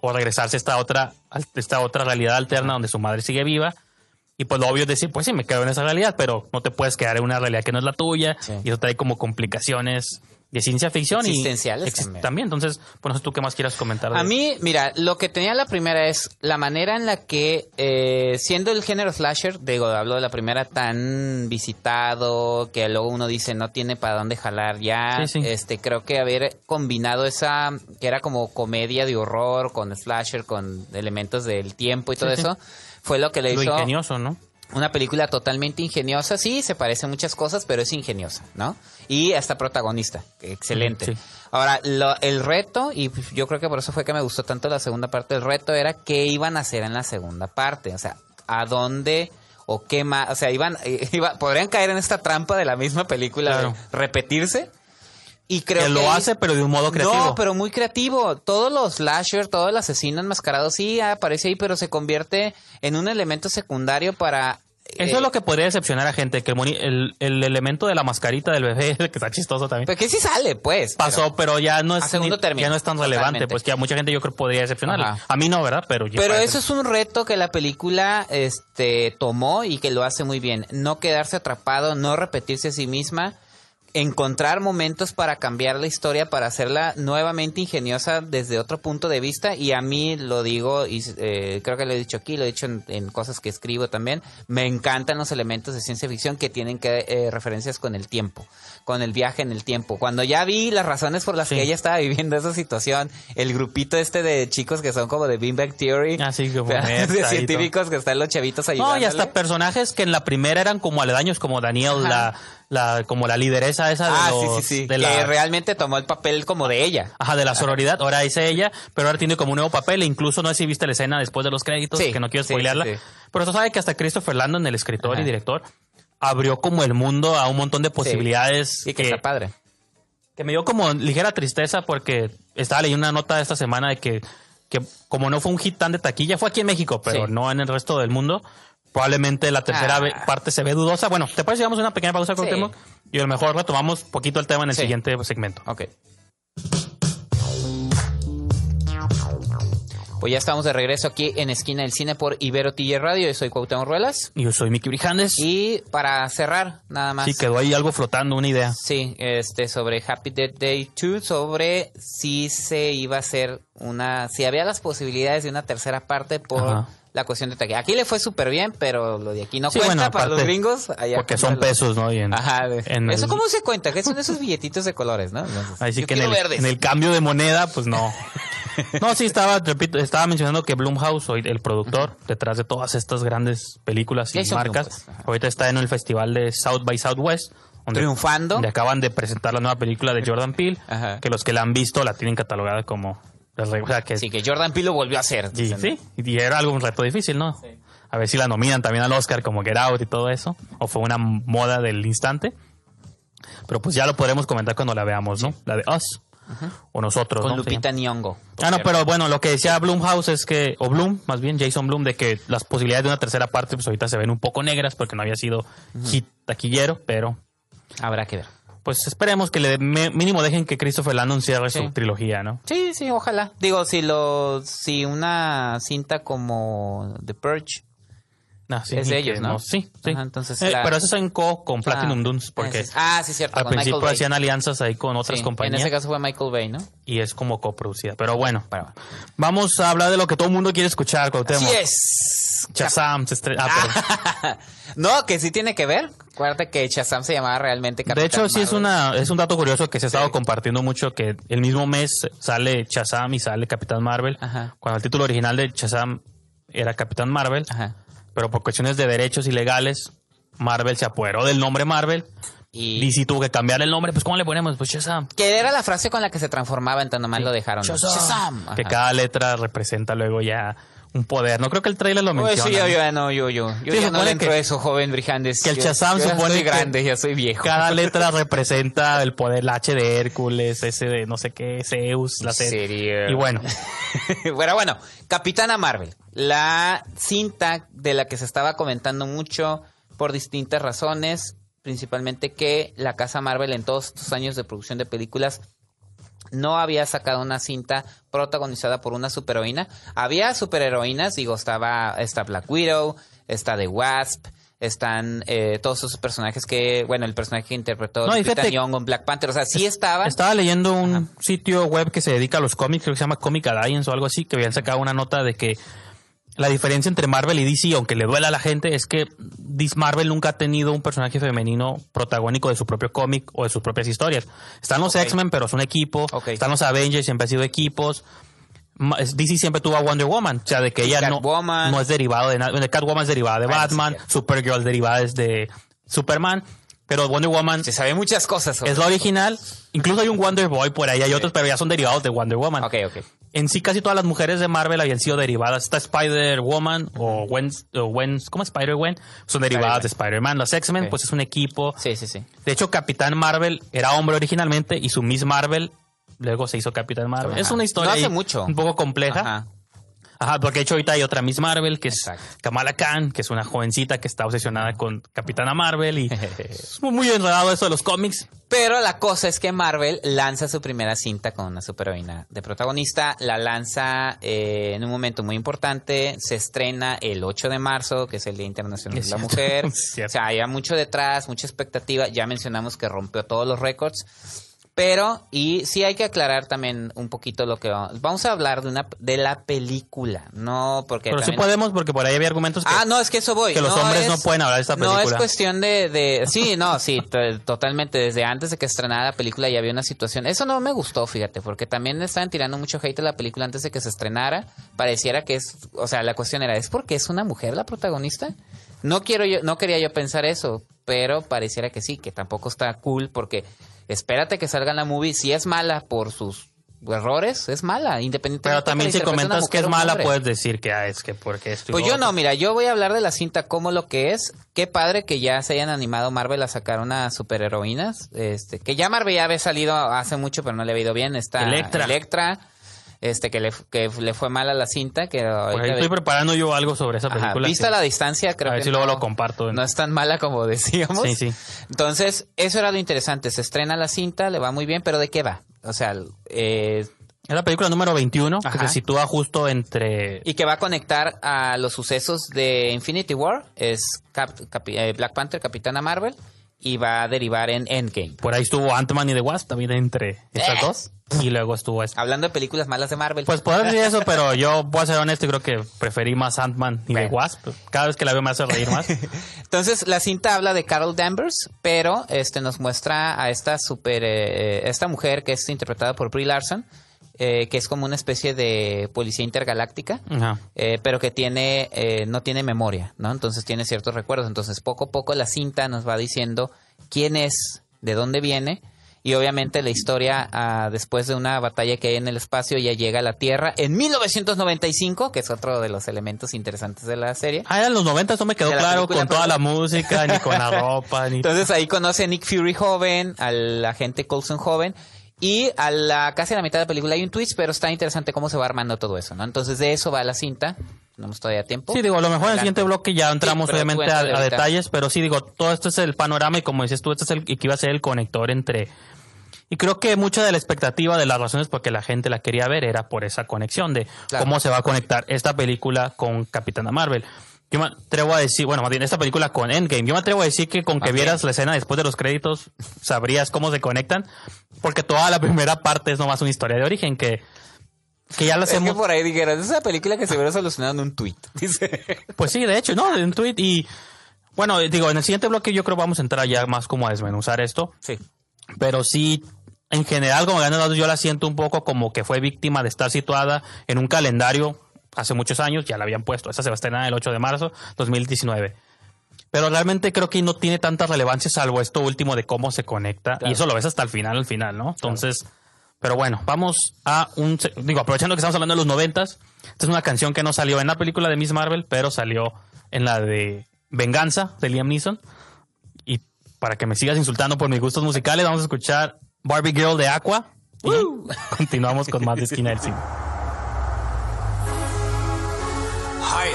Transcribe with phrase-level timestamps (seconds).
[0.02, 3.44] O- o regresarse a esta otra, a esta otra realidad alterna donde su madre sigue
[3.44, 3.74] viva.
[4.38, 6.62] Y pues lo obvio es decir, pues sí, me quedo en esa realidad, pero no
[6.62, 8.36] te puedes quedar en una realidad que no es la tuya.
[8.42, 8.54] Sí.
[8.64, 10.22] Y eso trae como complicaciones
[10.52, 11.22] de ciencia ficción.
[11.26, 12.22] Existenciales y también.
[12.22, 12.46] también.
[12.46, 14.12] Entonces, pues no sé tú qué más quieras comentar.
[14.14, 17.68] de- A mí, mira, lo que tenía la primera es la manera en la que,
[17.78, 23.28] eh, siendo el género slasher, digo, hablo de la primera tan visitado, que luego uno
[23.28, 25.26] dice no tiene para dónde jalar ya.
[25.26, 25.48] Sí, sí.
[25.48, 30.86] Este, creo que haber combinado esa, que era como comedia de horror con slasher, con
[30.94, 32.42] elementos del tiempo y todo sí.
[32.42, 32.58] eso,
[33.06, 34.36] fue lo que le lo hizo ingenioso, ¿no?
[34.74, 36.40] una película totalmente ingeniosa.
[36.40, 38.76] Sí, se parece a muchas cosas, pero es ingeniosa, ¿no?
[39.08, 40.24] Y hasta protagonista.
[40.42, 41.06] Excelente.
[41.06, 41.18] Sí.
[41.52, 44.68] Ahora, lo- el reto, y yo creo que por eso fue que me gustó tanto
[44.68, 47.94] la segunda parte, el reto era qué iban a hacer en la segunda parte.
[47.94, 49.32] O sea, a dónde
[49.68, 50.32] o qué más.
[50.32, 50.78] O sea, iban,
[51.12, 53.76] iba- podrían caer en esta trampa de la misma película Claro.
[53.92, 54.72] de repetirse.
[55.48, 57.16] Y creo que que lo hace, pero de un modo creativo.
[57.16, 58.36] no, pero muy creativo.
[58.38, 63.08] Todos los slasher, todo el asesino enmascarado, sí aparece ahí, pero se convierte en un
[63.08, 64.60] elemento secundario para
[64.98, 68.02] Eso es lo que podría decepcionar a gente, que el, el, el elemento de la
[68.04, 70.96] mascarita del bebé, que está chistoso también, Porque sí sale, pues.
[70.96, 73.48] pasó, pero, ya no a es ni- ya no es tan relevante, totalmente.
[73.48, 75.00] pues que a mucha gente yo creo podría decepcionar.
[75.00, 75.26] Ajá.
[75.28, 75.86] A mí no, ¿verdad?
[75.88, 80.24] Pero, Pero eso es un reto que la película este tomó y que lo hace
[80.24, 80.66] muy bien.
[80.72, 83.34] No quedarse atrapado, no repetirse a sí misma,
[83.96, 89.56] encontrar momentos para cambiar la historia, para hacerla nuevamente ingeniosa desde otro punto de vista.
[89.56, 92.48] Y a mí lo digo, y eh, creo que lo he dicho aquí, lo he
[92.48, 96.50] dicho en, en cosas que escribo también, me encantan los elementos de ciencia ficción que
[96.50, 98.46] tienen que eh, referencias con el tiempo,
[98.84, 99.98] con el viaje en el tiempo.
[99.98, 101.56] Cuando ya vi las razones por las Sí.
[101.56, 105.38] que ella estaba viviendo esa situación, el grupito este de chicos que son como de
[105.38, 106.60] Bang Theory, Así que
[107.08, 108.96] de científicos que están los chavitos ayudando.
[108.96, 112.34] No, y hasta personajes que en la primera eran como aledaños, como Daniel, la,
[112.70, 114.82] la, como la lideresa esa de Ah, los- sí, sí, sí.
[114.88, 117.12] de que la, realmente tomó el papel como de ella.
[117.20, 118.02] Ajá, de la sororidad.
[118.02, 120.02] Ahora es ella, pero ahora tiene como un nuevo papel.
[120.02, 122.44] E incluso no sé si viste la escena después de los créditos, que no quiero
[122.44, 122.86] spoilearla.
[123.32, 125.22] Pero tú sabes que hasta Christopher Landon, el escritor Ajá.
[125.22, 125.62] y director,
[126.20, 128.82] abrió como el mundo a un montón de posibilidades.
[128.84, 129.52] Sí, que está padre.
[130.36, 134.22] que me dio como ligera tristeza porque estaba leyendo una nota esta semana de que,
[134.70, 137.32] que como no fue un hit tan de taquilla, fue aquí en México, pero Sí.
[137.32, 138.42] no en el resto del mundo.
[138.96, 140.24] Probablemente la tercera Ah.
[140.26, 141.10] parte se ve dudosa.
[141.10, 141.60] Bueno, ¿te parece?
[141.64, 142.54] Llevamos una pequeña pausa con Sí.
[143.12, 144.84] Y a lo mejor retomamos poquito el tema en el Sí.
[144.84, 145.62] siguiente segmento.
[145.66, 145.84] Ok.
[150.22, 153.28] Pues ya estamos de regreso aquí en Esquina del Cine por Ibero TJ Radio.
[153.28, 154.32] Yo soy Cuauhtémoc Ruelas.
[154.34, 155.38] Y yo soy Miki Brijandes.
[155.40, 157.26] Y para cerrar, nada más.
[157.26, 158.74] Sí, quedó ahí algo flotando, una idea.
[158.74, 164.46] Sí, este, sobre Happy Death Day 2, sobre si se iba a hacer una, si
[164.46, 166.88] había las posibilidades de una tercera parte por Ajá.
[167.14, 167.80] la cuestión de taquilla.
[167.80, 170.42] Aquí le fue súper bien, pero lo de aquí no Sí, cuenta bueno, para los
[170.44, 170.90] gringos.
[170.98, 172.12] allá Porque son pesos, ¿no?
[172.12, 173.92] Y en- Ajá, de- en ¿Eso el- cómo se cuenta?
[173.92, 175.40] ¿Qué son esos billetitos de colores, no?
[175.46, 176.60] Entonces, Así que en el, verdes.
[176.60, 178.14] en el cambio de moneda, pues no.
[179.02, 183.24] No, sí, estaba, repito, estaba mencionando que Blumhouse, hoy el productor, detrás de todas estas
[183.24, 187.54] grandes películas y Jason marcas, ahorita está en el festival de South by Southwest.
[187.86, 188.56] Donde, Triunfando.
[188.56, 191.20] donde acaban de presentar la nueva película de Jordan Peele, Ajá.
[191.22, 193.22] que los que la han visto la tienen catalogada como...
[193.58, 195.52] O sea, que Sí, que Jordan Peele lo volvió a hacer.
[195.56, 197.56] y, sí, y era algo un reto difícil, ¿no?
[198.10, 200.88] A ver si la nominan también al Oscar como Get Out y todo eso, o
[200.88, 202.54] fue una moda del instante.
[203.68, 205.54] Pero pues ya lo podremos comentar cuando la veamos, ¿no?
[205.66, 206.22] La de Us.
[206.92, 207.58] O nosotros, Con ¿no?
[207.58, 208.38] Lupita Nyong'o.
[208.62, 211.88] Ah, no, pero bueno, lo que decía Blumhouse es que, o Bloom, más bien Jason
[211.88, 214.62] Bloom, de que las posibilidades de una tercera parte, pues ahorita se ven un poco
[214.62, 215.66] negras porque no había sido
[216.06, 217.38] hit taquillero, pero
[218.02, 218.46] Habrá que ver.
[218.86, 221.80] Pues esperemos que le me- mínimo dejen que Christopher Landon cierre Sí.
[221.80, 222.62] su trilogía, ¿no?
[222.66, 223.52] Sí, sí, ojalá.
[223.60, 227.84] Digo, si lo, si una cinta como The Purge
[228.68, 229.60] Ah, sí, es de ellos, ¿no?
[229.60, 230.10] Sí, sí.
[230.12, 232.92] Ajá, entonces Eh, la- Pero eso es en co con Platinum Ah, Dunes, porque es-
[232.96, 233.60] ah, sí, cierto.
[233.60, 234.14] al principio Bay.
[234.16, 236.80] hacían alianzas ahí con otras Sí, compañías En ese caso fue Michael Bay, ¿no?
[237.06, 238.16] y es como coproducida.
[238.16, 238.92] Pero bueno, Pero-
[239.38, 241.64] vamos a hablar de lo que todo el mundo quiere escuchar, Cuauhtémoc.
[241.64, 242.45] Así es.
[242.74, 244.58] Shazam se ah,
[244.96, 246.10] no, que sí tiene que ver.
[246.34, 248.80] Acuérdate que Shazam se llamaba realmente Capitán De hecho, sí es Marvel.
[248.80, 252.28] una es un dato curioso que se ha estado compartiendo mucho que el mismo mes
[252.40, 254.38] sale Shazam y sale Capitán Marvel.
[254.42, 254.76] Ajá.
[254.80, 256.22] Cuando el título original de Shazam
[256.68, 257.96] era Capitán Marvel, Ajá.
[258.34, 260.12] pero por cuestiones de derechos ilegales,
[260.58, 262.26] Marvel se apoderó del nombre Marvel.
[262.78, 264.76] Y DC tuvo que cambiar el nombre, pues ¿cómo le ponemos?
[264.76, 265.30] Pues Shazam.
[265.30, 267.86] que era la frase con la que se transformaba, entonces nomás lo dejaron.
[267.86, 268.76] Shazam.
[268.76, 270.76] Que cada letra representa luego ya
[271.16, 271.62] un poder.
[271.62, 272.70] No creo que el trailer lo menciona.
[272.70, 273.74] eso yo, yo, no, yo, yo.
[273.86, 275.64] Yo Sí, ya no le entro que- eso, joven Brijandes.
[275.64, 277.64] que el Shazam yo supone soy que grande, ya soy viejo.
[277.64, 282.42] Cada letra representa el poder, el H de Hércules, ese de no sé qué, Zeus,
[282.44, 282.70] la C.
[282.70, 283.30] serio?
[283.30, 283.62] Y bueno,
[284.54, 284.98] bueno, bueno,
[285.28, 289.84] Capitana Marvel, la cinta de la que se estaba comentando mucho
[290.18, 295.06] por distintas razones, principalmente que la casa Marvel en todos estos años de producción de
[295.06, 295.62] películas
[296.52, 299.88] no había sacado una cinta protagonizada por una superheroína.
[300.16, 303.16] Había superheroínas, digo, estaba esta Black Widow,
[303.48, 304.48] está The Wasp,
[304.80, 308.72] están eh, todos esos personajes que, bueno, el personaje que interpretó No, y Lupita fíjate-
[308.72, 310.28] Nyong'o en Black Panther, o sea, sí estaban.
[310.28, 313.38] estaba leyendo un sitio web que se dedica a los cómics, creo que se llama
[313.38, 315.78] Comic Alliance o algo así, que habían sacado una nota de que
[316.56, 319.96] la diferencia entre Marvel y DC, aunque le duela a la gente, es que DC
[319.98, 323.82] Marvel nunca ha tenido un personaje femenino protagónico de su propio cómic o de sus
[323.82, 324.48] propias historias.
[324.82, 325.16] Están los.
[325.16, 326.28] X-Men, pero son equipo.
[326.32, 326.50] Ok.
[326.50, 328.24] Están los Avengers, siempre han sido equipos.
[328.98, 332.50] DC siempre tuvo a Wonder Woman, o sea, de que Y ella no, es derivado
[332.50, 332.88] de nada.
[332.88, 334.16] Catwoman es derivada de Batman.
[334.28, 335.70] Supergirl derivada de
[336.08, 336.64] Superman,
[337.06, 338.78] pero Wonder Woman Se sabe muchas cosas.
[338.78, 339.60] sobre es la original.
[339.92, 342.58] Incluso hay un Wonder Boy por ahí, hay otros, pero ya son derivados de Wonder
[342.58, 342.84] Woman.
[342.86, 343.24] Ok, ok.
[343.56, 345.84] En sí, casi todas las mujeres de Marvel habían sido derivadas.
[345.86, 349.16] Está Spider-Woman o Gwen, o Gwen- ¿cómo es Spider-Gwen?
[349.46, 350.58] Son derivadas de Spider-Man.
[350.58, 351.96] Los X-Men, pues es un equipo.
[351.98, 352.44] Sí, sí, sí.
[352.66, 355.92] De hecho, Capitán Marvel era hombre originalmente y su Miss Marvel
[356.38, 357.54] luego se hizo Capitán Marvel.
[357.54, 357.62] Ajá.
[357.62, 358.66] Es una historia No hace mucho.
[358.66, 359.40] un poco compleja.
[359.40, 359.68] Ajá.
[360.46, 362.30] Ajá, porque de hecho ahorita hay otra Miss Marvel, que es.
[362.62, 366.30] Kamala Khan, que es una jovencita que está obsesionada con Capitana Marvel y
[366.60, 368.48] es muy, enredado eso de los cómics.
[368.68, 373.36] Pero la cosa es que Marvel lanza su primera cinta con una superheroína de protagonista.
[373.40, 376.36] La lanza eh, en un momento muy importante.
[376.40, 379.56] Se estrena el 8 de marzo, que es el Día Internacional Es de la cierto,
[379.56, 379.86] Mujer.
[380.26, 382.28] O sea, había mucho detrás, mucha expectativa.
[382.28, 384.26] Ya mencionamos que rompió todos los récords.
[384.96, 388.82] Pero, y sí hay que aclarar también un poquito lo que vamos, vamos a hablar
[388.82, 392.86] de una de la película, no porque Pero sí podemos porque por ahí había argumentos
[392.86, 392.92] que...
[392.94, 393.74] Ah, no, es que eso voy.
[393.74, 395.38] que los hombres no pueden hablar de esta No es película.
[395.38, 398.20] cuestión de, de- Sí, no, sí, to- totalmente.
[398.20, 400.46] Desde antes de que estrenara la película ya había una situación.
[400.48, 403.82] Eso no me gustó, fíjate, porque también estaban tirando mucho hate a la película antes
[403.82, 404.68] de que se estrenara.
[404.96, 405.78] Pareciera que es...
[405.92, 408.48] O sea, la cuestión era, ¿es porque es una mujer la protagonista?
[409.04, 412.94] No quiero yo, no quería yo pensar eso, pero pareciera que sí, que tampoco está
[412.94, 413.66] cool porque
[414.08, 415.34] espérate que salga en la movie.
[415.34, 416.70] Si es mala por sus
[417.08, 420.92] errores, es mala, independientemente Pero también que si comentas que es mala, puedes decir que
[420.92, 423.32] ah, es que porque y Pues yo no, mira, yo voy a hablar de la
[423.32, 424.54] cinta como lo que es.
[424.74, 428.30] Qué padre que ya se hayan animado Marvel a sacar unas superheroínas.
[428.34, 431.36] Este, que ya Marvel ya había salido hace mucho, pero no le había ido bien.
[431.36, 432.06] Está Electra.
[432.06, 432.60] Electra,
[433.22, 435.28] este, que le, que le fue mal a la cinta.
[435.28, 437.68] Que ahí estoy preparando yo algo sobre esa Ajá, película.
[437.68, 437.92] vista sí.
[437.92, 440.12] la distancia, creo A ver que si luego no- lo comparto en- No es tan
[440.12, 441.24] mala como decíamos.
[441.24, 441.54] Sí, sí.
[441.90, 443.52] Entonces, eso era lo interesante.
[443.52, 445.62] Se estrena la cinta, le va muy bien, pero ¿de qué va?
[445.84, 446.14] O sea,
[446.50, 447.06] eh,
[447.48, 448.72] Es la película número 21, Ajá.
[448.80, 450.42] que se sitúa justo entre...
[450.46, 454.02] y que va a conectar a los sucesos de Infinity War, es
[454.32, 454.56] Cap-
[454.88, 456.36] eh, Black Panther, Capitana Marvel,
[456.86, 458.34] y va a derivar en Endgame.
[458.40, 460.80] Por ahí estuvo Ant-Man y The Wasp también entre estas Eh.
[460.82, 461.12] dos.
[461.42, 462.22] Y luego estuvo esta.
[462.22, 463.46] Hablando de películas malas de Marvel.
[463.46, 466.60] Pues podrás decir eso, pero yo voy a ser honesto y creo que preferí más
[466.60, 467.30] Ant-Man y The Bueno.
[467.32, 467.68] Wasp.
[467.90, 469.08] Cada vez que la veo me hace reír más.
[469.64, 474.88] Entonces, la cinta habla de Carol Danvers, pero este nos muestra a esta super eh,
[474.88, 476.86] esta mujer que es interpretada por Brie Larson,
[477.38, 480.22] eh, que es como una especie de policía intergaláctica.
[480.30, 480.60] Ajá.
[480.76, 483.32] eh, pero que tiene eh, no tiene memoria, ¿no?
[483.32, 484.48] Entonces tiene ciertos recuerdos.
[484.48, 486.72] Entonces poco a poco la cinta nos va diciendo
[487.10, 488.82] quién es, de dónde viene
[489.26, 492.94] y obviamente la historia ah, después de una batalla que hay en el espacio ya
[492.94, 497.34] llega a la Tierra en 1995, que es otro de los elementos interesantes de la
[497.34, 497.64] serie.
[497.66, 500.70] Ah, eran los 90, no me quedó claro con toda la música, ni con la
[500.70, 501.36] ropa, ni...
[501.38, 504.94] Entonces ahí conoce a Nick Fury joven, al agente Coulson joven.
[505.40, 507.92] Y a la casi a la mitad de la película hay un twist, pero está
[507.92, 509.44] interesante cómo se va armando todo eso, ¿no?
[509.44, 510.78] Entonces de eso va la cinta.
[511.16, 511.94] Tenemos todavía tiempo.
[511.94, 514.90] Sí, digo, a lo mejor en el siguiente bloque ya entramos Sí, obviamente a, detalles,
[514.90, 517.46] pero sí, digo, todo esto es el panorama y como dices tú, este es el
[517.46, 518.90] que iba a ser el conector entre...
[519.70, 522.40] Y creo que mucha de la expectativa de las razones por que la gente la
[522.40, 524.46] quería ver era por esa conexión de Claro.
[524.46, 527.24] cómo se va a conectar esta película con Capitana Marvel.
[527.72, 530.42] Yo me atrevo a decir, bueno, más bien esta película con Endgame, yo me atrevo
[530.42, 533.82] a decir que con que vieras la escena después de los créditos sabrías cómo se
[533.82, 534.26] conectan,
[534.82, 537.42] porque toda la primera parte es nomás una historia de origen que,
[538.38, 538.96] que ya la Es que hacemos...
[538.96, 541.36] por ahí dijeron, es esa película que se hubiera solucionado en un tweet.
[541.56, 542.20] Dice.
[542.36, 543.16] Pues sí, de hecho, ¿no?
[543.16, 543.88] En tweet y...
[544.56, 547.10] Bueno, digo, en el siguiente bloque yo creo vamos a entrar ya más como a
[547.10, 547.92] desmenuzar esto.
[548.00, 548.18] Sí.
[548.80, 549.44] Pero sí,
[549.90, 552.90] en general, como ganan datos, yo la siento un poco como que fue víctima de
[552.90, 554.80] estar situada en un calendario
[555.16, 556.50] hace muchos años, ya la habían puesto.
[556.50, 558.76] Esta se va a estrenar el 8 de marzo 2019.
[559.52, 563.38] Pero realmente creo que no tiene tanta relevancia salvo esto último de cómo se conecta.
[563.42, 564.90] Y eso lo ves hasta el final, al final, ¿no?
[564.90, 565.46] Entonces,
[566.00, 567.58] pero bueno, vamos a un...
[567.78, 570.82] Digo, aprovechando que estamos hablando de los noventas, esta es una canción que no salió
[570.82, 572.54] en la película de Miss Marvel, pero salió
[572.92, 575.20] en la de Venganza de Liam Neeson.
[576.06, 576.20] Y
[576.60, 580.08] para que me sigas insultando por mis gustos musicales, vamos a escuchar Barbie Girl de
[580.08, 580.48] Aqua.
[580.84, 580.90] Y
[581.58, 582.98] continuamos con más de Esquina del Cine.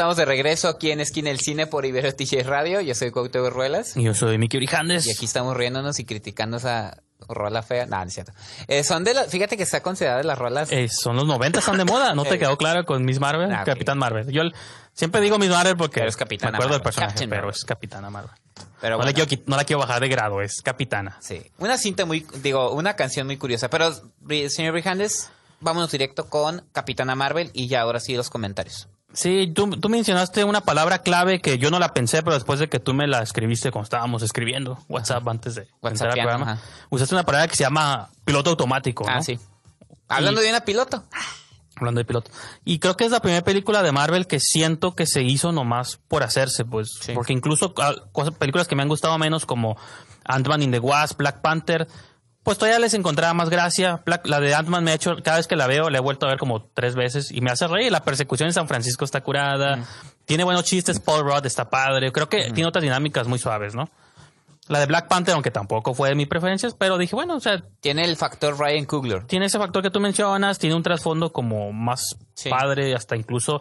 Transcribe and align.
Estamos 0.00 0.16
de 0.16 0.24
regreso 0.24 0.68
aquí 0.68 0.90
en 0.92 1.00
Esquina 1.00 1.28
del 1.28 1.40
Cine 1.40 1.66
por 1.66 1.84
Ibero 1.84 2.10
TJ 2.14 2.42
Radio. 2.44 2.80
Yo 2.80 2.94
soy 2.94 3.10
Cuauhtémoc 3.10 3.52
Ruelas. 3.52 3.98
Y 3.98 4.04
yo 4.04 4.14
soy 4.14 4.38
Miki 4.38 4.56
Orijandes. 4.56 5.06
Y 5.06 5.10
aquí 5.10 5.26
estamos 5.26 5.54
riéndonos 5.54 5.98
y 5.98 6.06
criticando 6.06 6.56
esa 6.56 7.02
rola 7.28 7.62
fea. 7.62 7.84
No, 7.84 7.98
no 7.98 8.04
es 8.04 8.14
cierto. 8.14 8.32
Eh, 8.66 8.82
son 8.82 9.04
de 9.04 9.12
las, 9.12 9.30
fíjate 9.30 9.58
que 9.58 9.62
está 9.64 9.82
considerada 9.82 10.16
de 10.16 10.24
las 10.24 10.38
rolas. 10.38 10.72
Eh, 10.72 10.88
son 10.88 11.16
los 11.16 11.26
90, 11.26 11.58
están 11.58 11.76
de 11.76 11.84
moda. 11.84 12.14
¿No 12.14 12.24
te 12.24 12.34
Eh. 12.36 12.38
quedó 12.38 12.56
claro 12.56 12.86
con 12.86 13.04
Miss 13.04 13.20
Marvel? 13.20 13.50
Capitán 13.66 13.98
Marvel. 13.98 14.26
Yo 14.32 14.40
siempre 14.94 15.20
digo 15.20 15.38
Miss 15.38 15.50
Marvel 15.50 15.76
porque 15.76 16.00
Pero 16.00 16.08
es 16.08 16.16
Capitana 16.16 16.52
me 16.52 16.56
acuerdo 16.56 16.72
del 16.76 16.82
personaje, 16.82 17.12
Captain 17.12 17.28
pero 17.28 17.42
Marvel. 17.42 17.56
es 17.58 17.64
Capitana 17.66 18.08
Marvel. 18.08 18.30
pero 18.80 18.92
no, 18.92 19.02
bueno, 19.02 19.12
quiero, 19.12 19.28
qui- 19.30 19.42
no 19.44 19.56
la 19.58 19.64
quiero 19.64 19.80
bajar 19.80 20.00
de 20.00 20.08
grado, 20.08 20.40
es 20.40 20.62
Capitana. 20.62 21.18
sí. 21.20 21.42
Una 21.58 21.76
cinta 21.76 22.06
muy, 22.06 22.26
digo, 22.42 22.70
una 22.72 22.96
canción 22.96 23.26
muy 23.26 23.36
curiosa. 23.36 23.68
Pero, 23.68 23.92
señor 24.48 24.72
Brijandes, 24.72 25.30
vámonos 25.60 25.90
directo 25.92 26.30
con 26.30 26.64
Capitana 26.72 27.14
Marvel 27.14 27.50
y 27.52 27.68
ya 27.68 27.82
ahora 27.82 28.00
sí 28.00 28.16
los 28.16 28.30
comentarios. 28.30 28.88
Sí, 29.12 29.50
tú, 29.54 29.68
tú 29.70 29.88
mencionaste 29.88 30.44
una 30.44 30.60
palabra 30.60 31.00
clave 31.00 31.40
que 31.40 31.58
yo 31.58 31.70
no 31.70 31.78
la 31.80 31.92
pensé, 31.92 32.22
pero 32.22 32.34
después 32.34 32.60
de 32.60 32.68
que 32.68 32.78
tú 32.78 32.94
me 32.94 33.06
la 33.08 33.22
escribiste 33.22 33.70
cuando 33.72 33.84
estábamos 33.84 34.22
escribiendo 34.22 34.78
WhatsApp 34.88 35.26
antes 35.28 35.56
de 35.56 35.66
entrar 35.82 36.10
al 36.10 36.14
programa, 36.14 36.52
ajá. 36.52 36.62
usaste 36.90 37.14
una 37.16 37.24
palabra 37.24 37.48
que 37.48 37.56
se 37.56 37.64
llama 37.64 38.08
piloto 38.24 38.50
automático. 38.50 39.04
Ah, 39.08 39.16
¿no? 39.16 39.22
sí. 39.24 39.38
Hablando 40.08 40.40
Y- 40.40 40.44
de 40.44 40.50
una 40.50 40.60
piloto. 40.64 41.04
Hablando 41.76 41.98
de 42.00 42.04
piloto. 42.04 42.30
Y 42.64 42.78
creo 42.78 42.96
que 42.96 43.04
es 43.04 43.10
la 43.10 43.20
primera 43.20 43.42
película 43.42 43.82
de 43.82 43.90
Marvel 43.90 44.26
que 44.26 44.38
siento 44.38 44.94
que 44.94 45.06
se 45.06 45.22
hizo 45.22 45.50
nomás 45.50 45.98
por 46.08 46.22
hacerse, 46.22 46.64
pues. 46.64 46.90
Sí. 47.00 47.12
Porque 47.14 47.32
incluso 47.32 47.72
ah, 47.78 47.94
cosas- 48.12 48.34
películas 48.34 48.68
que 48.68 48.76
me 48.76 48.82
han 48.82 48.88
gustado 48.88 49.16
menos, 49.18 49.46
como 49.46 49.76
Ant-Man 50.24 50.62
in 50.62 50.70
the 50.72 50.78
Wasp, 50.78 51.18
Black 51.18 51.40
Panther, 51.40 51.88
pues 52.42 52.58
todavía 52.58 52.78
les 52.78 52.94
encontraba 52.94 53.34
más 53.34 53.50
gracia. 53.50 54.02
La 54.24 54.40
de 54.40 54.54
Ant-Man 54.54 54.82
me 54.84 54.92
ha 54.92 54.94
hecho, 54.94 55.16
cada 55.22 55.36
vez 55.36 55.46
que 55.46 55.56
la 55.56 55.66
veo, 55.66 55.90
la 55.90 55.98
he 55.98 56.00
vuelto 56.00 56.26
a 56.26 56.30
ver 56.30 56.38
como 56.38 56.62
tres 56.74 56.94
veces 56.94 57.30
y 57.30 57.40
me 57.40 57.50
hace 57.50 57.66
reír. 57.66 57.92
La 57.92 58.02
persecución 58.04 58.48
en 58.48 58.52
San 58.54 58.66
Francisco 58.68 59.04
está 59.04 59.20
curada. 59.20 59.84
Tiene 60.24 60.44
buenos 60.44 60.64
chistes. 60.64 61.00
Paul 61.00 61.24
Rudd 61.24 61.44
está 61.46 61.68
padre. 61.68 62.12
Creo 62.12 62.28
que 62.28 62.50
tiene 62.52 62.66
otras 62.68 62.82
dinámicas 62.82 63.26
muy 63.26 63.38
suaves, 63.38 63.74
¿no? 63.74 63.90
La 64.68 64.78
de 64.78 64.86
Black 64.86 65.08
Panther, 65.08 65.34
aunque 65.34 65.50
tampoco 65.50 65.94
fue 65.94 66.10
de 66.10 66.14
mis 66.14 66.28
preferencias, 66.28 66.74
pero 66.78 66.96
dije, 66.96 67.16
bueno, 67.16 67.34
o 67.34 67.40
sea, 67.40 67.60
Tiene 67.80 68.02
el 68.04 68.16
factor 68.16 68.56
Ryan 68.56 68.84
Coogler. 68.84 69.24
tiene 69.26 69.46
ese 69.46 69.58
factor 69.58 69.82
que 69.82 69.90
tú 69.90 69.98
mencionas, 69.98 70.60
tiene 70.60 70.76
un 70.76 70.82
trasfondo 70.84 71.32
como 71.32 71.72
más 71.72 72.16
Sí. 72.34 72.48
padre, 72.50 72.94
hasta 72.94 73.16
incluso 73.16 73.60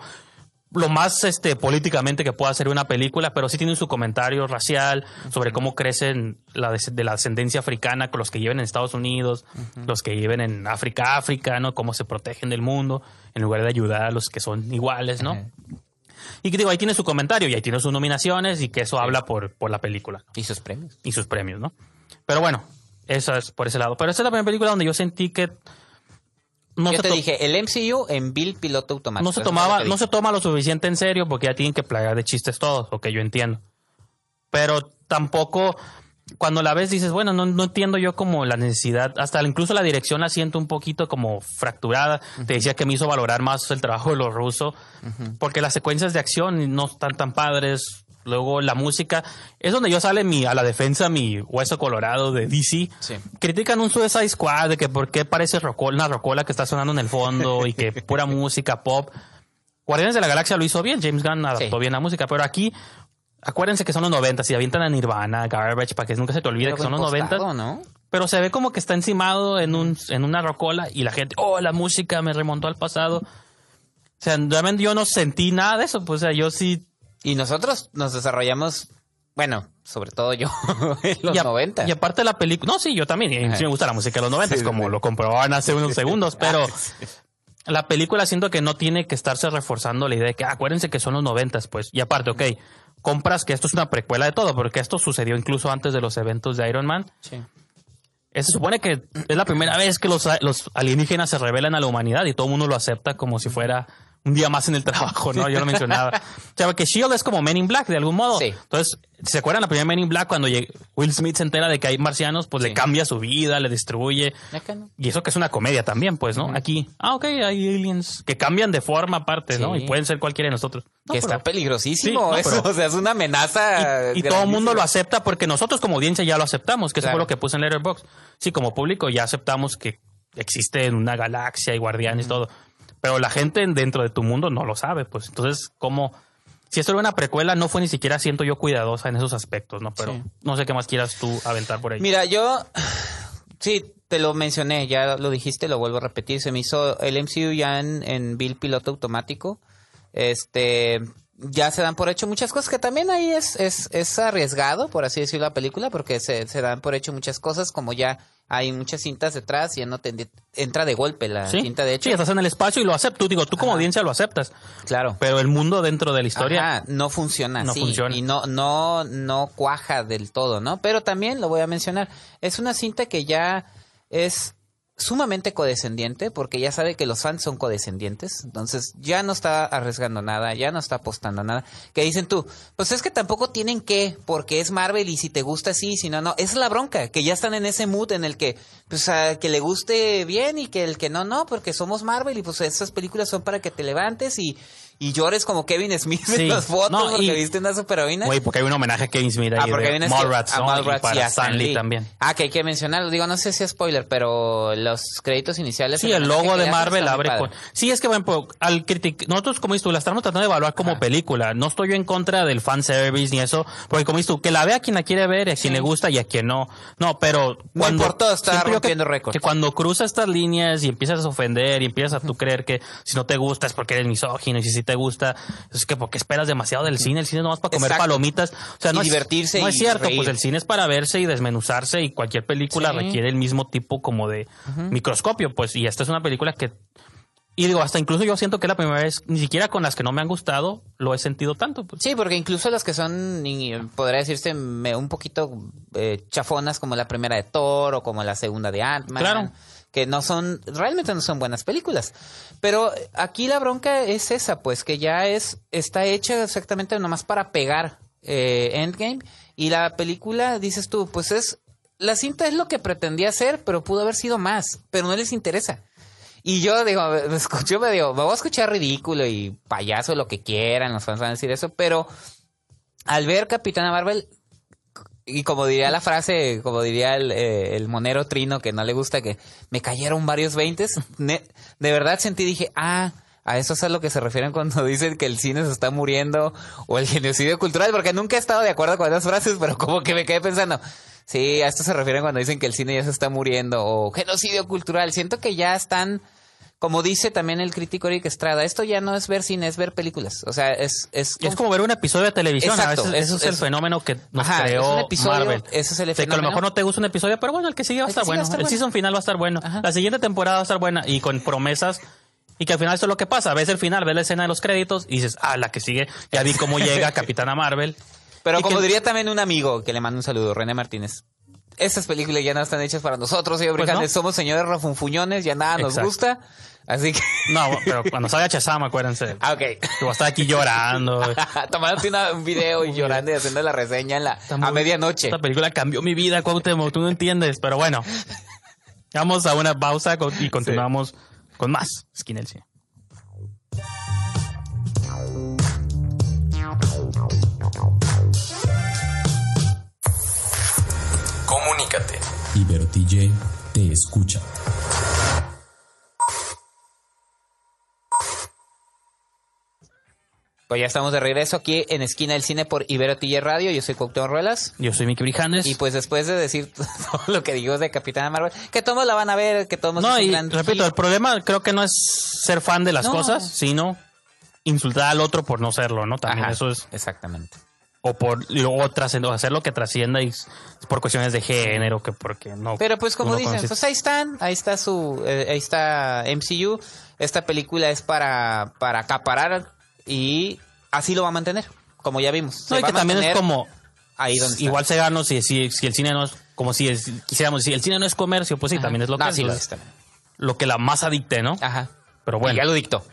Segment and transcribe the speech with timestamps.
[0.72, 5.05] lo más este políticamente que pueda ser una película, pero sí tiene su comentario racial
[5.32, 9.45] sobre cómo crecen la de la ascendencia africana con los que viven en Estados Unidos,
[9.88, 11.74] los que viven en África, África, ¿no?
[11.74, 13.01] Cómo se protegen del mundo
[13.34, 15.38] en lugar de ayudar a los que son iguales, ¿no?
[16.43, 18.99] Y que digo, ahí tiene su comentario y ahí tiene sus nominaciones y que eso
[18.99, 20.97] habla por, por la película Y sus premios.
[21.03, 21.74] y sus premios, ¿no?
[22.26, 22.63] Pero bueno,
[23.07, 23.97] eso es por ese lado.
[23.97, 25.49] Pero esa es la primera película donde yo sentí que
[26.80, 29.23] no Yo te dije, el MCU en Bill Piloto Automático.
[29.23, 32.15] no se tomaba, no se toma lo suficiente en serio porque ya tienen que plagar
[32.15, 33.61] de chistes todos, lo que yo entiendo.
[34.49, 35.75] Pero tampoco
[36.38, 39.82] cuando la ves dices, bueno, no, no entiendo yo como la necesidad, hasta incluso la
[39.82, 42.21] dirección la siento un poquito como fracturada.
[42.45, 44.73] Te decía que me hizo valorar más el trabajo de los rusos,
[45.39, 48.05] porque las secuencias de acción no están tan padres.
[48.30, 49.23] Luego la música,
[49.59, 52.89] es donde yo sale mi, a la defensa mi hueso colorado de DC.
[52.99, 53.15] Sí.
[53.39, 56.93] Critican un Suicide Squad de que por qué parece rocola, una rocola que está sonando
[56.93, 59.09] en el fondo y que pura música pop.
[59.86, 61.80] Guardianes de la Galaxia lo hizo bien, James Gunn adaptó Sí.
[61.80, 62.71] bien la música, pero aquí
[63.41, 66.47] acuérdense que son los 90, si avientan a Nirvana, Garbage, para que nunca se te
[66.47, 67.82] olvide Pero que son los 90, postado, ¿no?
[68.09, 71.36] pero se ve como que está encimado en, un, en una rocola y la gente,
[71.38, 73.17] oh, la música me remontó al pasado.
[73.19, 76.86] O sea, realmente yo no sentí nada de eso, pues o sea, yo sí...
[77.24, 78.89] Y nosotros nos desarrollamos,
[79.36, 80.49] bueno, sobre todo yo,
[81.03, 81.88] en los y, a- 90.
[81.88, 84.32] y aparte la película, no, sí, yo también, sí me gusta la música de los
[84.32, 84.89] 90, Sí, como sí.
[84.89, 86.65] lo comprobaban hace unos segundos, pero...
[87.65, 90.89] La película siento que no tiene que estarse reforzando la idea de que "Ah, acuérdense
[90.89, 91.89] que son los noventas, pues.
[91.91, 92.41] Y aparte, ok,
[93.03, 96.17] compras que esto es una precuela de todo, porque esto sucedió incluso antes de los
[96.17, 97.05] eventos de Iron Man.
[97.20, 97.36] Sí.
[98.32, 101.80] Eh, Se supone que es la primera vez que los, los alienígenas se revelan a
[101.80, 103.86] la humanidad y todo el mundo lo acepta como si fuera
[104.30, 105.49] un día más en el trabajo, ¿no?
[105.49, 106.21] Yo lo mencionaba.
[106.59, 108.38] O sea, que Shield es como Men in Black de algún modo.
[108.38, 108.47] Sí.
[108.63, 110.49] Entonces, ¿se acuerdan la primera Men in Black cuando
[110.97, 112.47] Will Smith se entera de que hay marcianos?
[112.47, 112.67] Pues Sí.
[112.69, 114.34] le cambia su vida, le destruye.
[114.51, 114.89] Acá no.
[114.97, 116.51] Y eso que es una comedia también, pues, ¿no?
[116.53, 119.77] Aquí, ah, ok, hay aliens que cambian de forma aparte, ¿no?
[119.77, 120.84] Y pueden ser cualquiera de nosotros.
[121.05, 124.11] No, que pero- está peligrosísimo no, eso, pero- o sea, es una amenaza.
[124.13, 126.99] y, y todo el mundo lo acepta porque nosotros como audiencia ya lo aceptamos, que
[126.99, 127.15] eso Claro.
[127.19, 128.03] fue lo que puse en Letterboxd.
[128.38, 130.01] Sí, como público ya aceptamos que
[130.36, 132.49] existe en una galaxia y guardianes y todo.
[133.02, 135.30] Pero la gente dentro de tu mundo no lo sabe, pues.
[135.30, 136.12] Entonces, como
[136.70, 139.82] si esto era una precuela, no fue ni siquiera siento yo cuidadosa en esos aspectos,
[139.82, 139.93] ¿no?
[139.93, 140.24] Pero Sí.
[140.41, 142.00] no sé qué más quieras tú aventar por ahí.
[142.00, 142.66] Mira, yo
[143.60, 146.41] sí te lo mencioné, ya lo dijiste, lo vuelvo a repetir.
[146.41, 149.60] Se me hizo el MCU ya en, en Bill Piloto Automático.
[150.14, 151.02] Este
[151.38, 155.06] ya se dan por hecho muchas cosas que también ahí es, es, es arriesgado, por
[155.06, 158.20] así decirlo, la película, porque se, se dan por hecho muchas cosas, como ya
[158.50, 160.14] hay muchas cintas detrás y ya no te
[160.56, 162.10] entra de golpe la sí, cinta de hecho.
[162.10, 163.20] sí, estás en el espacio y lo aceptas.
[163.20, 163.76] Tú digo, tú como Ajá.
[163.78, 164.52] audiencia lo aceptas.
[164.86, 165.16] Claro.
[165.20, 168.16] Pero el mundo dentro de la historia Ajá, no funciona No funciona.
[168.16, 170.82] y no no no cuaja del todo, ¿no?
[170.82, 172.10] Pero también lo voy a mencionar,
[172.41, 173.66] es una cinta que ya
[174.10, 174.56] es
[175.00, 180.22] sumamente codescendiente porque ya sabe que los fans son codescendientes, entonces ya no está arriesgando
[180.22, 181.66] nada, ya no está apostando nada.
[181.93, 182.45] Que dicen tú,
[182.76, 186.10] pues es que tampoco tienen que, porque es Marvel y si te gusta sí, si
[186.10, 189.10] no no, es la bronca, que ya están en ese mood en el que pues
[189.10, 192.43] a que le guste bien y que el que no no, porque somos Marvel y
[192.43, 194.58] pues esas películas son para que te levantes y
[195.02, 196.41] y llores como Kevin Smith Sí.
[196.43, 198.26] en las fotos No, porque y- viste una superheroína.
[198.26, 200.66] Güey, porque hay un homenaje a Kevin Smith ahí Ah, porque de Mallrats, a ¿no?
[200.66, 202.06] Mallrats y para y a Stan Lee también.
[202.20, 203.10] Ah, que hay que mencionarlo.
[203.10, 206.02] Digo, no sé si es spoiler, pero los créditos iniciales.
[206.02, 207.50] Sí, el logo de Marvel abre con...
[207.72, 209.26] Sí, es que, bueno, pues, al critic...
[209.30, 211.00] Nosotros, como dices tú, la estamos tratando de evaluar como Ajá.
[211.00, 211.54] película.
[211.54, 214.66] No estoy yo en contra del fanservice ni eso, porque como dices tú, que la
[214.66, 216.68] vea quien la quiere ver, a quien le gusta y a quien no.
[216.97, 217.58] No, pero...
[217.74, 219.34] No importa, está rompiendo récords.
[219.34, 222.82] Que cuando cruza estas líneas y empiezas a ofender y empiezas a tú creer que
[223.06, 225.35] si no te gusta es porque eres misógino y si sí te gusta.
[225.71, 228.03] Es que porque esperas demasiado del cine, el cine no más para comer Exacto.
[228.03, 228.51] palomitas.
[228.51, 230.17] O sea, Y no es, divertirse No es y cierto, reír.
[230.17, 232.97] pues el cine es para verse y desmenuzarse y cualquier película Sí.
[232.97, 234.47] requiere el mismo tipo como de
[234.89, 236.71] microscopio, pues y esta es una película que
[237.64, 239.95] y digo, hasta incluso yo siento que es la primera vez, ni siquiera con las
[239.95, 241.84] que no me han gustado, lo he sentido tanto.
[241.86, 242.01] Pues.
[242.03, 243.43] Sí, porque incluso las que son,
[243.95, 245.51] podría decirse, me- un poquito
[245.95, 249.22] eh, chafonas, como la primera de Thor o como la segunda de Ant-Man.
[249.24, 249.51] Claro.
[249.91, 252.14] Que no son, realmente no son buenas películas.
[252.62, 257.51] Pero aquí la bronca es esa, pues que ya es, está hecha exactamente nomás para
[257.51, 259.20] pegar eh, Endgame.
[259.55, 261.57] Y la película, dices tú, pues es,
[261.97, 265.34] la cinta es lo que pretendía hacer, pero pudo haber sido más, pero no les
[265.34, 265.80] interesa.
[266.43, 270.27] Y yo digo, me escucho, me digo, me voy a escuchar ridículo y payaso, lo
[270.27, 272.07] que quieran, los fans van a decir eso, pero
[273.05, 274.27] al ver Capitana Marvel,
[275.25, 278.93] y como diría la frase, como diría el, eh, el monero Trino, que no le
[278.93, 279.37] gusta, que
[279.69, 283.13] me cayeron varios veintes, de verdad sentí, dije, ah,
[283.49, 285.91] a eso es a lo que se refieren cuando dicen que el cine se está
[285.91, 286.53] muriendo
[286.87, 290.01] o el genocidio cultural, porque nunca he estado de acuerdo con esas frases, pero como
[290.01, 290.79] que me quedé pensando,
[291.30, 294.11] sí, a esto se refieren cuando dicen que el cine ya se está muriendo o
[294.11, 295.11] genocidio cultural.
[295.13, 296.21] Siento que ya están,
[296.80, 299.93] como dice también el crítico Eric Estrada, esto ya no es ver cine, es ver
[299.93, 300.43] películas.
[300.47, 301.09] O sea, es...
[301.11, 302.73] Es, Es como ver un episodio de televisión.
[302.80, 305.63] Exacto, a veces, eso es- el fenómeno que nos Ajá, es creó un episodio, Marvel.
[305.71, 306.49] ese es el De que a lo fenómeno.
[306.49, 308.41] mejor no te gusta un episodio, pero bueno, el que sigue va a estar bueno.
[308.43, 308.69] estar el bueno.
[308.69, 309.59] season final va a estar bueno.
[309.63, 309.82] Ajá.
[309.84, 311.99] La siguiente temporada va a estar buena y con promesas.
[312.61, 313.53] Y que al final eso es lo que pasa.
[313.53, 316.09] Ves el final, ves la escena de los créditos y dices, ah, la que sigue,
[316.30, 317.95] ya vi cómo llega Capitana Marvel.
[318.52, 321.24] Pero como que- diría también un amigo que le mando un saludo, René Martínez.
[321.78, 324.08] Estas películas ya no están hechas para nosotros, señor Pues no.
[324.08, 326.08] Somos señores refunfuñones, ya nada nos Exacto.
[326.08, 326.39] gusta.
[326.88, 327.20] Así que.
[327.54, 329.38] No, pero cuando salga Chazam, acuérdense.
[329.39, 329.60] Ah, ok.
[329.60, 331.22] Que a estar aquí llorando.
[331.72, 334.72] Tomándote una- un video y llorando y haciendo la reseña en la, Está a muy-
[334.74, 335.28] medianoche.
[335.28, 338.04] Esta película cambió mi vida, Cuauhtémoc, tú no entiendes, pero bueno.
[339.14, 341.16] Vamos a una pausa y continuamos
[341.58, 342.47] con más Skin el
[352.68, 352.68] Cine.
[352.68, 352.74] Comunícate.
[352.74, 353.32] Ibero TJ
[353.74, 354.39] te escucha.
[360.68, 363.72] Pues ya estamos de regreso aquí en Esquina del Cine por Ibero TJ Radio.
[363.72, 364.76] Yo soy Cuauhtémoc Ruelas.
[364.78, 365.66] Yo soy Miki Brijandes.
[365.66, 366.72] Y pues después de decir
[367.12, 369.95] todo lo que digo de Capitana Marvel, que todos la van a ver, que todos
[370.03, 371.91] no, y repito, el problema creo que no es
[372.43, 373.14] ser fan de las No.
[373.14, 373.97] cosas, sino
[374.64, 376.18] insultar al otro por no serlo, ¿no?
[376.18, 376.88] También Ajá, eso es.
[376.91, 377.57] Exactamente.
[378.02, 380.32] O por luego trascend- hacer lo que trascienda y
[380.88, 382.78] por cuestiones de género, que porque no.
[382.78, 386.80] Pero pues como dicen, conoce- pues ahí están, ahí está su, eh, ahí está MCU.
[387.20, 389.72] Esta película es para, para acaparar
[390.06, 390.60] y
[390.91, 391.66] así lo va a mantener,
[391.97, 392.56] como ya vimos.
[392.68, 393.68] Se No, y que también es como.
[394.16, 394.64] ahí donde está.
[394.64, 396.32] Igual se gana si, si, si el cine no es.
[396.56, 398.84] Como si es- quisiéramos, si el cine no es comercio, pues sí, Ajá.
[398.84, 399.47] también es lo No, que sí es.
[399.47, 399.89] lo es también.
[400.38, 401.58] lo que la masa dicte, ¿no?
[401.60, 401.89] Ajá.
[402.24, 402.58] Pero Y bueno.
[402.58, 403.04] ya lo dictó.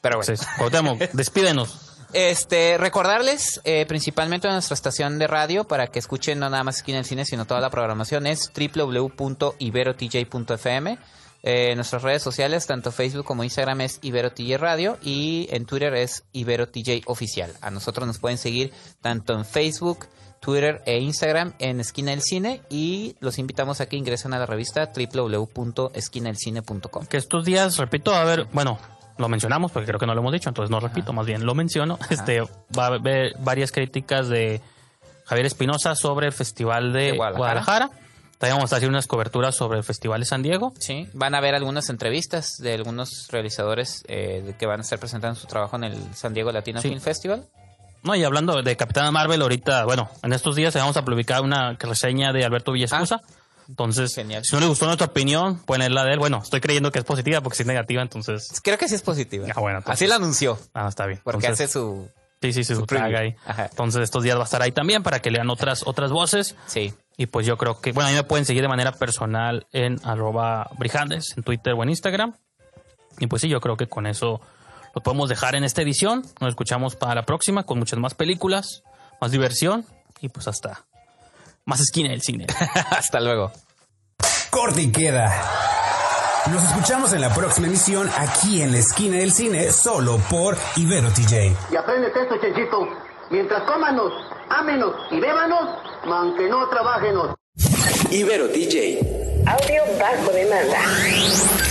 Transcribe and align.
Pero 0.00 0.16
bueno. 0.16 0.32
Entonces, 0.32 0.48
Cuauhtémoc, 0.58 0.98
despídenos. 1.12 1.91
Este, 2.12 2.76
recordarles 2.76 3.62
eh, 3.64 3.86
principalmente 3.86 4.46
a 4.46 4.52
nuestra 4.52 4.74
estación 4.74 5.18
de 5.18 5.26
radio 5.26 5.64
para 5.64 5.86
que 5.86 5.98
escuchen 5.98 6.38
no 6.38 6.50
nada 6.50 6.62
más 6.62 6.76
Esquina 6.76 6.98
del 6.98 7.06
Cine, 7.06 7.24
sino 7.24 7.46
toda 7.46 7.60
la 7.60 7.70
programación 7.70 8.26
es 8.26 8.52
www.iberotj.fm. 8.54 10.98
Eh, 11.44 11.74
nuestras 11.74 12.02
redes 12.02 12.22
sociales, 12.22 12.66
tanto 12.66 12.92
Facebook 12.92 13.24
como 13.24 13.42
Instagram 13.42 13.80
es 13.80 13.98
IberoTJ 14.02 14.58
Radio 14.58 14.98
y 15.02 15.48
en 15.50 15.64
Twitter 15.64 15.94
es 15.94 16.22
IberoTJ 16.32 17.04
Oficial. 17.06 17.52
A 17.60 17.70
nosotros 17.70 18.06
nos 18.06 18.18
pueden 18.18 18.36
seguir 18.38 18.72
tanto 19.00 19.32
en 19.32 19.44
Facebook, 19.44 20.06
Twitter 20.38 20.82
e 20.86 21.00
Instagram 21.00 21.54
en 21.58 21.80
Esquina 21.80 22.12
del 22.12 22.22
Cine 22.22 22.62
y 22.70 23.16
los 23.20 23.38
invitamos 23.38 23.80
a 23.80 23.86
que 23.86 23.96
ingresen 23.96 24.34
a 24.34 24.38
la 24.38 24.46
revista 24.46 24.92
www.esquinadelcine.com. 24.94 27.06
Que 27.06 27.16
estos 27.16 27.44
días, 27.44 27.76
repito, 27.78 28.14
a 28.14 28.22
ver, 28.24 28.46
bueno, 28.52 28.78
lo 29.18 29.28
mencionamos 29.28 29.72
porque 29.72 29.86
creo 29.86 29.98
que 30.00 30.06
no 30.06 30.14
lo 30.14 30.20
hemos 30.20 30.32
dicho, 30.32 30.48
entonces 30.48 30.70
no 30.70 30.80
repito, 30.80 31.12
más 31.12 31.26
bien 31.26 31.44
lo 31.46 31.54
menciono. 31.54 31.98
Este 32.10 32.40
va 32.76 32.84
a 32.84 32.86
haber 32.86 33.34
varias 33.40 33.72
críticas 33.72 34.28
de 34.28 34.60
Javier 35.26 35.46
Espinosa 35.46 35.94
sobre 35.94 36.26
el 36.26 36.32
Festival 36.32 36.92
de, 36.92 37.12
De 37.12 37.16
Guadalajara. 37.16 37.38
Guadalajara. 37.38 37.90
También 38.38 38.56
vamos 38.56 38.72
a 38.72 38.76
hacer 38.76 38.88
unas 38.88 39.06
coberturas 39.06 39.54
sobre 39.54 39.78
el 39.78 39.84
Festival 39.84 40.18
de 40.20 40.26
San 40.26 40.42
Diego. 40.42 40.72
Sí, 40.80 41.06
van 41.12 41.36
a 41.36 41.40
ver 41.40 41.54
algunas 41.54 41.88
entrevistas 41.90 42.56
de 42.58 42.74
algunos 42.74 43.28
realizadores 43.30 44.02
eh, 44.08 44.54
que 44.58 44.66
van 44.66 44.80
a 44.80 44.82
estar 44.82 44.98
presentando 44.98 45.38
su 45.38 45.46
trabajo 45.46 45.76
en 45.76 45.84
el 45.84 46.14
San 46.14 46.34
Diego 46.34 46.50
Latino 46.50 46.80
Sí. 46.80 46.88
Film 46.88 47.00
Festival. 47.00 47.44
No, 48.02 48.16
y 48.16 48.24
hablando 48.24 48.60
de 48.60 48.76
Capitana 48.76 49.12
Marvel, 49.12 49.42
ahorita, 49.42 49.84
bueno, 49.84 50.10
en 50.24 50.32
estos 50.32 50.56
días 50.56 50.74
vamos 50.74 50.96
a 50.96 51.04
publicar 51.04 51.40
una 51.42 51.74
reseña 51.74 52.32
de 52.32 52.44
Alberto 52.44 52.72
Villescusa. 52.72 53.20
Entonces, 53.68 54.14
Genial. 54.14 54.44
si 54.44 54.54
no 54.54 54.60
le 54.60 54.66
gustó 54.66 54.86
nuestra 54.86 55.06
opinión, 55.06 55.58
pueden 55.64 55.80
leer 55.80 55.92
la 55.92 56.04
de 56.04 56.12
él. 56.12 56.18
Bueno, 56.18 56.40
estoy 56.42 56.60
creyendo 56.60 56.90
que 56.92 56.98
es 56.98 57.04
positiva 57.04 57.40
porque 57.40 57.56
si 57.56 57.62
es 57.62 57.66
negativa, 57.66 58.02
entonces. 58.02 58.60
Creo 58.62 58.78
que 58.78 58.88
sí 58.88 58.94
es 58.94 59.02
positiva. 59.02 59.46
Ah, 59.54 59.60
bueno, 59.60 59.78
entonces- 59.78 60.00
Así 60.02 60.06
lo 60.08 60.14
anunció, 60.14 60.58
Ah, 60.74 60.88
está 60.88 61.06
bien. 61.06 61.20
porque 61.24 61.46
Entonces, 61.46 61.66
hace 61.70 61.72
su... 61.72 62.08
Sí, 62.42 62.52
sí, 62.52 62.64
sí, 62.64 62.74
su 62.74 62.84
tag 62.86 63.14
ahí. 63.14 63.36
Ajá. 63.46 63.66
Entonces, 63.70 64.02
estos 64.02 64.24
días 64.24 64.36
va 64.36 64.40
a 64.40 64.44
estar 64.44 64.60
ahí 64.62 64.72
también 64.72 65.04
para 65.04 65.20
que 65.22 65.30
lean 65.30 65.48
otras, 65.48 65.84
otras 65.86 66.10
voces. 66.10 66.56
Sí. 66.66 66.92
Y 67.16 67.26
pues 67.26 67.46
yo 67.46 67.56
creo 67.56 67.80
que, 67.80 67.92
bueno, 67.92 68.08
a 68.08 68.10
mí 68.10 68.16
me 68.16 68.24
pueden 68.24 68.44
seguir 68.44 68.62
de 68.62 68.68
manera 68.68 68.90
personal 68.90 69.66
en 69.70 70.00
arroba 70.02 70.68
brijandes, 70.76 71.34
en 71.36 71.44
Twitter 71.44 71.72
o 71.74 71.82
en 71.84 71.90
Instagram. 71.90 72.34
Y 73.20 73.28
pues 73.28 73.42
sí, 73.42 73.48
yo 73.48 73.60
creo 73.60 73.76
que 73.76 73.86
con 73.86 74.08
eso 74.08 74.40
lo 74.92 75.02
podemos 75.02 75.28
dejar 75.28 75.54
en 75.54 75.62
esta 75.62 75.82
edición. 75.82 76.22
Nos 76.40 76.48
escuchamos 76.50 76.96
para 76.96 77.14
la 77.14 77.22
próxima 77.22 77.62
con 77.62 77.78
muchas 77.78 78.00
más 78.00 78.14
películas, 78.14 78.82
más 79.20 79.30
diversión 79.30 79.86
y 80.20 80.28
pues 80.28 80.48
hasta 80.48 80.84
más 81.66 81.80
esquina 81.80 82.10
del 82.10 82.22
cine. 82.22 82.46
Hasta 82.90 83.20
luego. 83.20 83.52
Corte 84.50 84.82
y 84.82 84.92
queda. 84.92 85.32
Nos 86.50 86.62
escuchamos 86.64 87.12
en 87.12 87.20
la 87.20 87.32
próxima 87.32 87.68
emisión 87.68 88.10
aquí 88.18 88.62
en 88.62 88.72
la 88.72 88.78
esquina 88.78 89.16
del 89.18 89.32
cine, 89.32 89.70
solo 89.70 90.18
por 90.28 90.56
Ibero 90.76 91.08
TJ. 91.10 91.54
Y 91.70 91.76
aprendes 91.76 92.12
esto, 92.16 92.36
Chenchito. 92.40 92.88
Mientras 93.30 93.62
cómanos, 93.62 94.12
ámenos 94.50 94.94
y 95.10 95.20
bébanos, 95.20 95.78
aunque 96.04 96.48
no 96.48 96.68
trabajenos. 96.68 97.34
Ibero 98.10 98.48
DJ. 98.48 98.98
Audio 99.46 99.82
bajo 99.98 100.32
demanda. 100.32 101.61